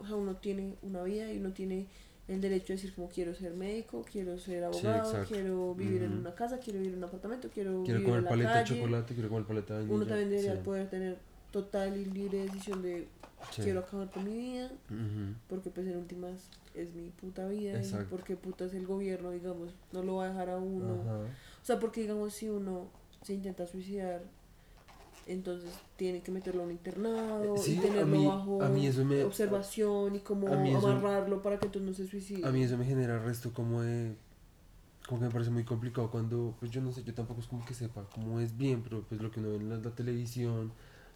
[0.01, 1.87] o sea, uno tiene una vida y uno tiene
[2.29, 5.35] el derecho de decir como quiero ser médico, quiero ser abogado, exacto.
[5.35, 6.21] quiero vivir en Ujú.
[6.21, 8.65] una casa, quiero vivir en un apartamento, quiero, Quiero vivir comer en la paleta de
[8.65, 8.77] calle.
[8.79, 9.93] chocolate, quiero comer paleta de.
[9.93, 11.19] Uno también debería sí, poder tener
[11.53, 13.07] total y libre decisión de
[13.51, 13.63] sí.
[13.63, 14.71] quiero acabar con mi vida,
[15.49, 18.07] porque pues en últimas es mi puta vida y Exacto.
[18.11, 21.01] porque putas el gobierno, digamos, no lo va a dejar a uno.
[21.03, 21.19] Ajá.
[21.63, 22.89] O sea, porque digamos si uno
[23.23, 24.23] se intenta suicidar,
[25.27, 28.61] entonces tiene que meterlo a un internado sí, y tenerlo mí- bajo
[29.05, 32.47] me- observación y como eso- amarrarlo para que entonces no se suicide.
[32.47, 34.15] A mí eso me genera resto como de...
[35.09, 37.63] Como que me parece muy complicado cuando, pues yo no sé, yo tampoco es como
[37.67, 40.73] que sepa cómo es bien, pero pues lo que uno ve en la, la televisión,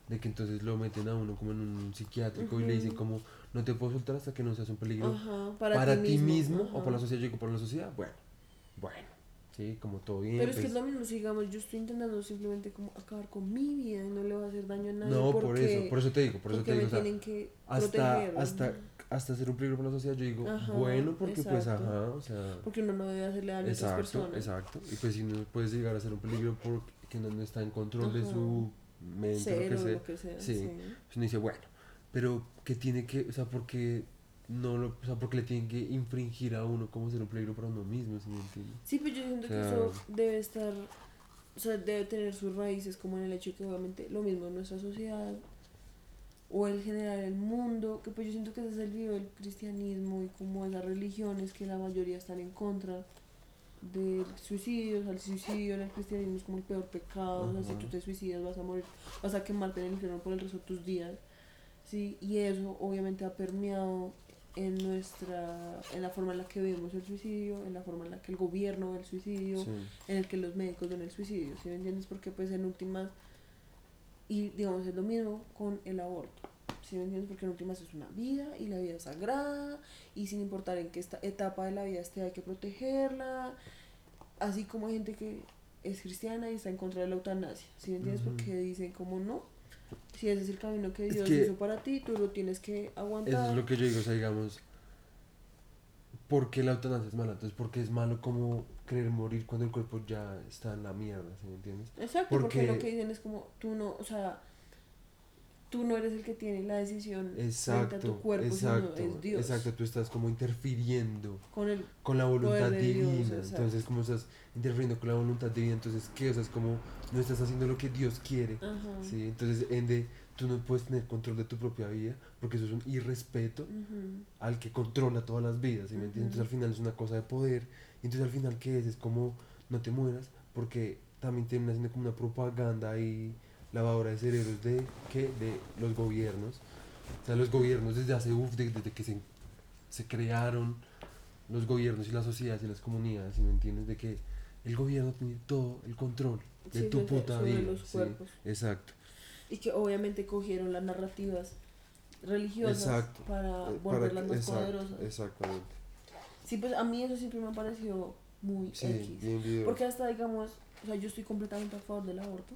[0.08, 3.20] de que entonces lo meten a uno como en un psiquiátrico y le dicen como,
[3.52, 6.68] no te puedo soltar hasta que no seas un peligro Ajá, para, para, ti mismo,
[6.72, 8.12] o para la sociedad, yo digo, para la sociedad, bueno,
[8.80, 9.08] bueno,
[9.56, 10.38] sí, como todo bien.
[10.38, 13.52] Pero es que pues, es lo mismo, digamos, yo estoy intentando simplemente como acabar con
[13.52, 15.14] mi vida y no le va a hacer daño a nadie.
[15.14, 17.90] no, por eso, por eso te digo, por eso te digo, o sea, que hasta,
[17.90, 18.38] proteger.
[18.38, 18.74] hasta,
[19.10, 21.84] hasta ser un peligro para la sociedad, yo digo, Ajá, bueno, porque pues, exacto.
[21.84, 22.58] ajá, o sea...
[22.64, 24.36] Porque uno no debe hacerle daño a otras Exacto, personas.
[24.38, 24.80] exacto.
[24.90, 27.70] Y pues si no puedes llegar a ser un peligro porque uno no está en
[27.70, 28.70] control de su
[29.16, 29.92] mente, Cero, lo que sea.
[29.92, 30.40] lo que sea.
[30.40, 30.54] sí.
[30.54, 30.66] sí.
[31.06, 31.58] Pues uno dice, bueno,
[32.12, 34.04] pero que tiene que, o sea, porque
[34.48, 37.54] no lo, o sea, porque le tienen que infringir a uno como ser un peligro
[37.54, 38.74] para uno mismo, ¿sí me entiendes?
[38.84, 40.72] Sí, pues yo siento O que sea- eso debe estar,
[41.56, 44.54] o sea, debe tener sus raíces como en el hecho que obviamente lo mismo en
[44.54, 45.34] nuestra sociedad
[46.50, 49.28] o el general el mundo, que pues yo siento que ese es el video del
[49.36, 53.04] cristianismo y como esas religiones que la mayoría están en contra
[53.80, 57.52] del suicidio, o sea, el suicidio en el cristianismo es como el peor pecado, o
[57.52, 58.84] sea, si tú te suicidas vas a morir,
[59.22, 61.14] vas a quemarte en el infierno por el resto de tus días,
[61.84, 64.12] sí, y eso obviamente ha permeado
[64.56, 68.10] en nuestra, en la forma en la que vemos el suicidio, en la forma en
[68.10, 69.70] la que el gobierno ve el suicidio, Sí.
[70.08, 72.06] en el que los médicos ven el suicidio, ¿sí me entiendes?
[72.06, 73.08] Porque pues en últimas,
[74.28, 76.47] y digamos es lo mismo con el aborto,
[76.88, 77.28] ¿sí me entiendes?
[77.28, 79.78] Porque en últimas es una vida y la vida es sagrada
[80.14, 83.54] y sin importar en qué esta etapa de la vida esté hay que protegerla,
[84.40, 85.42] así como hay gente que
[85.84, 88.22] es cristiana y está en contra de la eutanasia, ¿sí me entiendes?
[88.26, 88.30] Ujú.
[88.36, 89.42] Porque dicen como no,
[90.16, 92.58] si ese es el camino que Es Dios que hizo para ti, tú lo tienes
[92.60, 93.34] que aguantar.
[93.34, 94.60] Eso es lo que yo digo, o sea, digamos,
[96.28, 97.32] ¿por qué la eutanasia es mala?
[97.32, 101.30] Entonces, porque es malo como querer morir cuando el cuerpo ya está en la mierda,
[101.40, 101.90] ¿sí me entiendes?
[101.98, 104.40] Exacto, porque, Porque- lo que dicen es como tú no, o sea,
[105.70, 109.14] tú no eres el que tiene la decisión frente a Exacto, tu cuerpo, exacto, sino
[109.16, 109.40] es Dios.
[109.42, 113.36] exacto, tú estás como interfiriendo Con el con la voluntad de Dios, divina.
[113.36, 113.56] exacto.
[113.56, 114.26] entonces, como estás
[114.56, 116.30] interfiriendo con la voluntad divina, entonces, ¿qué?
[116.30, 116.78] O sea, es como
[117.12, 118.54] no estás haciendo lo que Dios quiere.
[118.56, 119.02] ajá.
[119.02, 119.22] ¿sí?
[119.24, 122.82] Entonces, ende, tú no puedes tener control de tu propia vida porque eso es un
[122.86, 123.66] irrespeto
[124.40, 125.90] al que controla todas las vidas.
[125.90, 126.34] ¿sí me entiendes?
[126.34, 127.62] Entonces, al final es una cosa de poder.
[128.02, 128.86] Y entonces, al final, ¿qué es?
[128.86, 129.36] Es como
[129.68, 133.34] no te mueras porque también termina siendo como una propaganda y
[133.72, 134.82] lavadora de cerebros de,
[135.12, 135.22] ¿qué?
[135.40, 136.56] de los gobiernos.
[137.22, 139.18] O sea, los gobiernos desde hace, uf, de- desde que se,
[139.90, 140.76] se crearon
[141.48, 143.86] los gobiernos y las sociedades y las comunidades, ¿sí me entiendes?
[143.86, 144.18] De que
[144.64, 146.40] el gobierno tiene todo el control
[146.72, 147.72] de Sí, tu sobre- puta sobre vida.
[147.72, 147.98] los sí,
[148.44, 148.92] exacto.
[149.50, 151.52] Y que obviamente cogieron las narrativas
[152.22, 153.22] religiosas Exacto.
[153.26, 155.00] para Eh, volverlas más exacto, poderosas.
[155.00, 155.74] Exactamente.
[156.46, 158.86] Sí, pues a mí eso siempre me ha parecido muy Sí,
[159.20, 159.64] X.
[159.64, 160.50] Porque hasta, digamos,
[160.82, 162.54] o sea, yo estoy completamente a favor del aborto,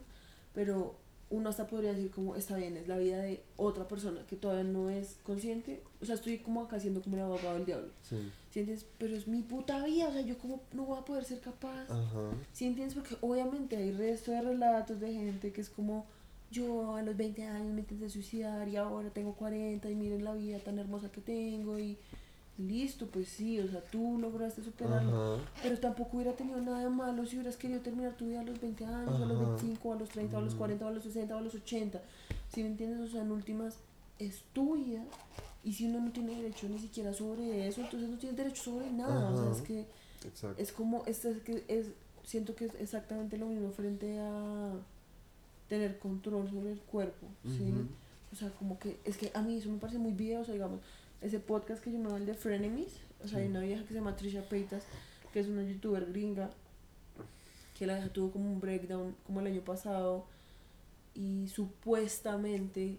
[0.54, 0.94] pero
[1.32, 4.64] uno hasta podría decir como, está bien, es la vida de otra persona que todavía
[4.64, 5.82] no es consciente.
[6.02, 7.88] O sea, estoy como acá siendo como el abogado del diablo.
[8.02, 8.16] Sí.
[8.50, 8.86] ¿Sí entiendes?
[8.98, 11.90] Pero es mi puta vida, o sea, yo como no voy a poder ser capaz.
[11.90, 12.30] Ajá.
[12.52, 12.94] ¿Sí entiendes?
[12.94, 16.04] Porque obviamente hay resto de relatos de gente que es como,
[16.50, 20.34] yo a los 20 años me intenté suicidar y ahora tengo 40 y miren la
[20.34, 21.96] vida tan hermosa que tengo y
[22.66, 25.34] listo, pues sí, o sea, tú lograste superarlo.
[25.34, 25.42] Ajá.
[25.62, 28.60] Pero tampoco hubiera tenido nada de malo si hubieras querido terminar tu vida a los
[28.60, 29.46] 20 años, o a los Ajá.
[29.50, 30.58] 25, o a los 30, o a los Mm.
[30.58, 32.00] 40, o a los 60, o a los 80.
[32.48, 33.76] Si me entiendes, o sea, en últimas
[34.18, 35.04] es tu vida
[35.64, 38.90] Y si uno no tiene derecho ni siquiera sobre eso, entonces no tiene derecho sobre
[38.90, 39.30] nada.
[39.30, 39.56] O sea, Ajá.
[39.56, 39.86] es que
[40.26, 40.60] Exacto.
[40.60, 41.86] es como, es, es que es,
[42.24, 44.72] siento que es exactamente lo mismo frente a
[45.68, 47.72] tener control sobre el cuerpo, ¿sí?
[48.32, 50.54] O sea, como que, es que a mí eso me parece muy video, o sea,
[50.54, 50.80] digamos,
[51.22, 53.94] ese podcast que yo me el de Frenemies, o sea, hay una vieja que se
[53.94, 54.84] llama Trisha Paytas,
[55.32, 56.50] que es una youtuber gringa,
[57.78, 60.26] que la vieja tuvo como un breakdown como el año pasado
[61.14, 62.98] y supuestamente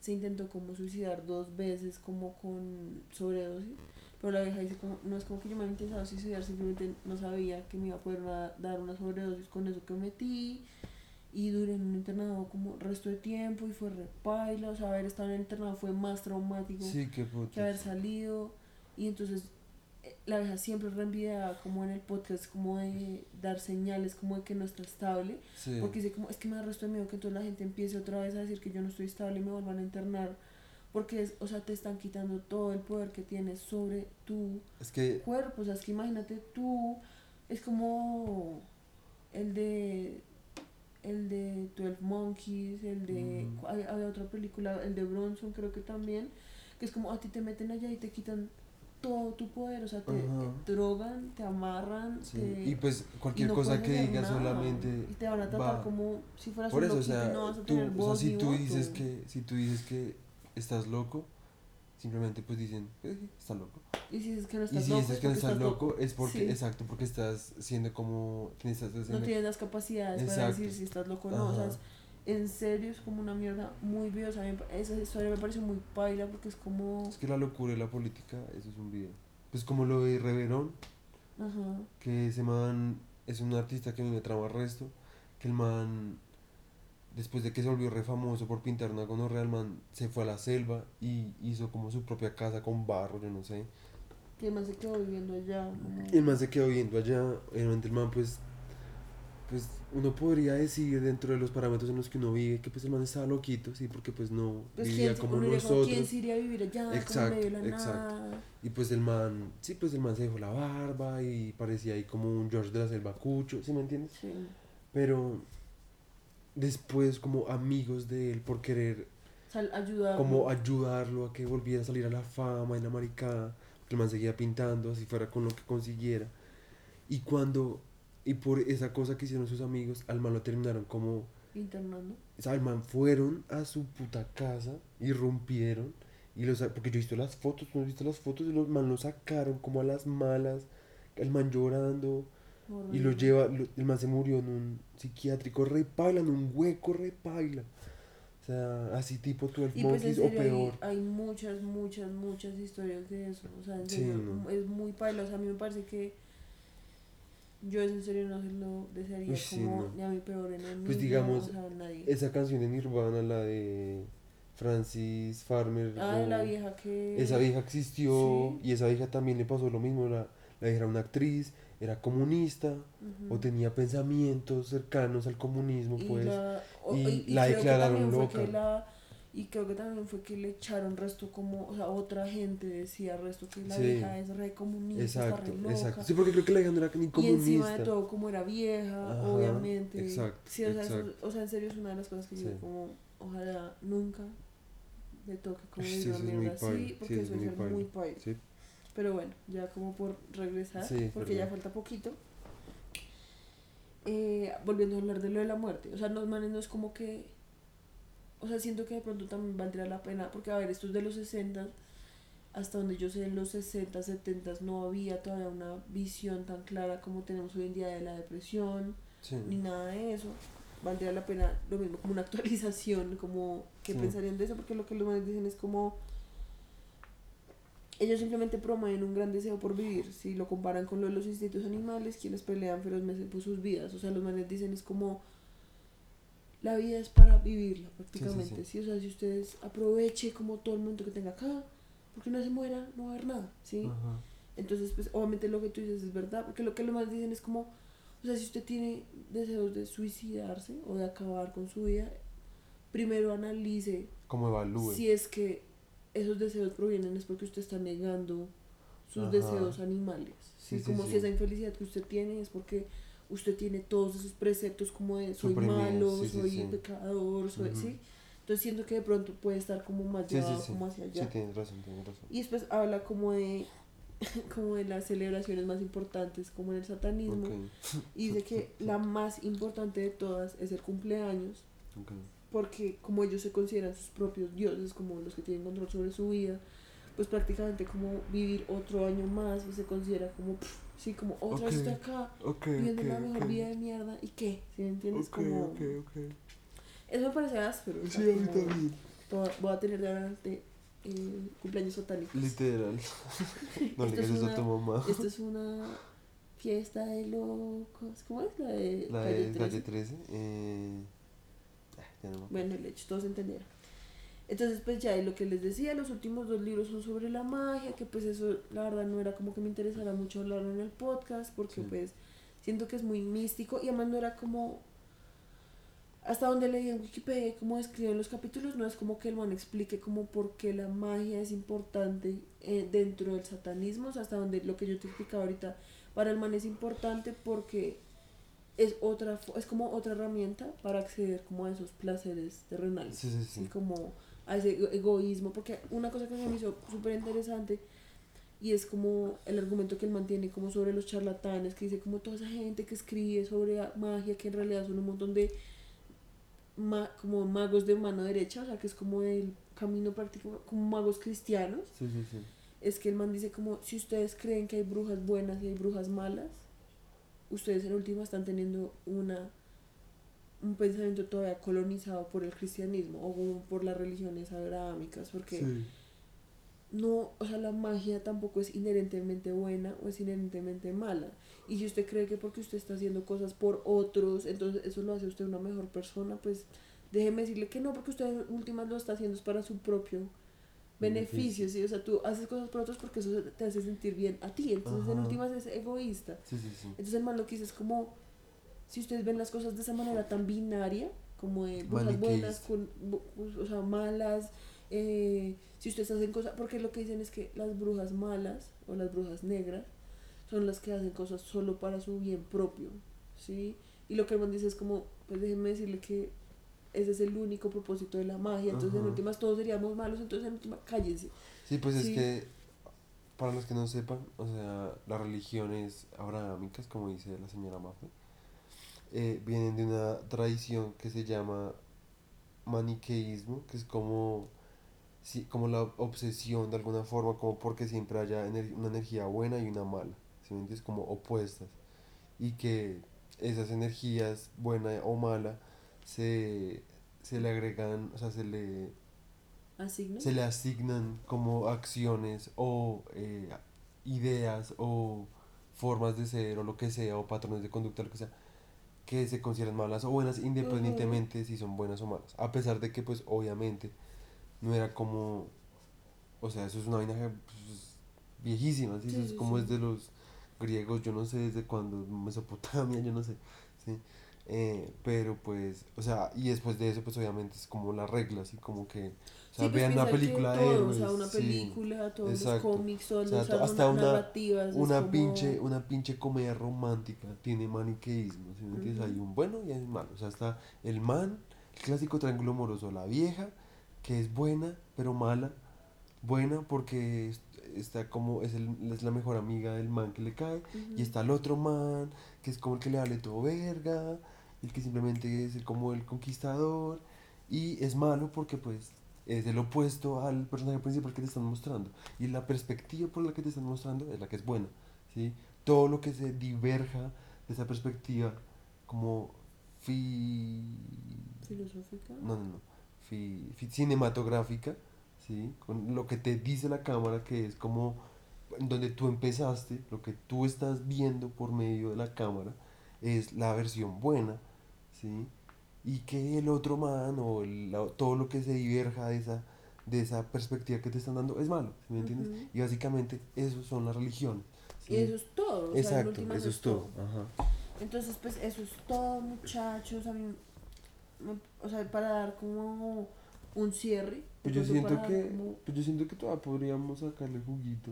[0.00, 3.76] se intentó como suicidar dos veces como con sobredosis.
[4.20, 6.94] Pero la vieja dice como, no es como que yo me había intentado suicidar, simplemente
[7.04, 8.20] no sabía que me iba a poder
[8.58, 10.64] dar una sobredosis con eso que metí.
[11.32, 14.70] Y duré en un internado como resto de tiempo y fue repaila.
[14.70, 18.52] O sea, haber estado en el internado fue más traumático Sí, qué que haber salido.
[18.96, 19.44] Y entonces
[20.02, 24.42] eh, la vieja siempre reenviada como en el podcast, como de dar señales, como de
[24.42, 25.38] que no está estable.
[25.56, 25.78] Sí.
[25.80, 27.98] Porque dice como, es que me da resto de miedo que entonces la gente empiece
[27.98, 30.36] otra vez a decir que yo no estoy estable y me vuelvan a internar.
[30.92, 34.90] Porque, es, o sea, te están quitando todo el poder que tienes sobre tu Es
[34.90, 35.62] que cuerpo.
[35.62, 36.96] O sea, es que imagínate tú,
[37.48, 38.60] es como
[39.32, 40.20] el de
[41.02, 43.66] el de 12 Monkeys, el de Ujú.
[43.68, 46.28] hay- había otra película, el de Bronson creo que también,
[46.78, 48.48] que es como a ti te meten allá y te quitan
[49.00, 50.12] todo tu poder, o sea, te,
[50.66, 52.36] te drogan, te amarran, sí.
[52.38, 55.76] te Y pues y cualquier no cosa que digas solamente y te van a tratar
[55.76, 55.82] va.
[55.82, 57.90] como si fueras Por un eso, o loquito sea, y no vas a tú, tener
[57.96, 58.58] o sea, si tú voto.
[58.58, 60.16] dices que si tú dices que
[60.54, 61.24] estás loco,
[62.00, 63.80] simplemente pues dicen, eh, está loco.
[64.10, 66.14] y si dices que no Y estás si loco es que no estás loco, es
[66.14, 66.44] porque Sí.
[66.50, 71.28] exacto, porque estás siendo como estás no tienes las capacidades para decir si estás loco
[71.28, 71.78] o no, o sea, es-
[72.26, 75.78] en serio es como una mierda muy viva, o sea, esa historia me parece muy
[75.94, 79.10] paila porque es como, Es que la locura y la política, eso es un video.
[79.50, 80.70] Pues como lo de Reverón,
[81.38, 84.86] ajá, que ese man es un artista que a mí me trama resto,
[85.38, 86.18] que el man,
[87.16, 90.22] después de que se volvió re famoso por pintar una gonorrea, el man se fue
[90.24, 93.64] a la selva y hizo como su propia casa con barro, yo no sé.
[94.38, 97.22] que además se quedó viviendo allá, como- Y el man se quedó viendo allá,
[97.52, 98.38] obviamente el man pues,
[99.48, 102.84] pues uno podría decir dentro de los parámetros en los que uno vive que pues
[102.84, 105.86] el man estaba loquito, sí, porque pues no pues vivía quién, como uno como, nosotros.
[105.88, 108.14] quién se iría a vivir allá, como Exacto, medio de la exacto.
[108.14, 111.94] nada, Y pues el man, sí, pues el man se dejó la barba y parecía
[111.94, 114.12] ahí como un George de la Selva Cucho, ¿sí me entiendes?
[114.20, 114.32] sí,
[114.92, 115.42] Pero
[116.60, 119.08] después como amigos de él por querer
[119.48, 123.56] Sal, ayudar, como ayudarlo a que volviera a salir a la fama y la maricada,
[123.80, 126.28] porque el man seguía pintando, así fuera con lo que consiguiera.
[127.08, 127.80] Y cuando,
[128.24, 131.24] y por esa cosa que hicieron sus amigos, al man lo terminaron como,
[131.54, 135.92] internando, o sea, al man fueron a su puta casa, irrumpieron,
[136.36, 138.68] y los, porque yo he visto las fotos, no he visto las fotos, y los
[138.68, 140.62] man lo sacaron como a las malas,
[141.16, 142.24] el man llorando,
[142.92, 146.50] y lo lleva, lo- el man se murió en un psiquiátrico, re paila, en un
[146.54, 147.62] hueco, re paila.
[148.42, 150.72] O sea, así tipo 12 Y pues o serio hay, peor.
[150.80, 153.48] hay muchas, muchas, muchas historias de eso.
[153.60, 154.50] O sea, en Sí, serio, no.
[154.50, 155.22] es muy paila.
[155.22, 156.12] O sea, a mí me parece que
[157.62, 159.92] yo en serio no se lo desearía sí, como no.
[159.94, 160.86] ni a mi peor enemigo.
[160.86, 162.04] Pues digamos, o sea, a nadie.
[162.06, 164.02] Esa canción de Nirvana, la de
[164.56, 165.92] Francis Farmer.
[165.98, 167.22] Ah, la vieja que...
[167.22, 168.68] Esa vieja existió Sí.
[168.68, 170.08] y esa vieja también le pasó lo mismo.
[170.08, 170.28] La, la
[170.62, 173.34] vieja era una actriz, era comunista Ujú.
[173.34, 176.26] o tenía pensamientos cercanos al comunismo, y pues.
[176.26, 178.42] la, o- y y la declararon loca.
[178.46, 178.86] la-
[179.32, 183.16] y creo que también fue que le echaron resto como, o sea, otra gente decía
[183.16, 183.82] resto que la Sí.
[183.82, 185.72] vieja es re comunista, está Exacto, re loca.
[185.72, 186.02] exacto.
[186.04, 187.38] Sí, porque creo que la vieja no era ni Y comunista.
[187.46, 190.00] encima de todo, como era vieja, Ajá, obviamente.
[190.00, 191.26] exacto, Sí, o sea, eso- exacto.
[191.26, 192.56] o sea, en serio es una de las cosas que yo Sí.
[192.60, 192.88] como,
[193.20, 194.24] ojalá nunca
[195.28, 198.18] le toque como sí, una es mierda así, porque eso es es muy muy paila.
[199.00, 202.12] Pero bueno, ya como por regresar, Sí, porque ya falta poquito.
[204.04, 206.68] Eh, volviendo a hablar de lo de la muerte, o sea, los manes no es
[206.68, 207.24] como que,
[208.40, 210.92] o sea, siento que de pronto también valdría la pena, porque a ver, esto es
[210.92, 211.66] de los 60,
[212.52, 217.00] hasta donde yo sé, en los 60, 70 no había todavía una visión tan clara
[217.00, 219.36] como tenemos hoy en día de la depresión, Sí.
[219.48, 220.28] ni nada de eso.
[220.84, 222.20] Valdría la pena lo mismo, como una
[222.60, 223.98] actualización, como qué Sí.
[223.98, 225.96] pensarían de eso, porque lo que los manes dicen es como
[228.00, 231.26] ellos simplemente promueven un gran deseo por vivir, si lo comparan con lo de los
[231.26, 235.20] instintos animales, quienes pelean ferozmente por sus vidas, o sea, los manes dicen es como
[236.62, 238.72] la vida es para vivirla prácticamente, sí.
[238.72, 241.62] sí, o sea, si ustedes aproveche como todo el mundo que tenga acá,
[242.14, 243.84] porque no se muera, no va a haber nada, ¿sí?
[243.84, 244.20] Ajá.
[244.56, 247.32] Entonces, pues obviamente lo que tú dices es verdad, porque lo que los más dicen
[247.32, 251.84] es como, o sea, si usted tiene deseos de suicidarse o de acabar con su
[251.84, 252.10] vida,
[252.92, 254.94] primero analice Como evalúe.
[254.94, 255.62] si es que
[256.14, 258.48] esos deseos provienen es porque usted está negando
[259.12, 259.30] sus Ajá.
[259.32, 260.34] deseos animales.
[260.58, 260.76] ¿sí?
[260.76, 261.10] Sí, sí, como sí.
[261.10, 262.86] si esa infelicidad que usted tiene es porque
[263.28, 266.66] usted tiene todos esos preceptos como de soy Suprimidos, malo, sí, sí, soy sí.
[266.70, 267.76] pecador, soy, Ujú.
[267.80, 267.98] ¿sí?
[268.40, 270.72] Entonces siento que de pronto puede estar como más Sí, sí, llevado sí.
[270.72, 271.28] como hacia Sí, allá.
[271.30, 272.24] tienes razón, tienes razón.
[272.30, 273.66] Y después habla como de
[274.54, 277.52] como de las celebraciones más importantes como en el satanismo Ok,
[278.14, 281.64] y dice que la más importante de todas es el cumpleaños
[282.00, 282.12] ok.
[282.52, 286.30] Porque como ellos se consideran sus propios dioses como los que tienen control sobre su
[286.30, 286.58] vida
[287.16, 291.66] pues prácticamente como vivir otro año más pues, se considera como pff, sí como otra
[291.66, 294.82] vez Ok, estoy acá Ok, viviendo ok, la mejor vida de mierda y qué ¿sí
[294.82, 295.28] me entiendes?
[295.28, 295.72] Como
[297.08, 298.94] eso me parece áspero o sea, Sí, a mí como también.
[299.28, 300.62] to- voy a tener de adelante
[301.04, 302.98] eh, cumpleaños satánicos Literal.
[303.96, 305.04] No le digas eso a tu mamá.
[305.08, 305.86] Esto es una
[306.58, 308.22] fiesta de locos.
[308.28, 309.58] ¿Cómo es la de La calle de 13?
[309.58, 310.14] calle 13.
[310.30, 311.00] Eh...
[312.22, 312.46] Ya no.
[312.50, 313.66] Bueno, el hecho, todos entendieron.
[314.48, 317.44] Entonces, pues ya, y lo que les decía, los últimos dos libros son sobre la
[317.44, 320.80] magia, que pues eso, la verdad, no era como que me interesara mucho hablarlo en
[320.80, 321.86] el podcast, porque Sí.
[321.88, 322.12] pues
[322.62, 324.80] siento que es muy místico, y además no era como,
[326.24, 329.52] hasta donde leí en Wikipedia, como describen los capítulos, no es como que el man
[329.52, 334.36] explique como por qué la magia es importante eh, dentro del satanismo, o sea, hasta
[334.36, 335.76] donde lo que yo te explicaba ahorita,
[336.14, 337.98] para el man es importante porque
[338.84, 343.16] es otra es como otra herramienta para acceder como a esos placeres terrenales.
[343.16, 344.12] Sí, sí, y como
[344.46, 347.78] a ese ego- egoísmo porque una cosa que me hizo súper interesante
[348.62, 352.18] y es como el argumento que él mantiene como sobre los charlatanes que dice como
[352.18, 355.50] toda esa gente que escribe sobre magia que en realidad son un montón de
[356.76, 360.82] ma- como magos de mano derecha o sea que es como el camino práctico como
[360.88, 361.80] magos cristianos.
[362.80, 365.74] Es que el man dice como si ustedes creen que hay brujas buenas y hay
[365.74, 366.50] brujas malas,
[367.50, 369.50] ustedes en última están teniendo una
[370.62, 375.84] un pensamiento todavía colonizado por el cristianismo o como por las religiones abrahámicas, porque Sí.
[376.92, 381.28] no, o sea, la magia tampoco es inherentemente buena o es inherentemente mala.
[381.66, 385.14] Y si usted cree que porque usted está haciendo cosas por otros, entonces eso lo
[385.14, 386.66] hace usted una mejor persona, pues
[387.10, 390.28] déjeme decirle que no, porque usted en últimas lo está haciendo es para su propio
[391.00, 391.68] beneficio, Beneficio.
[391.68, 391.82] ¿sí?
[391.84, 394.72] O sea, tú haces cosas por otros porque eso te hace sentir bien a ti,
[394.72, 396.38] entonces en últimas es egoísta.
[396.44, 396.86] Sí, sí, sí.
[396.88, 398.14] Entonces el man lo que dice es como,
[398.88, 402.90] si ustedes ven las cosas de esa manera tan binaria, como de brujas buenas, con,
[403.10, 403.22] bu-
[403.62, 404.50] o sea, malas,
[404.90, 408.94] eh, si ustedes hacen cosas, porque lo que dicen es que las brujas malas o
[408.94, 409.86] las brujas negras
[410.50, 412.90] son las que hacen cosas solo para su bien propio,
[413.36, 413.76] ¿sí?
[414.08, 416.30] Y lo que el man dice es como, pues déjenme decirle que
[416.92, 419.08] ese es el único propósito de la magia, entonces en Ajá.
[419.10, 421.30] últimas todos seríamos malos, entonces en última cállense.
[421.68, 422.08] Sí, pues Sí.
[422.08, 422.48] es que,
[423.36, 428.08] para los que no sepan, o sea, las religiones abrahámicas, como dice la señora Mafe,
[429.12, 431.72] eh, vienen de una tradición que se llama
[432.66, 434.48] maniqueísmo, que es como,
[435.22, 439.58] sí, como la obsesión de alguna forma, como porque siempre haya ener- una energía buena
[439.58, 440.12] y una mala,
[440.44, 440.82] ¿sí me entiendes?
[440.82, 441.68] Como opuestas.
[442.38, 443.00] Y que
[443.38, 445.58] esas energías, buena o mala,
[446.10, 446.82] se,
[447.22, 448.90] se le agregan, o sea, se le
[449.78, 449.88] ¿no?
[449.88, 453.48] se le asignan como acciones o eh,
[454.04, 455.26] ideas o
[455.74, 458.32] formas de ser o lo que sea o patrones de conducta, lo que sea,
[459.06, 462.34] que se consideran malas o buenas independientemente si son buenas o malas.
[462.38, 463.92] A pesar de que pues obviamente
[464.60, 465.46] no era como,
[466.40, 467.96] o sea, eso es una vaina pues,
[468.42, 469.10] viejísima, ¿sí?
[469.10, 469.62] Sí, eso es como sí.
[469.62, 470.10] desde los
[470.58, 473.36] griegos, yo no sé desde cuándo, Mesopotamia, yo no sé,
[473.84, 473.96] ¿sí?
[474.46, 478.52] Eh, pero pues, o sea, y después de eso pues obviamente es como las reglas
[478.52, 481.10] y como que, o sea, Sí, pues vean una película de todo, héroes, O sea,
[481.12, 481.36] una sí.
[481.38, 482.68] película, todos exacto.
[482.68, 484.74] los cómics, todas O sea, las hasta una- narrativas.
[484.74, 488.96] una como- pinche una pinche comedia romántica tiene maniqueísmo ¿sí entiendes?
[488.96, 489.04] Ujú.
[489.04, 491.38] hay un bueno y hay un malo o sea está el man
[491.76, 493.50] el clásico triángulo amoroso la vieja
[494.02, 495.52] que es buena pero mala
[496.22, 497.40] buena porque es-
[497.76, 500.94] está como es, el, es la mejor amiga del man que le cae Ujú.
[500.96, 502.10] y está el otro man
[502.42, 504.18] que es como el que le vale todo verga
[504.62, 507.00] el que simplemente es el- como el conquistador
[507.48, 508.92] y es malo porque pues
[509.26, 513.32] es el opuesto al personaje principal que te están mostrando y la perspectiva por la
[513.32, 514.66] que te están mostrando es la que es buena
[515.14, 515.32] ¿sí?
[515.64, 517.12] todo lo que se diverja
[517.46, 518.32] de esa perspectiva
[518.86, 519.30] como
[519.80, 520.62] fi
[521.46, 522.14] Filosófica.
[522.22, 522.60] no no no
[523.08, 524.76] fi- fi- cinematográfica
[525.30, 525.54] ¿sí?
[525.64, 527.94] con lo que te dice la cámara que es como
[528.58, 532.52] donde tú empezaste lo que tú estás viendo por medio de la cámara
[533.00, 534.38] es la versión buena
[534.92, 535.28] ¿sí?
[535.84, 539.44] y que el otro man o el- la- todo lo que se diverja de esa
[539.86, 542.28] de esa perspectiva que te están dando es malo ¿sí me entiendes?
[542.28, 542.48] Ujú.
[542.52, 544.42] y básicamente eso son las religiones
[544.84, 544.94] ¿sí?
[544.94, 545.70] Y eso es todo.
[545.70, 547.46] o sea, en exacto últimas eso es todo Ajá.
[547.80, 550.06] Entonces, pues eso es todo, muchachos.
[550.06, 550.34] A mí,
[551.62, 553.08] o sea, para dar como
[553.54, 554.22] un cierre.
[554.42, 557.90] pues yo siento que como- pues yo siento que todavía podríamos sacarle juguito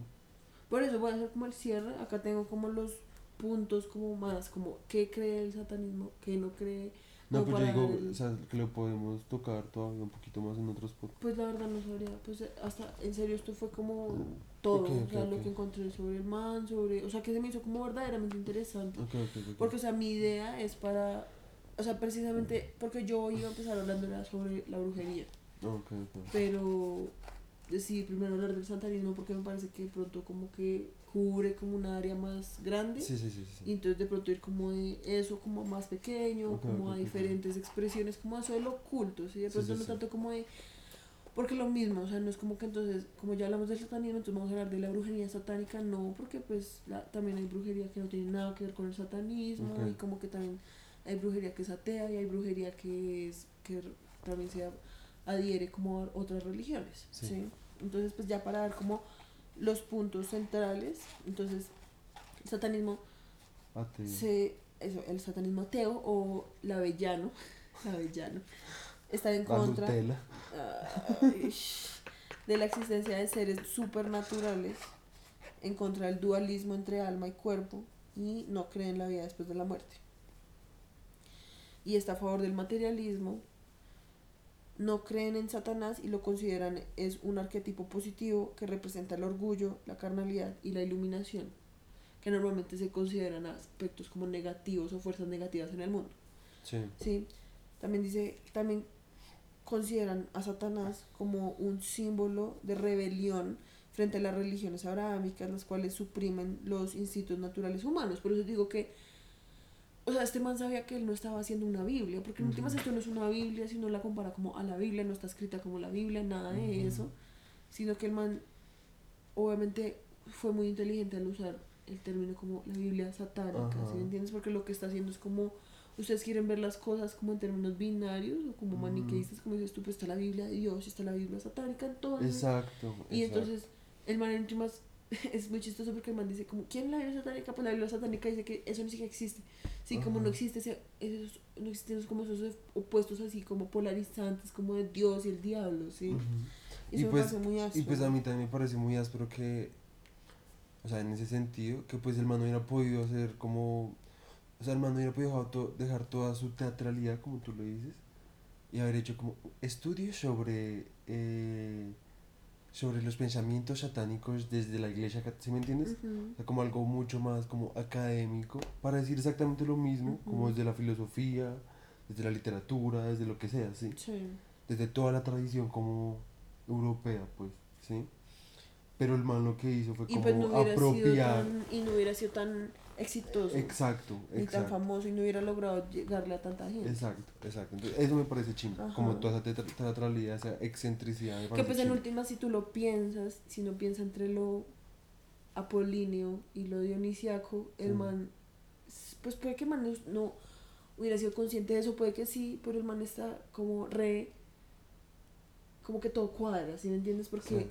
[0.71, 1.95] Por eso voy a hacer como el cierre.
[1.97, 2.93] Acá tengo como los
[3.39, 6.93] puntos como más, como qué cree el satanismo, qué no cree.
[7.31, 10.57] No, pero yo digo, el- o sea, que lo podemos tocar todavía un poquito más
[10.59, 11.21] en otros podcasts.
[11.23, 14.09] Pues la verdad no sabría, pues eh, hasta, en serio, esto fue como
[14.63, 17.49] todo, o sea, lo que encontré sobre el man, sobre, o sea, que se me
[17.49, 18.99] hizo como verdaderamente interesante.
[19.59, 21.29] Porque, o sea, mi idea es para,
[21.77, 25.27] o sea, precisamente, porque yo iba a empezar hablando sobre la brujería,
[26.33, 27.09] Pero
[27.71, 31.77] decidí primero hablar del santanismo porque me parece que de pronto como que cubre como
[31.77, 33.01] un área más grande.
[33.01, 33.65] Sí, sí, sí, sí.
[33.67, 38.19] Y entonces de pronto ir como de eso como más pequeño, como a diferentes expresiones,
[38.19, 39.41] como eso de lo oculto, ¿sí?
[39.41, 40.45] De pronto no tanto como de...
[41.35, 44.17] Porque lo mismo, o sea, no es como que entonces, como ya hablamos del satanismo,
[44.19, 47.89] entonces vamos a hablar de la brujería satánica, no, porque pues la- también hay brujería
[47.93, 50.59] que no tiene nada que ver con el satanismo, y como que también
[51.05, 53.81] hay brujería que es atea y hay brujería que es, que
[54.25, 54.69] también se
[55.29, 57.27] adhiere como a otras religiones, Sí.
[57.29, 57.51] ¿sí?
[57.81, 59.03] Entonces pues ya para dar como
[59.57, 61.67] los puntos centrales, entonces
[62.43, 62.99] el satanismo
[63.75, 64.07] Ateo.
[64.07, 67.31] se, eso, el satanismo ateo o lavellano,
[67.85, 68.41] lavellano,
[69.11, 71.55] está en La contra ay,
[72.47, 74.79] de la existencia de seres supernaturales,
[75.63, 77.85] en contra del dualismo entre alma y cuerpo
[78.17, 79.97] y no cree en la vida después de la muerte.
[81.85, 83.41] Y está a favor del materialismo,
[84.79, 89.79] no creen en Satanás y lo consideran es un arquetipo positivo que representa el orgullo,
[89.87, 91.51] la carnalidad y la iluminación,
[92.21, 96.11] que normalmente se consideran aspectos como negativos o fuerzas negativas en el mundo.
[96.63, 96.79] Sí.
[97.01, 97.27] Sí,
[97.81, 98.85] también dice, también
[99.65, 103.59] consideran a Satanás como un símbolo de rebelión
[103.93, 108.21] frente a las religiones abrahámicas, las cuales suprimen los instintos naturales humanos.
[108.21, 108.95] Por eso digo que,
[110.09, 112.73] o sea, este man sabía que él no estaba haciendo una Biblia, porque en últimas
[112.73, 112.81] Ujú.
[112.81, 115.27] esto no es una Biblia, si uno la compara como a la Biblia, no está
[115.27, 117.11] escrita como la Biblia, nada de eso,
[117.69, 118.41] sino que el man
[119.35, 124.31] obviamente fue muy inteligente al usar el término como la Biblia satánica, ¿sí me entiendes?
[124.31, 125.53] Porque lo que está haciendo es como
[125.99, 129.83] ustedes quieren ver las cosas como en términos binarios o como maniqueístas, como dices tú,
[129.83, 132.37] pues está la Biblia de Dios y está la Biblia satánica, entonces.
[132.37, 132.95] Exacto.
[133.11, 133.41] y exacto.
[133.41, 133.69] entonces
[134.07, 134.81] el man en últimas
[135.33, 137.55] es muy chistoso porque el man dice como, ¿quién es la Biblia satánica?
[137.55, 139.41] Pues la Biblia satánica dice que eso ni siquiera existe.
[139.85, 140.25] Sí, como Ajá.
[140.25, 144.87] no existe ese, esos, no existen esos, como esos opuestos así como polarizantes, como de
[144.89, 146.11] Dios y el diablo, ¿sí?
[146.11, 146.23] Ujú.
[146.93, 147.83] Y Y eso pues- me parece muy áspero.
[147.83, 149.71] Y pues a mí también me parece muy áspero que,
[150.85, 153.95] o sea, en ese sentido, que pues el man no hubiera podido hacer como,
[154.61, 157.53] o sea, el man no hubiera podido dejar, to- dejar toda su teatralidad, como tú
[157.55, 157.95] lo dices,
[158.73, 161.91] y haber hecho como estudios sobre, eh,
[162.79, 165.97] sobre los pensamientos satánicos desde la iglesia, ¿sí me entiendes?
[166.01, 166.31] Ujú.
[166.33, 170.51] O sea, como algo mucho más como académico, para decir exactamente lo mismo, como Ujú.
[170.51, 171.57] desde la filosofía,
[172.09, 173.91] desde la literatura, desde lo que sea, ¿sí?
[173.97, 174.29] Sí.
[174.69, 176.19] desde toda la tradición como
[176.69, 177.51] europea, pues,
[177.81, 178.07] ¿sí?
[178.97, 181.47] Pero el man lo que hizo fue Y como pues no apropiar.
[181.47, 183.57] tan, y no hubiera sido tan exitoso.
[183.57, 186.89] Exacto, ni tan famoso y no hubiera logrado llegarle a tanta gente.
[186.89, 187.77] Exacto, exacto.
[187.77, 188.87] Entonces, eso me parece chimba.
[188.87, 188.95] Ajá.
[188.95, 191.41] Como toda esa teatralidad, esa excentricidad.
[191.41, 194.65] Me Que pues en última si tú lo piensas, si no piensas entre lo
[195.55, 197.95] apolíneo y lo dionisiaco, el Sí.
[197.95, 198.31] man,
[199.23, 200.33] pues puede que el man no, no
[200.97, 204.33] hubiera sido consciente de eso, puede que sí, pero el man está como re,
[205.83, 207.29] como que todo cuadra, ¿sí me entiendes?
[207.29, 207.67] Porque Sí.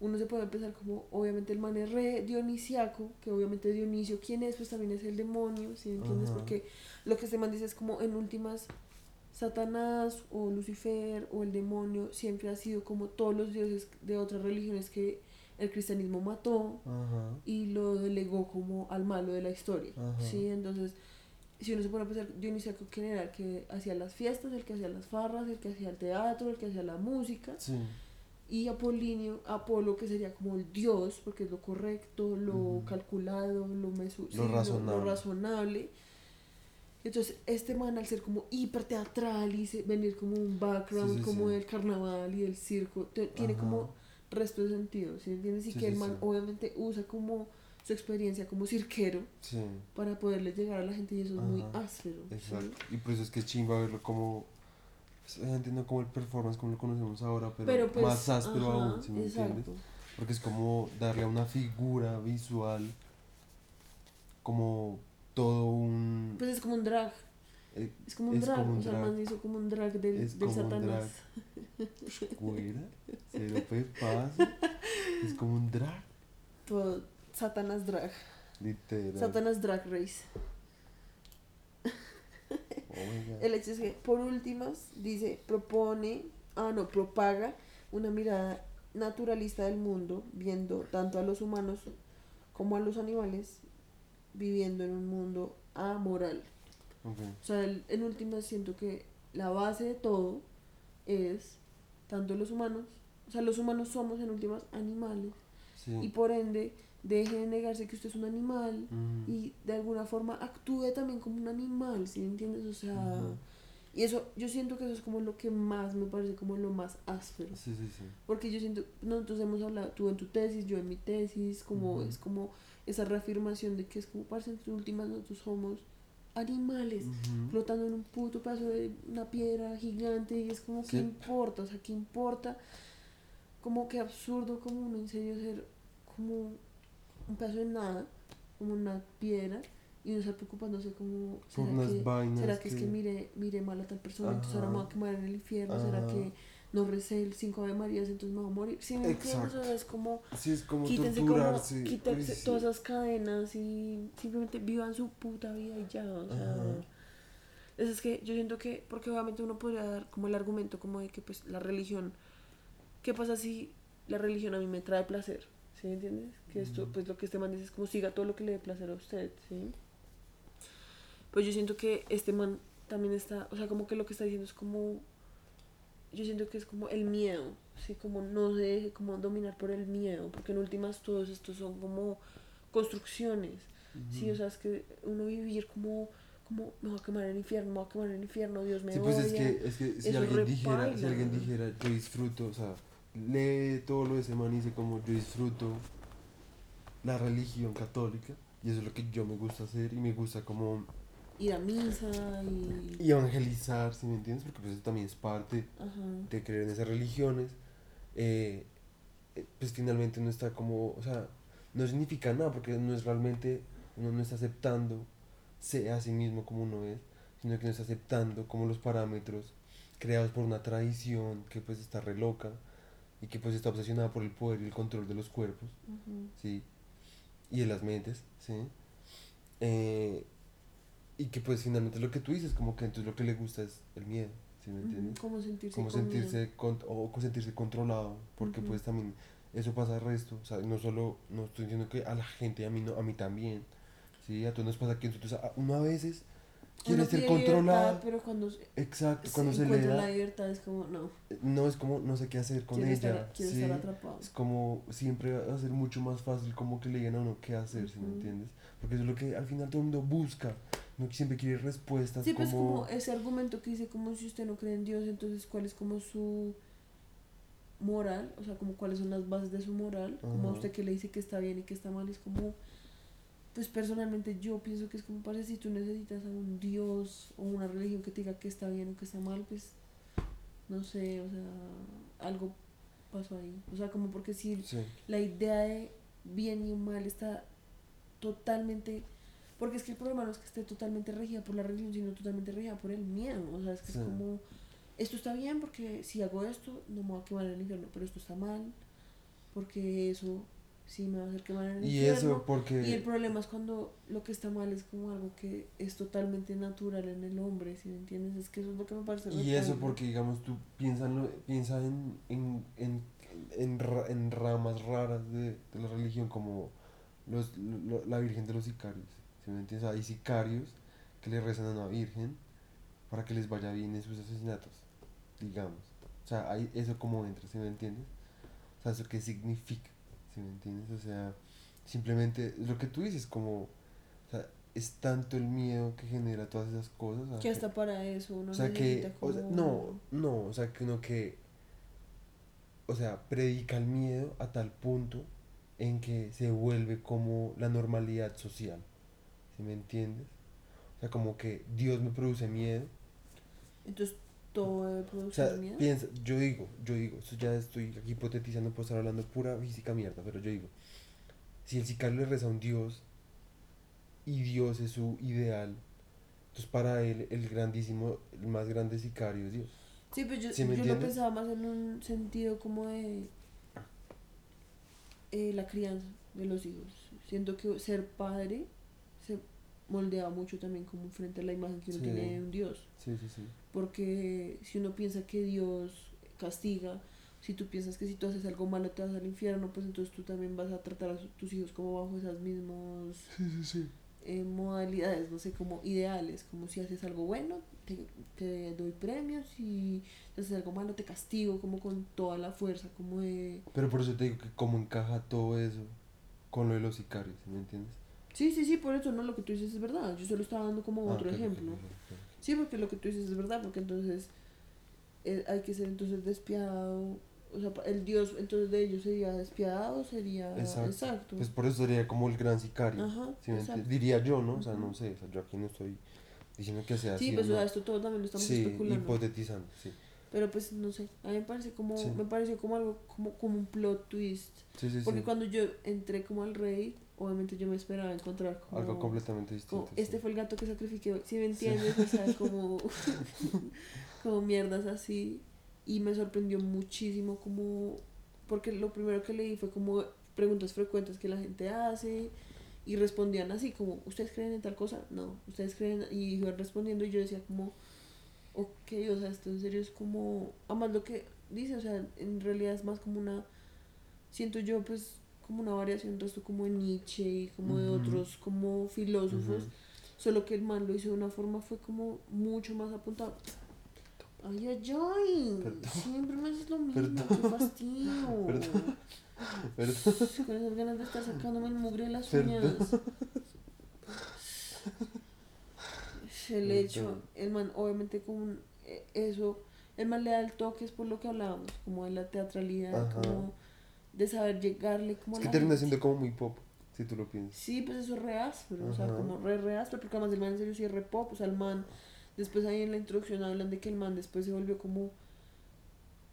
[0.00, 4.42] Uno se puede empezar como, obviamente el man es re dionisiaco, que obviamente Dionisio, ¿quién
[4.42, 4.56] es?
[4.56, 6.30] Pues también es el demonio, ¿sí entiendes?
[6.30, 6.38] Ajá.
[6.38, 6.64] Porque
[7.04, 8.66] lo que este man dice es como en últimas
[9.32, 14.42] Satanás o Lucifer o el demonio siempre ha sido como todos los dioses de otras
[14.42, 15.20] religiones que
[15.58, 17.36] el cristianismo mató Ajá.
[17.44, 19.92] y lo delegó como al malo de la historia.
[19.96, 20.20] Ajá.
[20.20, 20.46] ¿sí?
[20.46, 20.94] Entonces,
[21.60, 24.64] si uno se pone a pensar, Dionisio quién era el que hacía las fiestas, el
[24.64, 27.74] que hacía las farras, el que hacía el teatro, el que hacía la música, Sí.
[28.50, 32.84] Y Apolinio, Apolo que sería como el dios, porque es lo correcto, lo Ujú.
[32.84, 34.98] calculado, lo, mesu sí, Lo lo- razonable.
[34.98, 35.90] lo razonable.
[37.02, 41.18] Entonces, este man al ser como hiper teatral y se- venir como un background Sí,
[41.18, 41.54] sí, como sí.
[41.54, 43.04] del carnaval y del circo,
[43.34, 43.62] tiene Ajá.
[43.62, 43.94] como
[44.30, 45.66] resto de sentido, ¿sí entiendes?
[45.66, 46.16] Y Sí, que sí, el man sí.
[46.20, 47.48] obviamente usa como
[47.86, 49.58] su experiencia como cirquero Sí.
[49.96, 51.80] para poderle llegar a la gente y eso es muy Ajá.
[51.80, 52.16] áspero.
[52.28, 52.34] ¿sí?
[52.34, 52.76] Exacto.
[52.90, 54.44] Y por eso es que es chimba verlo como.
[55.38, 58.90] Pues, entiendo como el performance como lo conocemos ahora, pero, Pero pues, más áspero ajá,
[58.92, 59.58] aún, si me entiendes?
[59.58, 59.72] exacto.
[60.16, 62.90] Porque es como darle a una figura visual
[64.42, 64.98] como
[65.34, 66.34] todo un...
[66.38, 67.12] Pues es como un drag.
[67.76, 68.56] eh, Es como un Es drag.
[68.58, 69.02] como un o sea, drag.
[69.04, 71.10] man hizo como un drag del, Es del como un Satanás.
[72.40, 72.80] güera,
[73.32, 74.42] cero pepazo,
[75.24, 76.02] es como un drag,
[76.66, 77.02] Todo
[77.32, 78.10] Satanás drag.
[78.60, 79.18] literal.
[79.18, 80.24] Satanás drag race.
[83.40, 86.24] El hecho es que, por últimas, dice, propone,
[86.56, 87.54] ah, no, propaga
[87.92, 88.64] una mirada
[88.94, 91.78] naturalista del mundo, viendo tanto a los humanos
[92.52, 93.58] como a los animales
[94.34, 96.42] viviendo en un mundo amoral.
[97.04, 97.18] Ok.
[97.40, 100.40] O sea, el- en última siento que la base de todo
[101.06, 101.56] es
[102.08, 102.84] tanto los humanos,
[103.28, 105.32] o sea, los humanos somos en últimas animales
[105.76, 105.96] Sí.
[106.02, 109.32] y por ende deje de negarse que usted es un animal Ujú.
[109.32, 112.64] y de alguna forma actúe también como un animal, ¿sí entiendes?
[112.66, 113.36] O sea,
[113.92, 116.70] y eso, yo siento que eso es como lo que más me parece como lo
[116.70, 117.56] más áspero.
[117.56, 118.04] Sí, sí, sí.
[118.26, 122.02] Porque yo siento, nosotros hemos hablado, tú en tu tesis, yo en mi tesis, como
[122.02, 122.52] es como
[122.86, 125.80] esa reafirmación de que es como, parce, entre últimas nosotros somos
[126.34, 127.06] animales
[127.50, 131.62] flotando en un puto pedazo de una piedra gigante y es como, ¿qué importa?
[131.62, 132.56] O sea, ¿qué importa?
[133.60, 135.66] Como que absurdo como uno en serio ser
[136.16, 136.52] como
[137.30, 138.06] un pedazo de nada,
[138.58, 139.62] como una piedra
[140.04, 143.30] y uno estar preocupándose como, Por ¿será unas que, vainas ¿será que es que mire,
[143.36, 145.78] mire mal a tal persona, entonces ahora me voy a quemar en el infierno?
[145.78, 146.32] ¿Será que
[146.72, 148.78] no recé el cinco Ave Marías entonces me voy a morir?
[148.80, 149.54] Sí, me entiendes?
[149.54, 152.44] O sea, es como Sí, es como quítense como quítense sí.
[152.44, 156.64] todas esas cadenas y simplemente vivan su puta vida y ya o sea Ajá.
[157.76, 161.00] eso es que yo siento que porque obviamente uno podría dar como el argumento como
[161.00, 162.12] de que pues la religión
[163.02, 163.72] qué pasa si
[164.08, 165.46] la religión a mí me trae placer
[165.80, 166.34] ¿sí me entiendes?
[166.52, 168.52] que esto pues lo que este man dice es como siga todo lo que le
[168.52, 169.72] dé placer a usted ¿sí?
[171.30, 172.58] pues yo siento que este man
[172.88, 175.00] también está o sea como que lo que está diciendo es como
[176.12, 177.52] yo siento que es como el miedo,
[177.86, 177.94] ¿sí?
[177.94, 181.78] Como no se deje como dominar por el miedo, porque en últimas todos estos son
[181.78, 182.18] como
[182.72, 183.60] construcciones,
[184.10, 184.30] ¿sí?
[184.30, 186.08] O sea, es que uno vivir como,
[186.48, 188.64] como me voy a quemar en el infierno, me voy a quemar en el infierno,
[188.64, 189.38] Dios me Sí, pues es odia.
[189.38, 192.74] que, es que si Eso alguien dijera, si alguien dijera, yo disfruto, o sea,
[193.14, 195.72] lee todo lo de ese man y dice como yo disfruto
[197.02, 200.44] la religión católica, y eso es lo que yo me gusta hacer, y me gusta
[200.44, 200.84] como
[201.38, 202.10] Ir a misa
[202.42, 202.96] y...
[203.02, 204.44] y evangelizar, ¿sí me entiendes?
[204.44, 205.90] Porque pues eso también es parte Ajá.
[206.30, 207.50] de creer en esas religiones,
[208.14, 208.66] eh,
[209.34, 211.26] eh, pues finalmente uno está como, o sea,
[211.72, 213.62] no significa nada, porque no es realmente,
[213.96, 215.06] uno no está aceptando
[215.60, 216.98] sea a sí mismo como uno es,
[217.42, 219.52] sino que no está aceptando como los parámetros
[219.98, 222.50] creados por una tradición que pues está re loca
[223.22, 225.68] y que pues está obsesionada por el poder y el control de los cuerpos.
[226.40, 226.62] ¿sí?
[227.50, 228.54] Y de las mentes, ¿sí?
[229.60, 230.24] Eh,
[231.18, 233.62] y que pues finalmente lo que tú dices, como que entonces lo que le gusta
[233.62, 234.30] es el miedo,
[234.64, 235.18] ¿sí me entiendes?
[235.20, 239.14] Como sentirse como con sentirse con- o sentirse controlado porque pues también
[239.52, 242.64] eso pasa al resto o sea no solo no estoy diciendo que a la gente
[242.64, 243.64] a mí no a mí también
[244.26, 246.22] sí a todos nos pasa que nosotros a- uno a veces
[246.84, 250.84] quiere ser controlado pero cuando se exacto cuando se le da la libertad es como,
[250.84, 251.10] no,
[251.42, 253.62] no es como no sé qué hacer con quiero, ella estar, quiero sí.
[253.62, 254.18] estar atrapado.
[254.20, 257.36] es como siempre va a ser mucho más fácil como que le digan a uno
[257.40, 258.48] qué hacer ¿sí me entiendes?
[258.80, 260.54] porque eso es lo que al final todo el mundo busca
[260.98, 264.46] no siempre quiere respuestas Sí, pues como como ese argumento que dice como si usted
[264.46, 266.54] no cree en Dios, entonces cuál es como su
[267.80, 270.84] moral, o sea, como cuáles son las bases de su moral, como a usted que
[270.84, 272.54] le dice que está bien y que está mal, es como,
[273.54, 277.42] pues personalmente yo pienso que es como, parece si tú necesitas a un Dios o
[277.42, 279.72] una religión que te diga que está bien o que está mal, pues,
[280.68, 281.42] no sé, o sea,
[282.20, 282.52] algo
[283.12, 284.78] pasó ahí, o sea, como porque si sí.
[285.08, 285.90] la idea de
[286.24, 287.44] bien y mal está
[288.20, 289.02] totalmente
[289.58, 292.12] porque es que el problema no es que esté totalmente regida por la religión sino
[292.12, 293.42] totalmente regida por el miedo.
[293.54, 293.98] O sea es que Sí.
[293.98, 294.38] es como
[294.98, 297.88] esto está bien porque si hago esto no me voy a quemar en el infierno
[297.92, 298.72] pero esto está mal
[299.54, 300.42] porque eso
[300.90, 303.38] sí me va a hacer quemar en el y infierno eso porque y el problema
[303.38, 307.38] es cuando lo que está mal es como algo que es totalmente natural en el
[307.38, 310.04] hombre si me entiendes es que eso es lo que me parece Y eso porque,
[310.04, 311.08] digamos, tú piensas
[311.46, 313.02] piensa en, en, en,
[313.56, 316.70] en, ra- en ramas raras de, de la religión como
[317.28, 319.06] los, lo- la Virgen de los Sicarios.
[319.44, 319.88] ¿sí me entiendes?
[319.88, 320.74] Hay sicarios
[321.22, 322.36] que le rezan a una Virgen
[323.10, 324.72] para que les vaya bien en sus asesinatos,
[325.40, 325.78] digamos.
[326.24, 328.06] O sea, hay eso como entra, ¿sí me entiendes?
[328.80, 329.89] O sea, eso qué significa,
[330.40, 330.90] ¿sí me entiendes?
[330.90, 331.34] O sea,
[331.84, 333.68] simplemente lo que tú dices, como, o
[334.30, 337.24] sea, es tanto el miedo que genera todas esas cosas.
[337.24, 340.00] o sea, que hasta para eso uno o sea que, necesita o sea, como- no,
[340.10, 341.38] no, o sea que no que,
[342.86, 345.24] o sea, predica el miedo a tal punto
[345.78, 348.80] en que se vuelve como la normalidad social,
[349.56, 350.26] ¿sí me entiendes?
[350.96, 352.84] O sea, como que Dios me produce miedo,
[353.84, 354.16] entonces
[354.52, 358.70] todo o producir sea, miedo piensa, yo digo, yo digo, eso ya estoy aquí hipotetizando,
[358.70, 360.68] puedo estar hablando pura física mierda, pero yo digo,
[361.64, 363.02] si el sicario le reza a un Dios
[364.26, 365.76] y Dios es su ideal,
[366.48, 369.70] entonces para él el grandísimo, el más grande sicario es Dios.
[370.12, 373.28] Sí, pero yo, ¿Sí yo lo pensaba más en un sentido como de
[375.30, 376.88] eh, la crianza de los hijos.
[377.28, 378.66] Siento que ser padre
[379.90, 382.04] moldea mucho también como frente a la imagen que uno Sí.
[382.04, 382.86] tiene de un Dios.
[382.98, 383.42] Sí, sí, sí.
[383.72, 385.92] Porque si uno piensa que Dios
[386.38, 387.00] castiga,
[387.40, 390.14] si tú piensas que si tú haces algo malo te vas al infierno, pues entonces
[390.14, 393.88] tú también vas a tratar a tus hijos como bajo esas mismos Sí, sí, sí.
[394.24, 397.56] eh, modalidades, no sé, como ideales, como si haces algo bueno,
[397.86, 397.96] te,
[398.36, 400.02] te doy premios y
[400.34, 403.62] si haces algo malo, te castigo, como con toda la fuerza, como de...
[403.72, 405.80] Pero por eso te digo que cómo encaja todo eso
[406.50, 407.92] con lo de los sicarios, ¿sí ¿me entiendes?
[408.32, 410.66] Sí, sí, sí, por eso no lo que tú dices es verdad, yo solo estaba
[410.66, 411.72] dando como Ah, otro ok, ok, ejemplo.
[411.72, 412.16] ok, ok.
[412.40, 414.28] Sí, porque lo que tú dices es verdad, porque entonces
[415.24, 417.18] eh, hay que ser entonces despiadado,
[417.52, 420.90] o sea, el dios entonces de ellos sería despiadado, sería Exacto.
[420.90, 421.36] exacto.
[421.36, 423.04] Pues por eso sería como el gran sicario.
[423.04, 423.88] Ajá, ¿sí entiendes?
[423.88, 424.54] Diría yo, ¿no?
[424.56, 425.96] O sea, no sé, o sea, yo aquí no estoy
[426.56, 427.34] diciendo que sea Sí, así.
[427.34, 429.04] pues o sea, esto todo también lo estamos sí, especulando.
[429.04, 429.92] hipotetizando, sí.
[430.30, 432.08] Pero pues no sé, a mí me parece como, Sí.
[432.16, 434.50] me pareció como algo, como, como un plot twist.
[434.78, 435.24] Sí, sí, Porque sí.
[435.24, 438.80] cuando yo entré como al rey, obviamente yo me esperaba encontrar como...
[438.80, 439.84] Algo completamente distinto.
[439.84, 440.22] como, este sí.
[440.22, 442.78] fue el gato que sacrifiqué, si me entiendes, o sea, como,
[444.22, 445.42] como mierdas así.
[445.84, 447.96] Y me sorprendió muchísimo como,
[448.48, 452.30] porque lo primero que leí fue como preguntas frecuentes que la gente hace
[452.86, 455.04] y respondían así como, ¿ustedes creen en tal cosa?
[455.10, 456.06] No, ¿ustedes creen?
[456.10, 457.74] Y iban respondiendo y yo decía como,
[458.54, 462.40] ok, o sea, esto en serio es como, además lo que dice, o sea, en
[462.40, 463.44] realidad es más como una,
[464.30, 465.19] siento yo pues
[465.50, 469.64] como una variación del resto como de Nietzsche y como de otros como filósofos,
[470.16, 473.34] solo que el man lo hizo de una forma fue como mucho más apuntado.
[474.44, 475.80] Ay, ay, ay, Perdón.
[475.92, 477.26] siempre me haces lo mismo, Perdón.
[477.42, 478.46] qué fastidio.
[478.46, 478.96] Perdón.
[479.76, 479.94] Perdón.
[480.46, 482.48] Con esas ganas de estar sacándome el mugre de las Perdón.
[482.54, 483.00] uñas.
[486.50, 487.22] El hecho, Perdón.
[487.34, 489.58] el man, obviamente, como un- eh, eso,
[489.96, 493.08] el man le da el toque, es por lo que hablábamos, como de la teatralidad,
[493.08, 493.20] Ajá.
[493.20, 493.52] como
[494.12, 495.86] de saber llegarle como Es que la termina gente.
[495.88, 496.56] siendo como muy pop,
[496.96, 497.58] si tú lo piensas.
[497.58, 500.40] Sí, pues eso es re áspero, o sea, como re, re áspero, porque además el
[500.40, 501.84] man en serio sí es re pop, o sea, el man,
[502.36, 505.10] después ahí en la introducción hablan de que el man después se volvió como,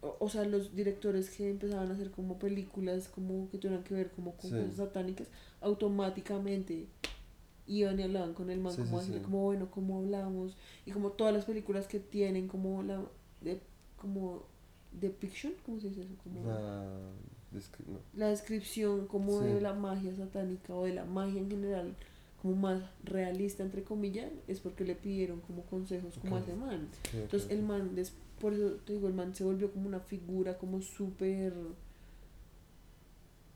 [0.00, 3.94] o, o sea, los directores que empezaban a hacer como películas como que tuvieran que
[3.94, 4.56] ver como con Sí.
[4.56, 5.28] cosas satánicas,
[5.60, 6.86] automáticamente
[7.66, 9.24] iban y hablaban con el man, Sí, como sí, así, sí.
[9.24, 10.56] como bueno, como hablamos,
[10.86, 13.02] y como todas las películas que tienen como la,
[13.40, 13.60] de,
[13.96, 14.42] como,
[14.92, 16.14] depiction, ¿cómo se dice eso?
[16.24, 17.10] Como La...
[17.54, 17.98] descri- no.
[18.14, 19.46] la descripción como Sí.
[19.48, 21.94] de la magia satánica o de la magia en general
[22.42, 26.88] como más realista entre comillas es porque le pidieron como consejos como a ese man.
[27.12, 30.56] Entonces el man des- por eso te digo el man se volvió como una figura
[30.58, 31.52] como súper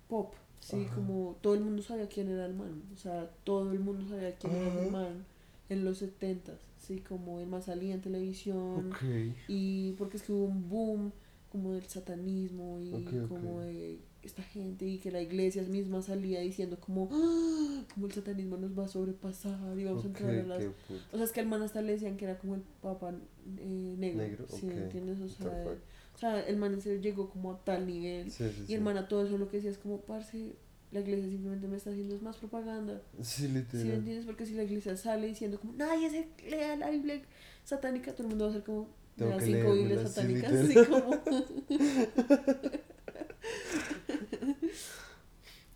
[0.09, 0.94] pop sí Ajá.
[0.94, 4.35] como todo el mundo sabía quién era el man o sea todo el mundo sabía
[4.36, 5.24] quién era el man
[5.69, 8.90] en los setentas sí como el man salía en televisión
[9.48, 11.12] y porque es que hubo un boom
[11.53, 16.79] como del satanismo y como de esta gente y que la iglesia misma salía diciendo
[16.81, 20.65] como "Ah, como el satanismo nos va a sobrepasar y vamos a entrar a las
[21.12, 23.12] o sea es que al man hasta le decían que era como el papa
[23.59, 25.20] eh, negro, Negro, ¿sí entiendes?
[25.20, 25.85] O sea, perfecto.
[26.15, 28.81] o sea el man en serio llegó como a tal nivel Sí, sí, y el
[28.81, 30.55] man a todo eso lo que decía es como parce
[30.93, 33.91] la iglesia simplemente me está haciendo es más propaganda Sí, ¿Sí me literal.
[33.91, 34.24] entiendes?
[34.27, 37.20] Porque si la iglesia sale diciendo como nadie se lea la Biblia
[37.65, 41.16] satánica, todo el mundo va a ser como Tengo que cinco sí, satánicas, así como.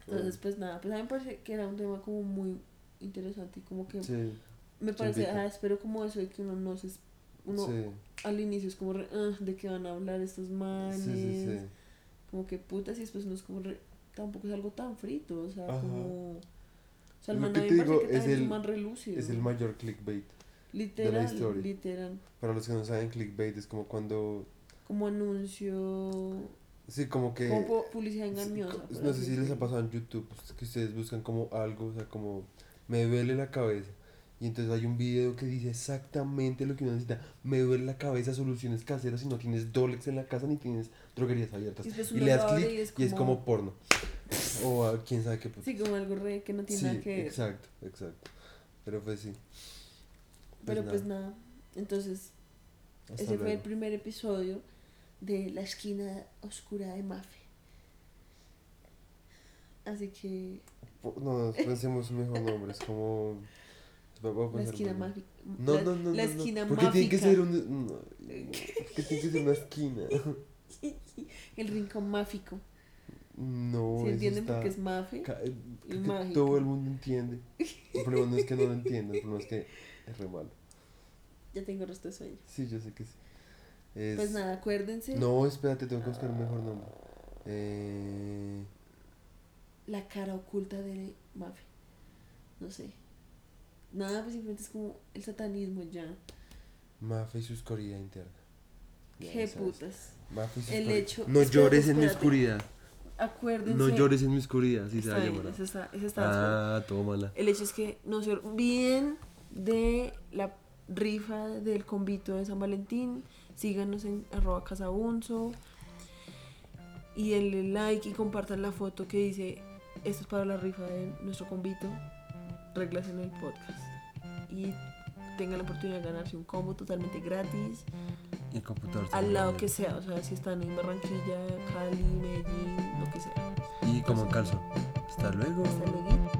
[0.07, 2.59] Entonces, pues nada, pues a mí me parece que era un tema como muy
[3.01, 4.33] interesante y como que Sí,
[4.81, 6.91] me parece, ah, espero como eso de que uno no se.
[7.45, 7.85] Uno sí.
[8.25, 11.45] al inicio es como re, ah, de qué van a hablar estos manes, Sí, sí,
[11.47, 11.59] sí.
[12.31, 13.79] como que putas y después no es como re,
[14.15, 15.81] tampoco es algo tan frito, o sea, Ajá.
[15.81, 16.33] como.
[16.33, 19.19] O sea, el man que a mí me parece que es el-.
[19.19, 20.25] Es el mayor clickbait.
[20.77, 21.63] Literal, historia.
[21.63, 22.19] literal.
[22.41, 24.47] Para los que no saben, clickbait es como cuando.
[24.87, 26.43] Como anuncio,
[26.89, 27.49] Sí, como que.
[27.49, 28.85] como pu- publicidad engañosa.
[29.03, 31.93] no sé si les ha pasado en YouTube pues, que ustedes buscan como algo, o
[31.95, 32.45] sea, como.
[32.89, 33.91] Me duele la cabeza.
[34.39, 37.23] Y entonces hay un video que dice exactamente lo que uno necesita.
[37.43, 40.91] Me duele la cabeza, soluciones caseras si no tienes Dolex en la casa ni tienes
[41.17, 41.87] droguerías abiertas.
[41.87, 43.73] Y le das clic y es y es como- porno.
[44.63, 45.65] O quién sabe qué puto.
[45.65, 47.27] Sí, como algo re que no tiene Sí, nada que ver.
[47.27, 48.31] exacto, exacto.
[48.85, 49.33] Pero pues sí.
[50.67, 51.35] Pero pues nada.
[51.75, 52.31] Entonces,
[53.09, 54.61] hasta ese fue el primer episodio
[55.21, 57.39] de La esquina oscura de Mafe.
[59.85, 60.61] Así que
[61.23, 63.37] No, pensemos un mejor nombre, es como...
[64.23, 65.27] la esquina mágica.
[65.59, 66.41] No, no, no, la no, no.
[66.41, 67.87] esquina ¿Por qué tiene que ser un...
[67.87, 68.07] No, ¿por
[68.97, 70.03] qué tiene que ser una esquina?
[71.57, 72.59] El rincón máfico.
[73.37, 74.55] No, ¿Sí eso entienden está...
[74.55, 75.23] por qué es Mafe?
[75.23, 76.35] ca- y creo que mágico.
[76.35, 77.39] todo el mundo entiende.
[77.59, 79.67] El problema no es que no lo entienda, el problema es que
[80.11, 80.51] es re malo.
[81.55, 82.37] Ya tengo resto de sueño.
[82.47, 83.15] Sí, yo sé que sí.
[83.95, 84.17] Es...
[84.17, 85.17] Pues nada, acuérdense.
[85.17, 86.87] No, espérate, tengo que buscar un mejor nombre.
[87.47, 88.63] Eh...
[89.87, 91.63] La cara oculta de Mafe.
[92.61, 92.91] No sé.
[93.93, 96.05] Nada, pues simplemente es como el satanismo ya.
[97.01, 98.31] Mafe y su oscuridad interna.
[99.21, 100.11] Ya Qué putas.
[100.35, 100.97] Mafe y su El oscuridad.
[100.99, 102.61] hecho- No espérate, llores en mi oscuridad.
[103.17, 103.75] acuérdense.
[103.79, 105.55] No llores en mi oscuridad, así se va a Está bien, llamar.
[105.55, 107.33] esa está, esa está Ah, tómala.
[107.37, 109.17] El hecho es que no se olviden
[109.57, 110.55] de la
[110.89, 113.25] rifa del convito de San Valentín.
[113.55, 115.53] Síganos en arroba casabunzo.
[117.15, 119.63] Y denle like y compartan la foto que dice
[120.05, 121.89] esto es para la rifa de nuestro convito.
[122.75, 123.81] Reglas en el podcast.
[124.51, 124.73] Y
[125.39, 127.85] tengan la oportunidad de ganarse un combo totalmente gratis.
[128.53, 129.61] Y está Al lado bien.
[129.61, 129.97] que sea.
[129.97, 133.33] O sea, si están en Barranquilla, Cali, Medellín, lo que sea.
[133.83, 134.61] Y como en calzo.
[135.09, 135.65] Hasta luego.
[135.65, 136.36] Hasta luego.